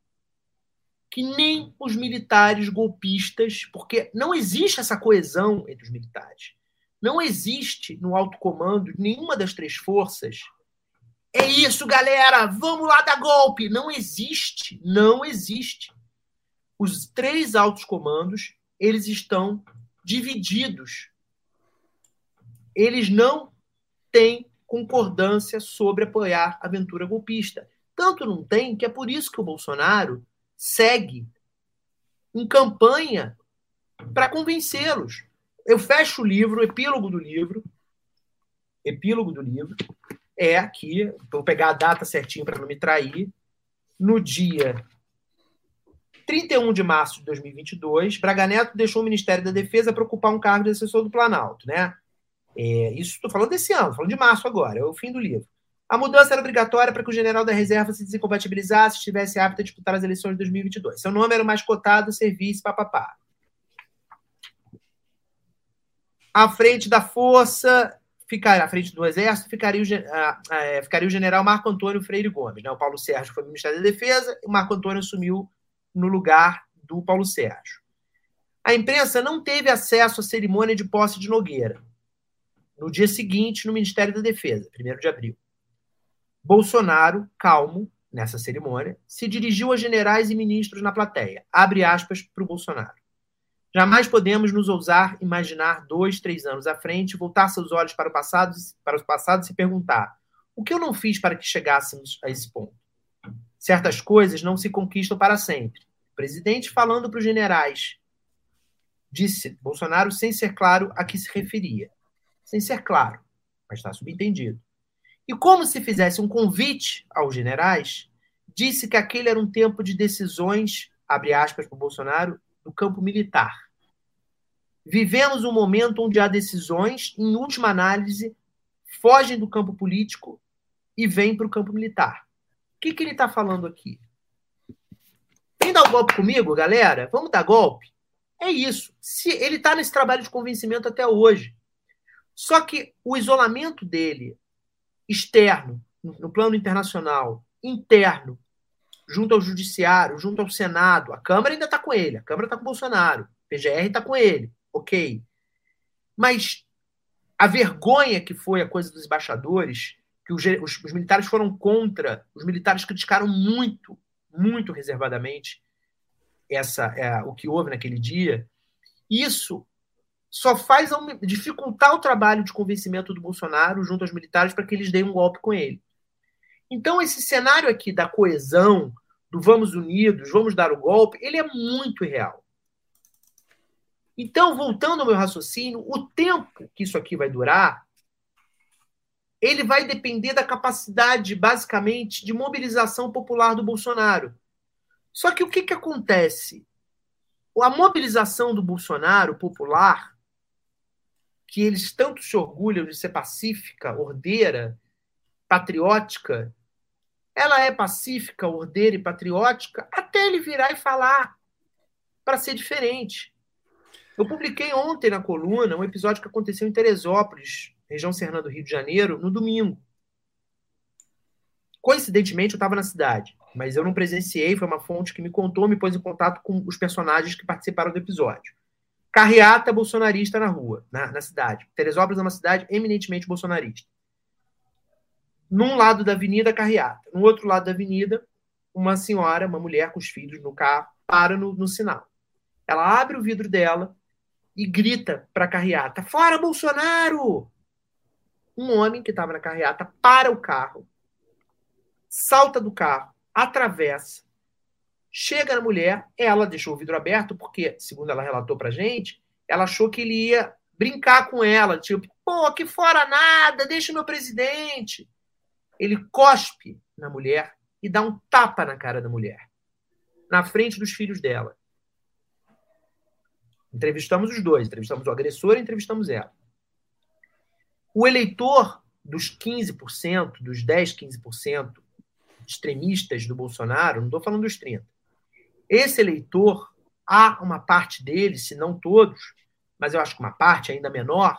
que 1.11 1.23
nem 1.25 1.75
os 1.79 1.97
militares 1.97 2.69
golpistas, 2.69 3.65
porque 3.73 4.11
não 4.15 4.33
existe 4.33 4.79
essa 4.79 4.97
coesão 4.97 5.69
entre 5.69 5.85
os 5.85 5.91
militares. 5.91 6.55
Não 7.01 7.21
existe 7.21 7.97
no 8.01 8.15
alto 8.15 8.39
comando 8.39 8.93
nenhuma 8.99 9.37
das 9.37 9.55
três 9.55 9.77
forças. 9.77 10.41
É 11.33 11.47
isso, 11.47 11.87
galera, 11.87 12.47
vamos 12.47 12.89
lá 12.89 13.03
dar 13.03 13.21
golpe. 13.21 13.69
Não 13.69 13.91
existe, 13.91 14.81
não 14.85 15.25
existe. 15.25 15.93
Os 16.79 17.07
três 17.07 17.55
altos 17.55 17.85
comandos, 17.85 18.55
eles 18.79 19.07
estão 19.07 19.65
divididos. 20.05 21.11
Eles 22.75 23.09
não 23.09 23.53
têm 24.11 24.51
concordância 24.67 25.61
sobre 25.61 26.05
apoiar 26.05 26.59
a 26.61 26.67
aventura 26.67 27.07
golpista. 27.07 27.69
Tanto 27.95 28.25
não 28.25 28.45
tem 28.45 28.77
que 28.77 28.85
é 28.85 28.89
por 28.89 29.11
isso 29.11 29.31
que 29.31 29.41
o 29.41 29.45
Bolsonaro 29.45 30.25
segue 30.57 31.27
em 32.35 32.47
campanha 32.47 33.37
para 34.15 34.29
convencê-los. 34.29 35.25
Eu 35.67 35.79
fecho 35.79 36.23
o 36.23 36.27
livro, 36.27 36.61
o 36.61 36.65
epílogo 36.65 37.11
do 37.11 37.19
livro. 37.19 37.63
Epílogo 38.85 39.33
do 39.33 39.43
livro 39.43 39.77
é 40.37 40.57
aqui, 40.57 41.13
vou 41.31 41.45
pegar 41.45 41.71
a 41.71 41.75
data 41.75 42.05
certinho 42.05 42.45
para 42.45 42.59
não 42.59 42.67
me 42.67 42.77
trair. 42.77 43.29
No 43.99 44.19
dia 44.19 44.83
31 46.27 46.73
de 46.73 46.83
março 46.83 47.19
de 47.19 47.27
2022, 47.27 48.17
Braga 48.19 48.47
Neto 48.47 48.77
deixou 48.77 49.03
o 49.03 49.05
Ministério 49.05 49.45
da 49.45 49.51
Defesa 49.51 49.93
para 49.93 50.05
ocupar 50.05 50.33
um 50.33 50.41
cargo 50.41 50.65
de 50.65 50.71
assessor 50.71 51.03
do 51.03 51.11
Planalto, 51.11 51.67
né? 51.67 51.95
É, 52.57 52.93
isso 52.95 53.17
estou 53.17 53.31
falando 53.31 53.51
desse 53.51 53.73
ano, 53.73 53.95
falando 53.95 54.11
de 54.11 54.17
março 54.17 54.47
agora, 54.47 54.79
é 54.79 54.85
o 54.85 54.95
fim 54.95 55.13
do 55.13 55.21
livro. 55.21 55.47
A 55.89 55.99
mudança 55.99 56.33
era 56.33 56.41
obrigatória 56.41 56.93
para 56.93 57.03
que 57.03 57.11
o 57.11 57.13
general 57.13 57.45
da 57.45 57.53
reserva 57.53 57.93
se 57.93 58.05
desincompatibilizasse 58.05 58.99
estivesse 58.99 59.41
apto 59.41 59.61
a 59.61 59.65
disputar 59.65 59.97
as 59.97 60.05
eleições 60.05 60.33
de 60.33 60.39
2022. 60.39 61.01
Seu 61.01 61.11
nome 61.11 61.35
era 61.35 61.43
o 61.43 61.47
mais 61.47 61.63
cotado, 61.63 62.13
serviço, 62.13 62.63
papapá. 62.63 63.17
À 66.33 66.49
frente 66.49 66.89
da 66.89 67.01
força, 67.01 67.97
ficaria, 68.29 68.65
à 68.65 68.69
frente 68.69 68.95
do 68.95 69.05
exército, 69.05 69.51
ficaria 69.51 69.83
o, 69.83 70.55
é, 70.55 70.83
ficaria 70.83 71.09
o 71.09 71.11
general 71.11 71.43
Marco 71.43 71.69
Antônio 71.69 72.03
Freire 72.03 72.29
Gomes. 72.29 72.63
Né? 72.63 72.71
O 72.71 72.77
Paulo 72.77 72.97
Sérgio 72.97 73.35
foi 73.35 73.45
ministro 73.45 73.75
da 73.75 73.81
Defesa 73.81 74.39
e 74.43 74.47
o 74.47 74.51
Marco 74.51 74.75
Antônio 74.75 75.01
assumiu 75.01 75.51
no 75.95 76.07
lugar 76.07 76.65
do 76.85 77.03
Paulo 77.03 77.25
Sérgio. 77.25 77.81
A 78.65 78.75
imprensa 78.75 79.21
não 79.21 79.43
teve 79.43 79.69
acesso 79.69 80.21
à 80.21 80.25
cerimônia 80.25 80.77
de 80.77 80.85
posse 80.85 81.19
de 81.19 81.29
Nogueira. 81.29 81.83
No 82.79 82.91
dia 82.91 83.09
seguinte, 83.09 83.67
no 83.67 83.73
Ministério 83.73 84.15
da 84.15 84.21
Defesa, 84.21 84.71
1 84.79 84.99
de 84.99 85.09
abril. 85.09 85.37
Bolsonaro, 86.43 87.29
calmo, 87.39 87.91
nessa 88.13 88.39
cerimônia, 88.39 88.97
se 89.07 89.29
dirigiu 89.29 89.73
a 89.73 89.77
generais 89.77 90.31
e 90.31 90.35
ministros 90.35 90.83
na 90.83 90.93
plateia. 90.93 91.45
Abre 91.53 91.85
aspas 91.85 92.23
para 92.23 92.45
o 92.45 92.47
Bolsonaro. 92.47 92.95
Jamais 93.73 94.09
podemos 94.09 94.53
nos 94.53 94.69
ousar 94.69 95.17
imaginar 95.21 95.87
dois, 95.87 96.21
três 96.21 96.45
anos 96.45 96.67
à 96.67 96.75
frente, 96.75 97.17
voltar 97.17 97.49
seus 97.49 97.71
olhos 97.71 97.93
para 97.93 98.09
o 98.09 98.13
passado, 98.13 98.55
para 98.85 98.97
e 98.97 99.43
se 99.45 99.55
perguntar: 99.55 100.19
o 100.57 100.65
que 100.65 100.75
eu 100.75 100.79
não 100.79 100.93
fiz 100.93 101.21
para 101.21 101.37
que 101.37 101.47
chegássemos 101.47 102.19
a 102.25 102.29
esse 102.29 102.51
ponto? 102.53 102.75
Certas 103.59 104.01
coisas 104.01 104.43
não 104.43 104.57
se 104.57 104.71
conquistam 104.71 105.17
para 105.17 105.37
sempre. 105.37 105.81
O 106.13 106.17
presidente 106.17 106.71
falando 106.71 107.09
para 107.09 107.19
os 107.19 107.25
generais, 107.25 107.97
disse 109.11 109.57
Bolsonaro 109.63 110.11
sem 110.11 110.33
ser 110.33 110.55
claro 110.55 110.93
a 110.97 111.05
que 111.05 111.17
se 111.17 111.31
referia. 111.33 111.91
Sem 112.45 112.61
ser 112.61 112.83
claro, 112.83 113.21
mas 113.69 113.79
está 113.79 113.93
subentendido. 113.93 114.61
E 115.29 115.37
como 115.37 115.65
se 115.65 115.81
fizesse 115.81 116.21
um 116.21 116.27
convite 116.27 117.07
aos 117.11 117.35
generais, 117.35 118.11
disse 118.53 118.89
que 118.89 118.97
aquele 118.97 119.29
era 119.29 119.39
um 119.39 119.49
tempo 119.49 119.83
de 119.83 119.95
decisões, 119.95 120.91
abre 121.07 121.33
aspas 121.33 121.69
para 121.69 121.79
Bolsonaro, 121.79 122.41
no 122.65 122.73
campo 122.73 123.01
militar. 123.01 123.71
Vivemos 124.85 125.45
um 125.45 125.53
momento 125.53 126.03
onde 126.03 126.19
há 126.19 126.27
decisões, 126.27 127.15
em 127.19 127.37
última 127.37 127.69
análise, 127.69 128.35
fogem 129.01 129.39
do 129.39 129.49
campo 129.49 129.75
político 129.75 130.41
e 130.97 131.07
vêm 131.07 131.37
para 131.37 131.47
o 131.47 131.51
campo 131.51 131.73
militar. 131.73 132.27
O 132.77 132.81
que, 132.81 132.95
que 132.95 133.03
ele 133.03 133.13
está 133.13 133.29
falando 133.29 133.67
aqui? 133.67 134.01
Vem 135.63 135.73
dar 135.73 135.87
um 135.87 135.93
golpe 135.93 136.17
comigo, 136.17 136.55
galera? 136.55 137.09
Vamos 137.13 137.31
dar 137.31 137.43
golpe? 137.43 137.93
É 138.41 138.51
isso. 138.51 138.93
Se 139.01 139.31
ele 139.31 139.57
está 139.57 139.77
nesse 139.77 139.93
trabalho 139.93 140.23
de 140.23 140.31
convencimento 140.31 140.89
até 140.89 141.07
hoje. 141.07 141.55
Só 142.35 142.63
que 142.63 142.95
o 143.05 143.17
isolamento 143.17 143.85
dele 143.85 144.37
externo 145.07 145.85
no 146.03 146.33
plano 146.33 146.55
internacional, 146.55 147.45
interno, 147.63 148.39
junto 149.11 149.35
ao 149.35 149.41
Judiciário, 149.41 150.19
junto 150.19 150.41
ao 150.41 150.49
Senado. 150.49 151.13
A 151.13 151.19
Câmara 151.19 151.53
ainda 151.53 151.65
está 151.65 151.79
com 151.79 151.93
ele, 151.93 152.17
a 152.17 152.23
Câmara 152.23 152.47
está 152.47 152.57
com 152.57 152.63
o 152.63 152.65
Bolsonaro, 152.65 153.25
o 153.25 153.49
PGR 153.49 153.87
está 153.87 154.01
com 154.01 154.17
ele, 154.17 154.51
ok. 154.73 155.23
Mas 156.17 156.65
a 157.37 157.47
vergonha 157.47 158.21
que 158.21 158.35
foi 158.35 158.63
a 158.63 158.69
coisa 158.69 158.93
dos 158.93 159.05
embaixadores, 159.05 159.97
que 160.25 160.33
os, 160.33 160.45
os, 160.63 160.85
os 160.85 160.93
militares 160.93 161.27
foram 161.27 161.57
contra, 161.57 162.25
os 162.35 162.45
militares 162.45 162.85
criticaram 162.85 163.27
muito, 163.27 163.99
muito 164.33 164.73
reservadamente 164.73 165.63
essa 166.49 166.87
é, 166.97 167.23
o 167.23 167.35
que 167.35 167.49
houve 167.49 167.71
naquele 167.71 167.99
dia. 167.99 168.47
Isso 169.09 169.67
só 170.31 170.57
faz 170.57 170.91
dificultar 171.23 171.95
o 171.95 172.01
trabalho 172.01 172.45
de 172.45 172.53
convencimento 172.53 173.13
do 173.13 173.21
Bolsonaro 173.21 173.83
junto 173.83 174.03
aos 174.03 174.13
militares 174.13 174.55
para 174.55 174.65
que 174.65 174.75
eles 174.75 174.93
deem 174.93 175.05
um 175.05 175.13
golpe 175.13 175.41
com 175.41 175.53
ele. 175.53 175.83
Então, 176.71 177.03
esse 177.03 177.21
cenário 177.21 177.69
aqui 177.69 177.93
da 177.93 178.09
coesão, 178.09 178.93
do 179.31 179.41
vamos 179.41 179.75
unidos, 179.75 180.31
vamos 180.31 180.55
dar 180.55 180.73
o 180.73 180.79
golpe, 180.79 181.19
ele 181.21 181.37
é 181.37 181.47
muito 181.47 182.05
irreal. 182.05 182.45
Então, 184.19 184.57
voltando 184.57 185.01
ao 185.01 185.07
meu 185.07 185.17
raciocínio, 185.17 185.85
o 185.87 186.07
tempo 186.09 186.71
que 186.75 186.83
isso 186.83 186.99
aqui 186.99 187.17
vai 187.17 187.31
durar, 187.31 187.87
ele 189.41 189.65
vai 189.65 189.87
depender 189.87 190.35
da 190.35 190.45
capacidade, 190.45 191.35
basicamente, 191.35 192.25
de 192.25 192.33
mobilização 192.33 193.11
popular 193.11 193.55
do 193.55 193.65
Bolsonaro. 193.65 194.35
Só 195.13 195.33
que 195.33 195.43
o 195.43 195.49
que, 195.49 195.63
que 195.63 195.73
acontece? 195.73 196.67
A 197.63 197.71
mobilização 197.71 198.55
do 198.55 198.63
Bolsonaro 198.63 199.37
popular, 199.37 200.15
que 201.47 201.63
eles 201.63 201.93
tanto 201.93 202.23
se 202.23 202.37
orgulham 202.37 202.87
de 202.87 202.95
ser 202.95 203.09
pacífica, 203.11 203.99
ordeira, 203.99 204.79
patriótica, 205.49 206.55
ela 207.41 207.59
é 207.63 207.73
pacífica, 207.73 208.47
ordeira 208.47 208.97
e 208.97 209.03
patriótica 209.03 209.89
até 209.91 210.27
ele 210.27 210.41
virar 210.41 210.73
e 210.73 210.77
falar 210.77 211.35
para 212.23 212.37
ser 212.37 212.55
diferente. 212.55 213.33
Eu 214.19 214.29
publiquei 214.29 214.75
ontem 214.75 215.09
na 215.09 215.23
coluna 215.23 215.75
um 215.75 215.83
episódio 215.83 216.21
que 216.21 216.29
aconteceu 216.29 216.69
em 216.69 216.73
Teresópolis, 216.73 217.75
região 217.89 218.13
serrana 218.13 218.43
do 218.43 218.51
Rio 218.51 218.63
de 218.63 218.69
Janeiro, 218.69 219.19
no 219.19 219.31
domingo. 219.31 219.81
Coincidentemente, 221.81 222.53
eu 222.53 222.59
estava 222.59 222.77
na 222.77 222.83
cidade, 222.83 223.35
mas 223.55 223.75
eu 223.75 223.83
não 223.83 223.95
presenciei, 223.95 224.55
foi 224.55 224.69
uma 224.69 224.81
fonte 224.81 225.15
que 225.15 225.23
me 225.23 225.31
contou, 225.31 225.67
me 225.67 225.79
pôs 225.79 225.97
em 225.97 226.01
contato 226.01 226.43
com 226.43 226.63
os 226.67 226.77
personagens 226.77 227.35
que 227.35 227.47
participaram 227.47 227.91
do 227.91 227.99
episódio. 227.99 228.55
Carreata 229.11 229.73
bolsonarista 229.73 230.39
na 230.39 230.49
rua, 230.49 230.87
na, 230.93 231.11
na 231.11 231.23
cidade. 231.23 231.67
Teresópolis 231.75 232.19
é 232.19 232.23
uma 232.23 232.29
cidade 232.29 232.67
eminentemente 232.69 233.27
bolsonarista 233.27 233.89
num 235.51 235.77
lado 235.77 236.05
da 236.05 236.13
avenida, 236.13 236.53
carreata. 236.53 237.01
No 237.13 237.23
outro 237.23 237.49
lado 237.49 237.65
da 237.65 237.73
avenida, 237.73 238.25
uma 238.73 238.97
senhora, 238.97 239.47
uma 239.47 239.59
mulher 239.59 239.93
com 239.93 239.99
os 239.99 240.09
filhos 240.09 240.41
no 240.41 240.55
carro, 240.55 240.87
para 241.07 241.37
no, 241.37 241.53
no 241.53 241.67
sinal. 241.67 242.07
Ela 242.67 243.01
abre 243.01 243.17
o 243.17 243.23
vidro 243.23 243.49
dela 243.49 243.97
e 244.57 244.65
grita 244.65 245.29
para 245.35 245.47
a 245.47 245.49
carreata: 245.49 246.05
Fora 246.05 246.39
Bolsonaro! 246.39 247.51
Um 248.57 248.79
homem 248.79 249.03
que 249.03 249.11
estava 249.11 249.33
na 249.33 249.41
carreata 249.41 249.91
para 250.01 250.31
o 250.31 250.37
carro, 250.37 250.87
salta 252.09 252.61
do 252.61 252.71
carro, 252.71 253.13
atravessa, 253.35 254.23
chega 255.11 255.55
na 255.55 255.61
mulher, 255.61 256.05
ela 256.17 256.47
deixou 256.47 256.75
o 256.75 256.77
vidro 256.77 256.97
aberto 256.97 257.35
porque, 257.35 257.75
segundo 257.79 258.11
ela 258.11 258.23
relatou 258.23 258.57
para 258.57 258.71
gente, 258.71 259.23
ela 259.49 259.65
achou 259.65 259.89
que 259.89 260.03
ele 260.03 260.29
ia 260.29 260.53
brincar 260.79 261.31
com 261.31 261.43
ela, 261.43 261.79
tipo, 261.79 262.07
pô, 262.25 262.47
aqui 262.47 262.67
fora 262.67 263.07
nada, 263.07 263.67
deixa 263.67 263.93
o 263.93 263.95
meu 263.95 264.05
presidente 264.05 265.09
ele 265.81 266.05
cospe 266.13 266.79
na 266.97 267.09
mulher 267.09 267.57
e 267.83 267.89
dá 267.89 268.03
um 268.03 268.19
tapa 268.29 268.67
na 268.67 268.77
cara 268.77 269.01
da 269.01 269.09
mulher, 269.09 269.49
na 270.31 270.45
frente 270.45 270.79
dos 270.79 270.91
filhos 270.91 271.23
dela. 271.23 271.57
Entrevistamos 273.73 274.31
os 274.31 274.45
dois, 274.45 274.67
entrevistamos 274.67 275.07
o 275.07 275.11
agressor 275.11 275.57
e 275.57 275.61
entrevistamos 275.61 276.11
ela. 276.11 276.31
O 277.95 278.07
eleitor 278.07 278.83
dos 279.03 279.35
15%, 279.35 280.43
dos 280.43 280.63
10, 280.63 280.97
15% 280.97 281.73
extremistas 282.47 283.27
do 283.27 283.35
Bolsonaro, 283.35 284.01
não 284.01 284.09
estou 284.09 284.23
falando 284.23 284.43
dos 284.43 284.59
30%, 284.59 284.85
esse 285.67 286.01
eleitor, 286.01 286.69
há 287.07 287.43
uma 287.43 287.59
parte 287.59 288.05
dele, 288.05 288.37
se 288.37 288.55
não 288.55 288.79
todos, 288.79 289.19
mas 289.79 289.95
eu 289.95 290.01
acho 290.01 290.15
que 290.15 290.21
uma 290.21 290.33
parte 290.33 290.73
ainda 290.73 290.91
menor, 290.91 291.39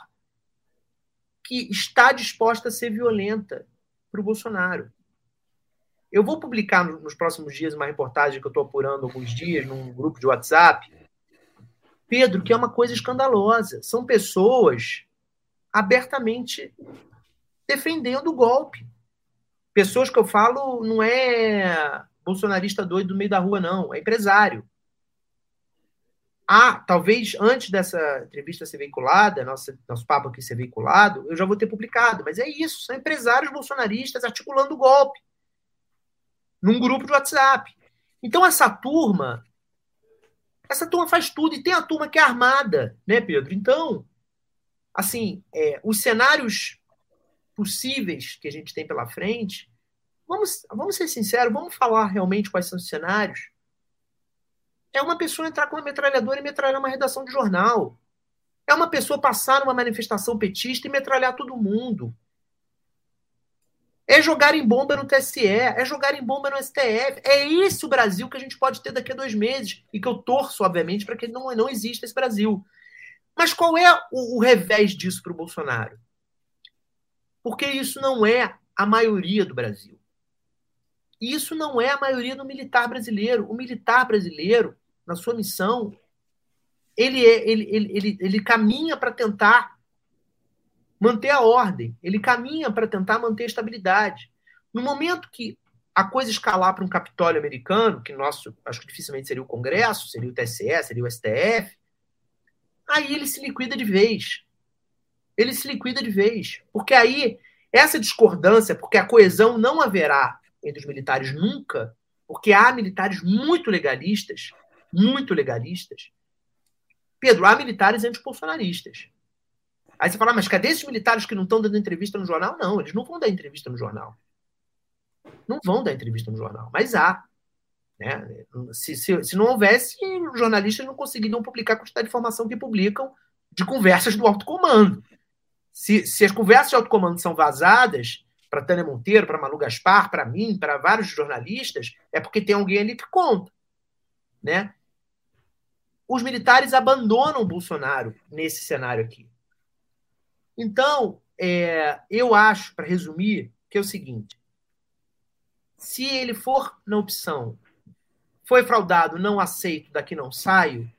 que 1.44 1.70
está 1.70 2.12
disposta 2.12 2.70
a 2.70 2.72
ser 2.72 2.90
violenta 2.90 3.68
para 4.12 4.22
o 4.22 4.24
Bolsonaro. 4.24 4.92
Eu 6.12 6.24
vou 6.24 6.40
publicar 6.40 6.84
nos 6.84 7.16
próximos 7.16 7.56
dias 7.56 7.74
uma 7.74 7.86
reportagem 7.86 8.42
que 8.42 8.46
eu 8.46 8.50
estou 8.50 8.64
apurando 8.64 9.06
alguns 9.06 9.34
dias 9.34 9.66
num 9.66 9.94
grupo 9.94 10.20
de 10.20 10.28
WhatsApp. 10.28 10.92
Pedro, 12.08 12.44
que 12.44 12.52
é 12.52 12.56
uma 12.56 12.70
coisa 12.70 12.94
escandalosa. 12.94 13.82
São 13.82 14.06
pessoas 14.06 15.06
abertamente 15.72 16.74
defendendo 17.66 18.28
o 18.28 18.36
golpe. 18.36 18.86
Pessoas 19.74 20.10
que 20.10 20.20
eu 20.20 20.26
falo 20.26 20.84
não 20.84 21.02
é 21.02 22.04
bolsonarista 22.26 22.86
doido 22.86 23.12
no 23.12 23.18
meio 23.18 23.30
da 23.30 23.40
rua, 23.40 23.62
não. 23.62 23.94
É 23.94 24.00
empresário. 24.00 24.68
Ah, 26.54 26.84
talvez 26.86 27.34
antes 27.40 27.70
dessa 27.70 28.26
entrevista 28.26 28.66
ser 28.66 28.78
veiculada, 28.78 29.46
nosso, 29.46 29.72
nosso 29.88 30.06
papo 30.06 30.28
aqui 30.28 30.42
ser 30.42 30.56
veiculado, 30.56 31.26
eu 31.32 31.38
já 31.38 31.46
vou 31.46 31.56
ter 31.56 31.66
publicado. 31.66 32.26
Mas 32.26 32.40
é 32.40 32.50
isso, 32.50 32.82
são 32.82 32.94
empresários 32.94 33.54
bolsonaristas 33.54 34.26
articulando 34.26 34.74
o 34.74 34.78
golpe 34.78 35.18
num 36.62 36.78
grupo 36.78 37.06
de 37.06 37.14
WhatsApp. 37.14 37.74
Então 38.22 38.46
essa 38.46 38.70
turma, 38.70 39.46
essa 40.68 40.86
turma 40.86 41.08
faz 41.08 41.30
tudo 41.30 41.56
e 41.56 41.64
tem 41.64 41.72
a 41.72 41.82
turma 41.82 42.10
que 42.10 42.20
é 42.20 42.22
armada, 42.22 42.98
né, 43.08 43.22
Pedro? 43.22 43.54
Então, 43.54 44.06
assim, 44.94 45.42
é, 45.56 45.80
os 45.86 46.02
cenários 46.02 46.82
possíveis 47.56 48.36
que 48.36 48.50
a 48.50 48.52
gente 48.52 48.74
tem 48.74 48.86
pela 48.86 49.08
frente, 49.08 49.72
vamos, 50.28 50.66
vamos 50.70 50.98
ser 50.98 51.08
sinceros, 51.08 51.54
vamos 51.54 51.74
falar 51.76 52.08
realmente 52.08 52.52
quais 52.52 52.66
são 52.66 52.76
os 52.76 52.90
cenários 52.90 53.51
é 54.94 55.02
uma 55.02 55.18
pessoa 55.18 55.48
entrar 55.48 55.68
com 55.68 55.76
uma 55.76 55.84
metralhadora 55.84 56.40
e 56.40 56.44
metralhar 56.44 56.80
uma 56.80 56.90
redação 56.90 57.24
de 57.24 57.32
jornal. 57.32 57.98
É 58.68 58.74
uma 58.74 58.90
pessoa 58.90 59.20
passar 59.20 59.62
numa 59.62 59.74
manifestação 59.74 60.38
petista 60.38 60.88
e 60.88 60.92
metralhar 60.92 61.36
todo 61.36 61.58
mundo. 61.58 62.16
É 64.08 64.22
jogar 64.22 64.54
em 64.54 64.68
bomba 64.68 64.98
no 64.98 65.06
TSE, 65.06 65.48
é 65.48 65.86
jogar 65.86 66.14
em 66.14 66.24
bomba 66.24 66.50
no 66.50 66.62
STF. 66.62 67.22
É 67.24 67.48
esse 67.48 67.86
o 67.86 67.90
Brasil 67.90 68.30
que 68.30 68.36
a 68.36 68.40
gente 68.40 68.58
pode 68.58 68.82
ter 68.82 68.92
daqui 68.92 69.14
a 69.14 69.16
dois 69.16 69.34
meses. 69.34 69.84
E 69.94 70.00
que 70.02 70.08
eu 70.08 70.16
torço, 70.16 70.64
obviamente, 70.64 71.06
para 71.06 71.16
que 71.16 71.28
não, 71.28 71.56
não 71.56 71.70
exista 71.70 72.06
esse 72.06 72.14
Brasil. 72.14 72.66
Mas 73.36 73.54
qual 73.54 73.78
é 73.78 73.94
o, 74.12 74.38
o 74.38 74.40
revés 74.40 74.92
disso 74.92 75.24
para 75.24 75.32
o 75.32 75.36
Bolsonaro? 75.36 75.98
Porque 77.42 77.66
isso 77.66 78.02
não 78.02 78.26
é 78.26 78.54
a 78.76 78.86
maioria 78.86 79.46
do 79.46 79.56
Brasil. 79.56 79.98
Isso 81.20 81.56
não 81.56 81.80
é 81.80 81.92
a 81.92 82.00
maioria 82.00 82.36
do 82.36 82.44
militar 82.44 82.88
brasileiro. 82.88 83.50
O 83.50 83.54
militar 83.54 84.06
brasileiro 84.06 84.76
na 85.12 85.16
sua 85.16 85.34
missão, 85.34 85.94
ele, 86.96 87.26
é, 87.26 87.50
ele, 87.50 87.68
ele, 87.70 87.92
ele, 87.98 88.18
ele 88.20 88.40
caminha 88.42 88.96
para 88.96 89.12
tentar 89.12 89.78
manter 90.98 91.32
a 91.32 91.42
ordem, 91.42 91.98
ele 92.02 92.20
caminha 92.20 92.72
para 92.72 92.88
tentar 92.88 93.20
manter 93.20 93.44
a 93.44 93.48
estabilidade. 93.48 94.32
No 94.74 94.82
momento 94.82 95.30
que 95.30 95.58
a 95.94 96.06
coisa 96.06 96.32
escalar 96.32 96.74
para 96.74 96.86
um 96.86 96.88
Capitólio 96.88 97.40
americano, 97.40 98.02
que 98.02 98.14
nosso, 98.14 98.56
acho 98.64 98.80
que 98.80 98.88
dificilmente 98.88 99.28
seria 99.28 99.44
o 99.44 99.48
Congresso, 99.48 100.08
seria 100.08 100.30
o 100.30 100.34
TSE, 100.34 100.84
seria 100.84 101.04
o 101.04 101.12
STF, 101.12 101.78
aí 102.88 103.14
ele 103.14 103.28
se 103.28 103.42
liquida 103.42 103.76
de 103.76 103.84
vez. 103.84 104.46
Ele 105.36 105.54
se 105.54 105.68
liquida 105.68 106.02
de 106.02 106.10
vez. 106.10 106.62
Porque 106.72 106.94
aí, 106.94 107.38
essa 107.74 108.00
discordância, 108.00 108.76
porque 108.76 108.98
a 108.98 109.06
coesão 109.06 109.58
não 109.58 109.82
haverá 109.82 110.40
entre 110.64 110.80
os 110.80 110.86
militares 110.86 111.34
nunca, 111.34 111.94
porque 112.26 112.54
há 112.54 112.72
militares 112.72 113.22
muito 113.22 113.70
legalistas 113.70 114.52
muito 114.92 115.34
legalistas. 115.34 116.12
Pedro, 117.20 117.46
há 117.46 117.56
militares 117.56 118.04
anti-bolsonaristas. 118.04 119.10
Aí 119.98 120.10
você 120.10 120.18
fala, 120.18 120.34
mas 120.34 120.48
cadê 120.48 120.70
esses 120.70 120.84
militares 120.84 121.26
que 121.26 121.36
não 121.36 121.44
estão 121.44 121.62
dando 121.62 121.78
entrevista 121.78 122.18
no 122.18 122.26
jornal? 122.26 122.58
Não, 122.60 122.80
eles 122.80 122.94
não 122.94 123.06
vão 123.06 123.20
dar 123.20 123.30
entrevista 123.30 123.70
no 123.70 123.78
jornal. 123.78 124.18
Não 125.48 125.60
vão 125.64 125.84
dar 125.84 125.94
entrevista 125.94 126.32
no 126.32 126.38
jornal, 126.38 126.72
mas 126.74 126.96
há. 126.96 127.24
Né? 128.00 128.46
Se, 128.74 128.96
se, 128.96 129.24
se 129.24 129.36
não 129.36 129.46
houvesse, 129.46 129.96
os 130.32 130.40
jornalistas 130.40 130.86
não 130.88 130.96
conseguiriam 130.96 131.44
publicar 131.44 131.74
a 131.74 131.78
quantidade 131.78 132.06
de 132.06 132.10
informação 132.10 132.48
que 132.48 132.58
publicam 132.58 133.14
de 133.52 133.64
conversas 133.64 134.16
do 134.16 134.26
alto 134.26 134.44
comando. 134.44 135.04
Se, 135.72 136.08
se 136.08 136.26
as 136.26 136.32
conversas 136.32 136.70
de 136.70 136.76
alto 136.76 136.90
comando 136.90 137.20
são 137.20 137.36
vazadas 137.36 138.26
para 138.50 138.64
Tânia 138.64 138.84
Monteiro, 138.84 139.28
para 139.28 139.40
Malu 139.40 139.58
Gaspar, 139.58 140.10
para 140.10 140.26
mim, 140.26 140.58
para 140.58 140.78
vários 140.78 141.08
jornalistas, 141.08 141.94
é 142.12 142.20
porque 142.20 142.42
tem 142.42 142.56
alguém 142.56 142.80
ali 142.80 142.96
que 142.96 143.08
conta. 143.10 143.52
Né? 144.42 144.74
Os 146.14 146.22
militares 146.22 146.74
abandonam 146.74 147.46
Bolsonaro 147.46 148.14
nesse 148.30 148.66
cenário 148.66 149.02
aqui. 149.02 149.30
Então, 150.58 151.22
é, 151.40 152.02
eu 152.10 152.36
acho, 152.36 152.76
para 152.76 152.86
resumir, 152.86 153.50
que 153.70 153.78
é 153.78 153.82
o 153.82 153.86
seguinte: 153.86 154.38
Se 155.78 156.04
ele 156.04 156.34
for 156.34 156.78
na 156.86 156.98
opção, 156.98 157.58
foi 158.44 158.62
fraudado, 158.64 159.18
não 159.18 159.40
aceito, 159.40 159.90
daqui 159.94 160.14
não 160.14 160.34
saio, 160.34 160.92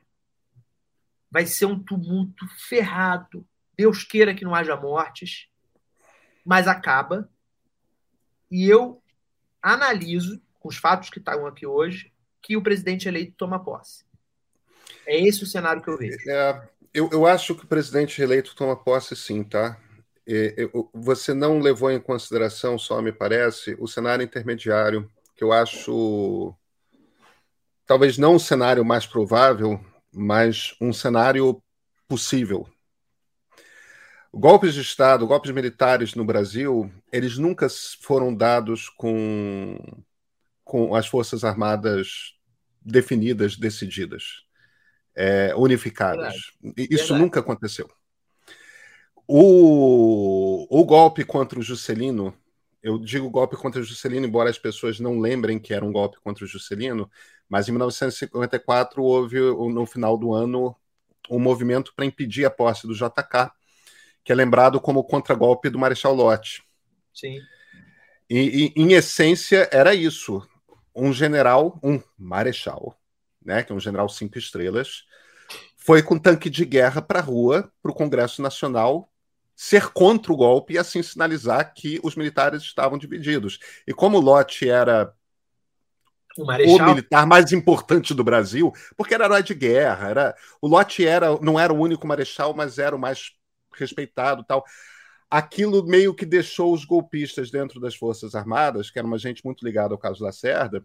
vai 1.30 1.44
ser 1.44 1.66
um 1.66 1.78
tumulto 1.78 2.48
ferrado. 2.66 3.46
Deus 3.76 4.04
queira 4.04 4.34
que 4.34 4.46
não 4.46 4.54
haja 4.54 4.76
mortes, 4.76 5.46
mas 6.42 6.66
acaba. 6.66 7.30
E 8.50 8.66
eu 8.66 9.02
analiso, 9.60 10.40
com 10.58 10.70
os 10.70 10.78
fatos 10.78 11.10
que 11.10 11.18
estão 11.18 11.46
aqui 11.46 11.66
hoje, 11.66 12.10
que 12.40 12.56
o 12.56 12.62
presidente 12.62 13.06
eleito 13.06 13.34
toma 13.36 13.62
posse. 13.62 14.10
É 15.06 15.20
esse 15.20 15.42
o 15.42 15.46
cenário 15.46 15.82
que 15.82 15.88
eu 15.88 15.98
vejo. 15.98 16.18
É, 16.28 16.62
eu, 16.92 17.08
eu 17.12 17.26
acho 17.26 17.54
que 17.54 17.64
o 17.64 17.68
presidente 17.68 18.20
eleito 18.20 18.54
toma 18.54 18.76
posse 18.76 19.16
sim, 19.16 19.42
tá? 19.42 19.78
É, 20.26 20.68
você 20.92 21.34
não 21.34 21.58
levou 21.58 21.90
em 21.90 22.00
consideração, 22.00 22.78
só 22.78 23.02
me 23.02 23.12
parece, 23.12 23.76
o 23.78 23.88
cenário 23.88 24.24
intermediário, 24.24 25.10
que 25.34 25.42
eu 25.42 25.52
acho 25.52 26.54
talvez 27.86 28.16
não 28.16 28.36
o 28.36 28.40
cenário 28.40 28.84
mais 28.84 29.06
provável, 29.06 29.78
mas 30.12 30.74
um 30.80 30.92
cenário 30.92 31.62
possível. 32.08 32.66
Golpes 34.32 34.72
de 34.72 34.80
Estado, 34.80 35.26
golpes 35.26 35.50
militares 35.50 36.14
no 36.14 36.24
Brasil, 36.24 36.90
eles 37.12 37.36
nunca 37.36 37.66
foram 38.00 38.34
dados 38.34 38.88
com, 38.88 39.76
com 40.64 40.94
as 40.94 41.06
Forças 41.06 41.44
Armadas 41.44 42.34
definidas, 42.80 43.56
decididas, 43.56 44.42
é, 45.14 45.54
unificadas. 45.56 46.34
Verdade. 46.60 46.88
Isso 46.90 47.04
Verdade. 47.04 47.20
nunca 47.20 47.40
aconteceu. 47.40 47.88
O, 49.26 50.66
o 50.68 50.84
golpe 50.84 51.24
contra 51.24 51.58
o 51.58 51.62
Juscelino, 51.62 52.34
eu 52.82 52.98
digo 52.98 53.30
golpe 53.30 53.56
contra 53.56 53.80
o 53.80 53.84
Juscelino, 53.84 54.26
embora 54.26 54.50
as 54.50 54.58
pessoas 54.58 54.98
não 54.98 55.18
lembrem 55.18 55.58
que 55.58 55.72
era 55.72 55.84
um 55.84 55.92
golpe 55.92 56.18
contra 56.22 56.44
o 56.44 56.46
Juscelino, 56.46 57.10
mas 57.48 57.68
em 57.68 57.72
1954 57.72 59.02
houve, 59.02 59.38
no 59.38 59.86
final 59.86 60.16
do 60.16 60.34
ano, 60.34 60.76
um 61.30 61.38
movimento 61.38 61.92
para 61.94 62.04
impedir 62.04 62.44
a 62.44 62.50
posse 62.50 62.86
do 62.86 62.94
JK, 62.94 63.50
que 64.24 64.32
é 64.32 64.34
lembrado 64.34 64.80
como 64.80 65.00
o 65.00 65.04
contragolpe 65.04 65.70
do 65.70 65.78
Marechal 65.78 66.14
Lott. 66.14 66.62
Sim. 67.12 67.38
E, 68.28 68.72
e, 68.76 68.82
em 68.82 68.92
essência, 68.92 69.68
era 69.72 69.94
isso. 69.94 70.46
Um 70.94 71.12
general, 71.12 71.78
um 71.82 72.00
marechal, 72.18 72.98
né, 73.44 73.62
que 73.62 73.72
é 73.72 73.74
um 73.74 73.80
general 73.80 74.08
cinco 74.08 74.38
estrelas, 74.38 75.04
foi 75.76 76.02
com 76.02 76.18
tanque 76.18 76.48
de 76.48 76.64
guerra 76.64 77.02
para 77.02 77.18
a 77.18 77.22
rua, 77.22 77.70
para 77.82 77.90
o 77.90 77.94
Congresso 77.94 78.40
Nacional, 78.40 79.12
ser 79.54 79.88
contra 79.92 80.32
o 80.32 80.36
golpe 80.36 80.74
e 80.74 80.78
assim 80.78 81.02
sinalizar 81.02 81.72
que 81.74 82.00
os 82.02 82.16
militares 82.16 82.62
estavam 82.62 82.98
divididos. 82.98 83.58
E 83.86 83.92
como 83.92 84.20
Lott 84.20 84.68
era 84.68 85.12
o, 86.36 86.42
o, 86.42 86.86
militar 86.86 87.26
mais 87.26 87.52
importante 87.52 88.14
do 88.14 88.24
Brasil, 88.24 88.72
porque 88.96 89.14
era 89.14 89.26
herói 89.26 89.42
de 89.42 89.54
guerra, 89.54 90.08
era 90.08 90.36
o 90.60 90.66
Lott 90.66 91.06
era 91.06 91.38
não 91.40 91.58
era 91.58 91.72
o 91.72 91.78
único 91.78 92.06
marechal, 92.06 92.54
mas 92.54 92.78
era 92.78 92.96
o 92.96 92.98
mais 92.98 93.32
respeitado, 93.74 94.44
tal. 94.44 94.64
Aquilo 95.30 95.84
meio 95.84 96.14
que 96.14 96.26
deixou 96.26 96.72
os 96.74 96.84
golpistas 96.84 97.50
dentro 97.50 97.80
das 97.80 97.94
Forças 97.94 98.34
Armadas, 98.34 98.90
que 98.90 98.98
era 98.98 99.06
uma 99.06 99.18
gente 99.18 99.44
muito 99.44 99.64
ligada 99.64 99.94
ao 99.94 99.98
caso 99.98 100.22
Lacerda, 100.22 100.84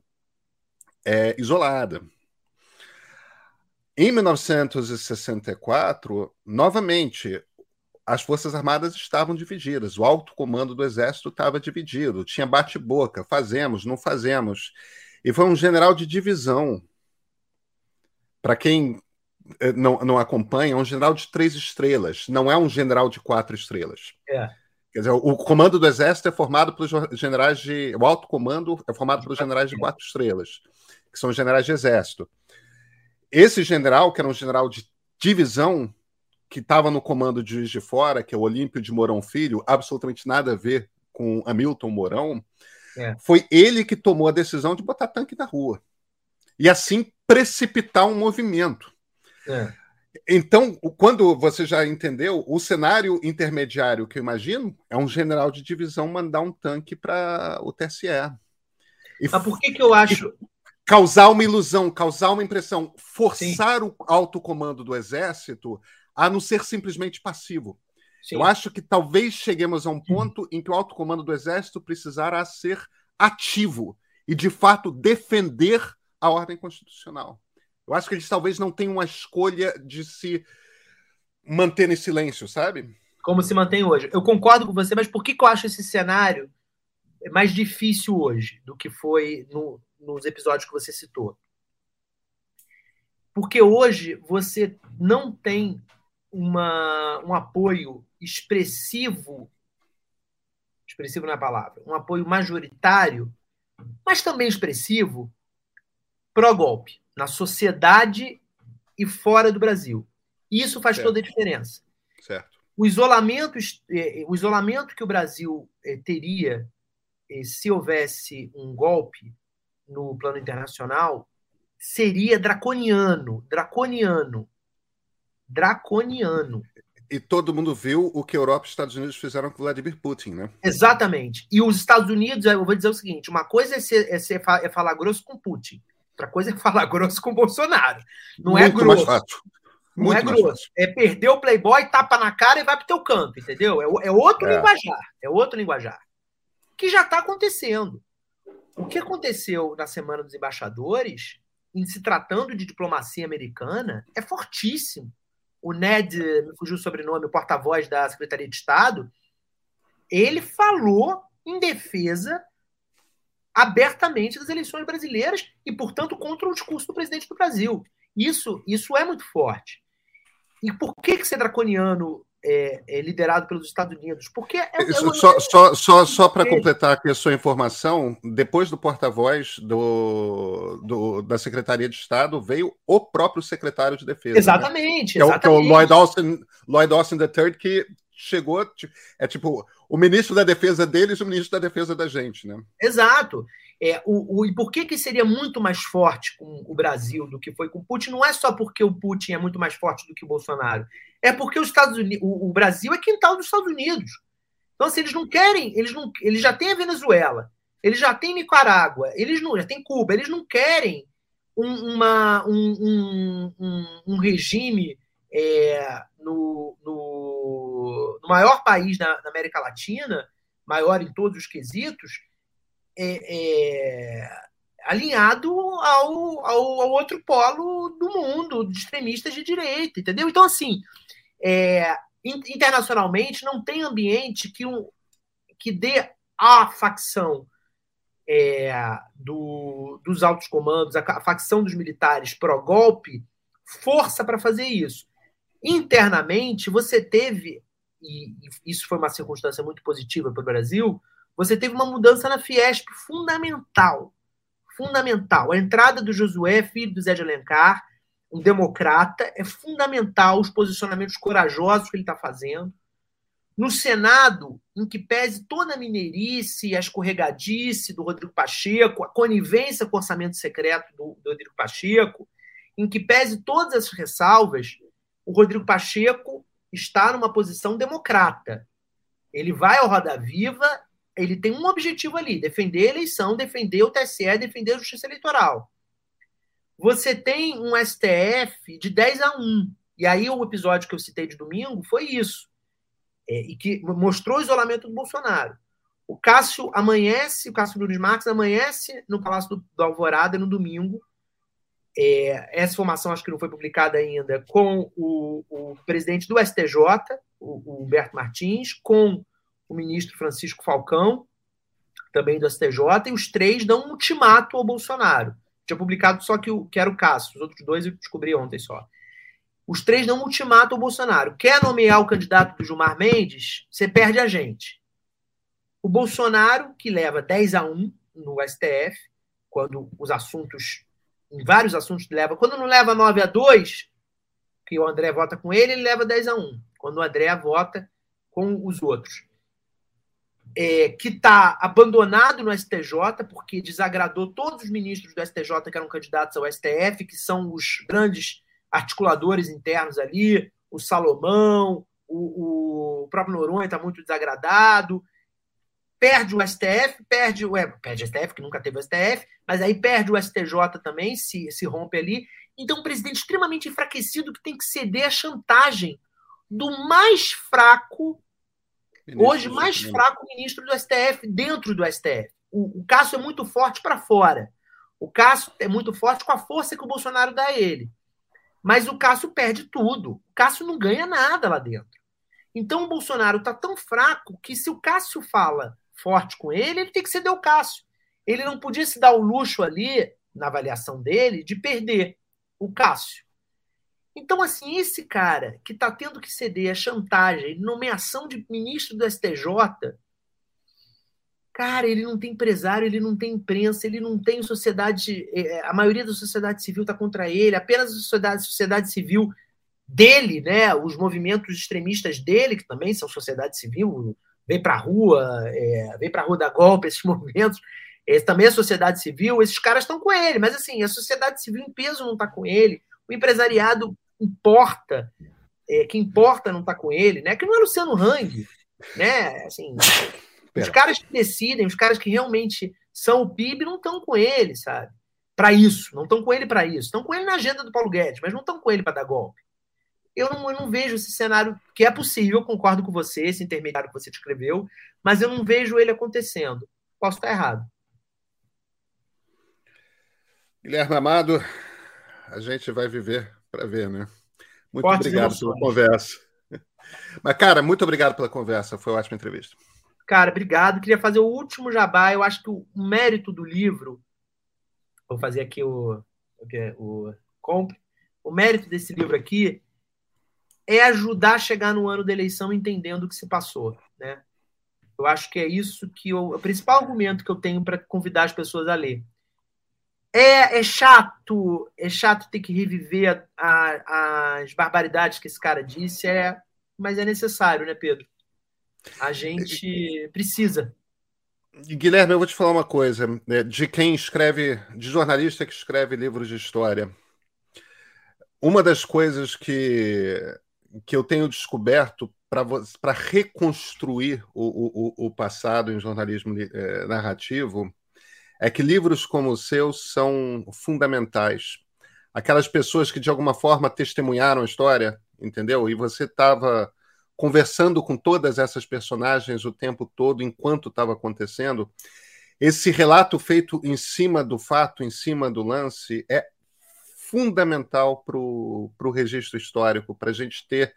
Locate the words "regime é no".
214.19-216.77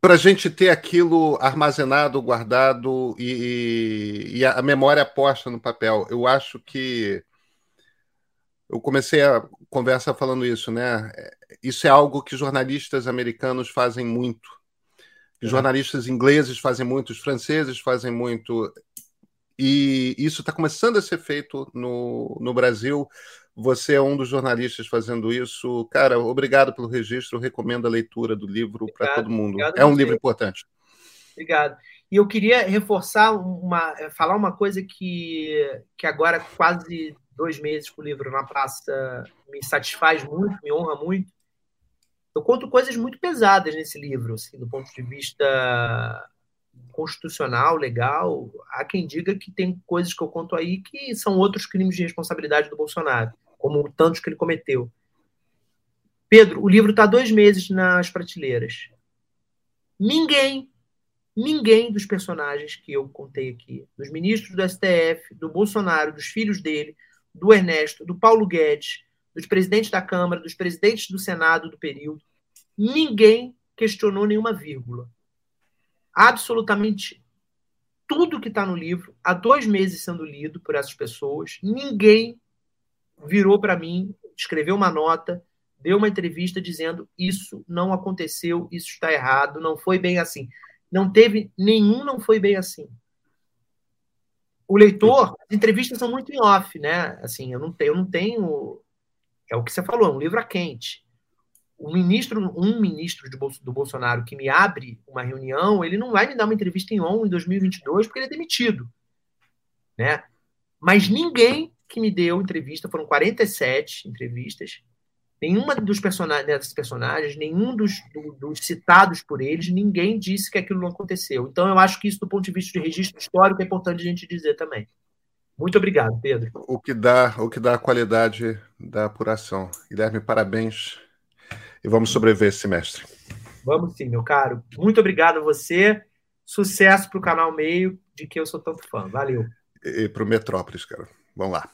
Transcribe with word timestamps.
para 0.00 0.14
a 0.14 0.16
gente 0.16 0.48
ter 0.48 0.70
aquilo 0.70 1.36
armazenado, 1.40 2.22
guardado 2.22 3.16
e, 3.18 4.30
e, 4.32 4.44
a 4.44 4.62
memória 4.62 5.04
posta 5.04 5.50
no 5.50 5.60
papel. 5.60 6.06
Eu 6.08 6.26
acho 6.26 6.60
que 6.60 7.22
eu 8.68 8.80
comecei 8.80 9.22
a 9.22 9.42
conversa 9.68 10.14
falando 10.14 10.46
isso, 10.46 10.70
né? 10.70 11.10
Isso 11.62 11.86
é 11.86 11.90
algo 11.90 12.22
que 12.22 12.36
jornalistas 12.36 13.08
americanos 13.08 13.70
fazem 13.70 14.04
muito. 14.04 14.48
É. 15.42 15.46
Jornalistas 15.46 16.06
ingleses 16.06 16.58
fazem 16.58 16.86
muito, 16.86 17.10
os 17.10 17.18
franceses 17.18 17.80
fazem 17.80 18.12
muito. 18.12 18.72
E 19.58 20.14
isso 20.16 20.42
está 20.42 20.52
começando 20.52 20.98
a 20.98 21.02
ser 21.02 21.18
feito 21.18 21.68
no, 21.74 22.38
no 22.40 22.54
Brasil. 22.54 23.08
Você 23.56 23.94
é 23.94 24.00
um 24.00 24.16
dos 24.16 24.28
jornalistas 24.28 24.86
fazendo 24.86 25.32
isso. 25.32 25.84
Cara, 25.86 26.18
obrigado 26.18 26.72
pelo 26.72 26.86
registro. 26.86 27.38
Eu 27.38 27.42
recomendo 27.42 27.86
a 27.86 27.90
leitura 27.90 28.36
do 28.36 28.46
livro 28.46 28.86
para 28.96 29.14
todo 29.14 29.28
mundo. 29.28 29.58
É 29.76 29.84
um 29.84 29.96
livro 29.96 30.14
importante. 30.14 30.64
Obrigado. 31.32 31.76
E 32.10 32.16
eu 32.16 32.26
queria 32.26 32.66
reforçar 32.68 33.32
uma, 33.32 33.94
falar 34.10 34.36
uma 34.36 34.56
coisa 34.56 34.82
que, 34.82 35.82
que 35.96 36.06
agora 36.06 36.38
quase 36.56 37.16
dois 37.32 37.60
meses 37.60 37.90
com 37.90 38.00
o 38.00 38.04
livro 38.04 38.30
na 38.30 38.44
praça 38.44 39.24
me 39.48 39.62
satisfaz 39.64 40.24
muito, 40.24 40.56
me 40.62 40.72
honra 40.72 40.96
muito. 40.96 41.32
Eu 42.34 42.42
conto 42.42 42.70
coisas 42.70 42.96
muito 42.96 43.18
pesadas 43.18 43.74
nesse 43.74 44.00
livro, 44.00 44.34
assim, 44.34 44.58
do 44.58 44.68
ponto 44.68 44.88
de 44.92 45.02
vista 45.02 46.28
constitucional, 46.92 47.76
legal. 47.76 48.50
Há 48.70 48.84
quem 48.84 49.06
diga 49.06 49.34
que 49.34 49.50
tem 49.50 49.80
coisas 49.86 50.12
que 50.12 50.22
eu 50.22 50.28
conto 50.28 50.56
aí 50.56 50.80
que 50.80 51.14
são 51.14 51.36
outros 51.38 51.66
crimes 51.66 51.96
de 51.96 52.02
responsabilidade 52.02 52.70
do 52.70 52.76
Bolsonaro 52.76 53.32
como 53.58 53.92
tantos 53.92 54.20
que 54.20 54.28
ele 54.28 54.36
cometeu. 54.36 54.90
Pedro, 56.28 56.62
o 56.62 56.68
livro 56.68 56.90
está 56.90 57.06
dois 57.06 57.30
meses 57.30 57.68
nas 57.70 58.08
prateleiras. 58.08 58.88
Ninguém, 59.98 60.70
ninguém 61.34 61.90
dos 61.90 62.06
personagens 62.06 62.76
que 62.76 62.92
eu 62.92 63.08
contei 63.08 63.50
aqui, 63.50 63.86
dos 63.96 64.10
ministros 64.10 64.54
do 64.54 64.68
STF, 64.68 65.34
do 65.34 65.48
Bolsonaro, 65.48 66.12
dos 66.12 66.26
filhos 66.26 66.62
dele, 66.62 66.96
do 67.34 67.52
Ernesto, 67.52 68.04
do 68.04 68.14
Paulo 68.14 68.46
Guedes, 68.46 69.02
dos 69.34 69.46
presidentes 69.46 69.90
da 69.90 70.02
Câmara, 70.02 70.40
dos 70.40 70.54
presidentes 70.54 71.10
do 71.10 71.18
Senado 71.18 71.70
do 71.70 71.78
período, 71.78 72.22
ninguém 72.76 73.56
questionou 73.76 74.26
nenhuma 74.26 74.52
vírgula. 74.52 75.08
Absolutamente 76.20 77.22
tudo 78.08 78.40
que 78.40 78.48
está 78.48 78.66
no 78.66 78.74
livro, 78.74 79.14
há 79.22 79.32
dois 79.32 79.66
meses 79.66 80.02
sendo 80.02 80.24
lido 80.24 80.58
por 80.58 80.74
essas 80.74 80.94
pessoas, 80.94 81.58
ninguém 81.62 82.40
virou 83.24 83.60
para 83.60 83.76
mim, 83.76 84.12
escreveu 84.36 84.74
uma 84.74 84.90
nota, 84.90 85.44
deu 85.78 85.96
uma 85.96 86.08
entrevista 86.08 86.60
dizendo 86.60 87.08
isso 87.16 87.62
não 87.68 87.92
aconteceu, 87.92 88.66
isso 88.72 88.88
está 88.88 89.12
errado, 89.12 89.60
não 89.60 89.76
foi 89.76 89.98
bem 89.98 90.18
assim. 90.18 90.48
Não 90.90 91.12
teve 91.12 91.52
nenhum, 91.56 92.02
não 92.02 92.18
foi 92.18 92.40
bem 92.40 92.56
assim. 92.56 92.88
O 94.66 94.76
leitor, 94.76 95.36
as 95.38 95.54
entrevistas 95.54 95.98
são 95.98 96.10
muito 96.10 96.32
em 96.32 96.40
off, 96.40 96.78
né? 96.78 97.18
Assim, 97.22 97.52
eu 97.52 97.60
não 97.60 97.72
tenho, 97.72 97.90
eu 97.90 97.96
não 97.96 98.04
tenho. 98.04 98.80
É 99.50 99.56
o 99.56 99.62
que 99.62 99.70
você 99.72 99.82
falou, 99.84 100.08
é 100.08 100.12
um 100.12 100.18
livro 100.18 100.40
a 100.40 100.44
quente. 100.44 101.04
O 101.78 101.92
ministro, 101.92 102.52
um 102.56 102.80
ministro 102.80 103.30
do 103.30 103.72
Bolsonaro 103.72 104.24
que 104.24 104.34
me 104.34 104.48
abre 104.48 105.00
uma 105.06 105.22
reunião, 105.22 105.84
ele 105.84 105.96
não 105.96 106.10
vai 106.10 106.26
me 106.26 106.34
dar 106.34 106.44
uma 106.44 106.54
entrevista 106.54 106.92
em 106.92 107.00
on 107.00 107.24
em 107.24 107.28
2022 107.28 108.06
porque 108.06 108.18
ele 108.18 108.26
é 108.26 108.30
demitido, 108.30 108.88
né? 109.96 110.24
Mas 110.80 111.08
ninguém 111.08 111.72
que 111.88 112.00
me 112.00 112.10
deu 112.10 112.40
entrevista, 112.40 112.88
foram 112.88 113.06
47 113.06 114.08
entrevistas. 114.08 114.82
Nenhuma 115.40 115.74
dos 115.76 116.00
personagens, 116.00 116.46
desses 116.46 116.74
personagens, 116.74 117.36
nenhum 117.36 117.74
dos, 117.74 117.92
do, 118.12 118.32
dos 118.32 118.58
citados 118.58 119.22
por 119.22 119.40
eles, 119.40 119.70
ninguém 119.70 120.18
disse 120.18 120.50
que 120.50 120.58
aquilo 120.58 120.80
não 120.80 120.88
aconteceu. 120.88 121.48
Então, 121.48 121.68
eu 121.68 121.78
acho 121.78 121.98
que 122.00 122.08
isso, 122.08 122.20
do 122.20 122.28
ponto 122.28 122.44
de 122.44 122.52
vista 122.52 122.78
de 122.78 122.84
registro 122.84 123.20
histórico, 123.20 123.62
é 123.62 123.64
importante 123.64 124.00
a 124.00 124.04
gente 124.04 124.26
dizer 124.26 124.54
também. 124.54 124.86
Muito 125.56 125.78
obrigado, 125.78 126.20
Pedro. 126.20 126.50
O 126.54 126.78
que 126.78 126.92
dá, 126.92 127.34
o 127.38 127.48
que 127.48 127.58
dá 127.58 127.74
a 127.74 127.78
qualidade 127.78 128.60
da 128.78 129.06
apuração. 129.06 129.70
Guilherme, 129.88 130.20
parabéns. 130.20 131.00
E 131.82 131.88
vamos 131.88 132.10
sobreviver 132.10 132.48
esse 132.48 132.58
semestre. 132.58 133.04
Vamos 133.64 133.96
sim, 133.96 134.08
meu 134.08 134.22
caro. 134.22 134.62
Muito 134.76 135.00
obrigado 135.00 135.38
a 135.38 135.42
você. 135.42 136.02
Sucesso 136.44 137.10
para 137.10 137.18
o 137.18 137.22
canal 137.22 137.54
Meio, 137.54 137.98
de 138.14 138.26
que 138.26 138.40
eu 138.40 138.46
sou 138.46 138.60
tanto 138.60 138.88
fã. 138.88 139.06
Valeu. 139.08 139.46
E, 139.84 140.04
e 140.04 140.08
para 140.08 140.22
o 140.22 140.26
Metrópolis, 140.26 140.84
cara. 140.84 141.08
Vamos 141.36 141.52
lá. 141.52 141.68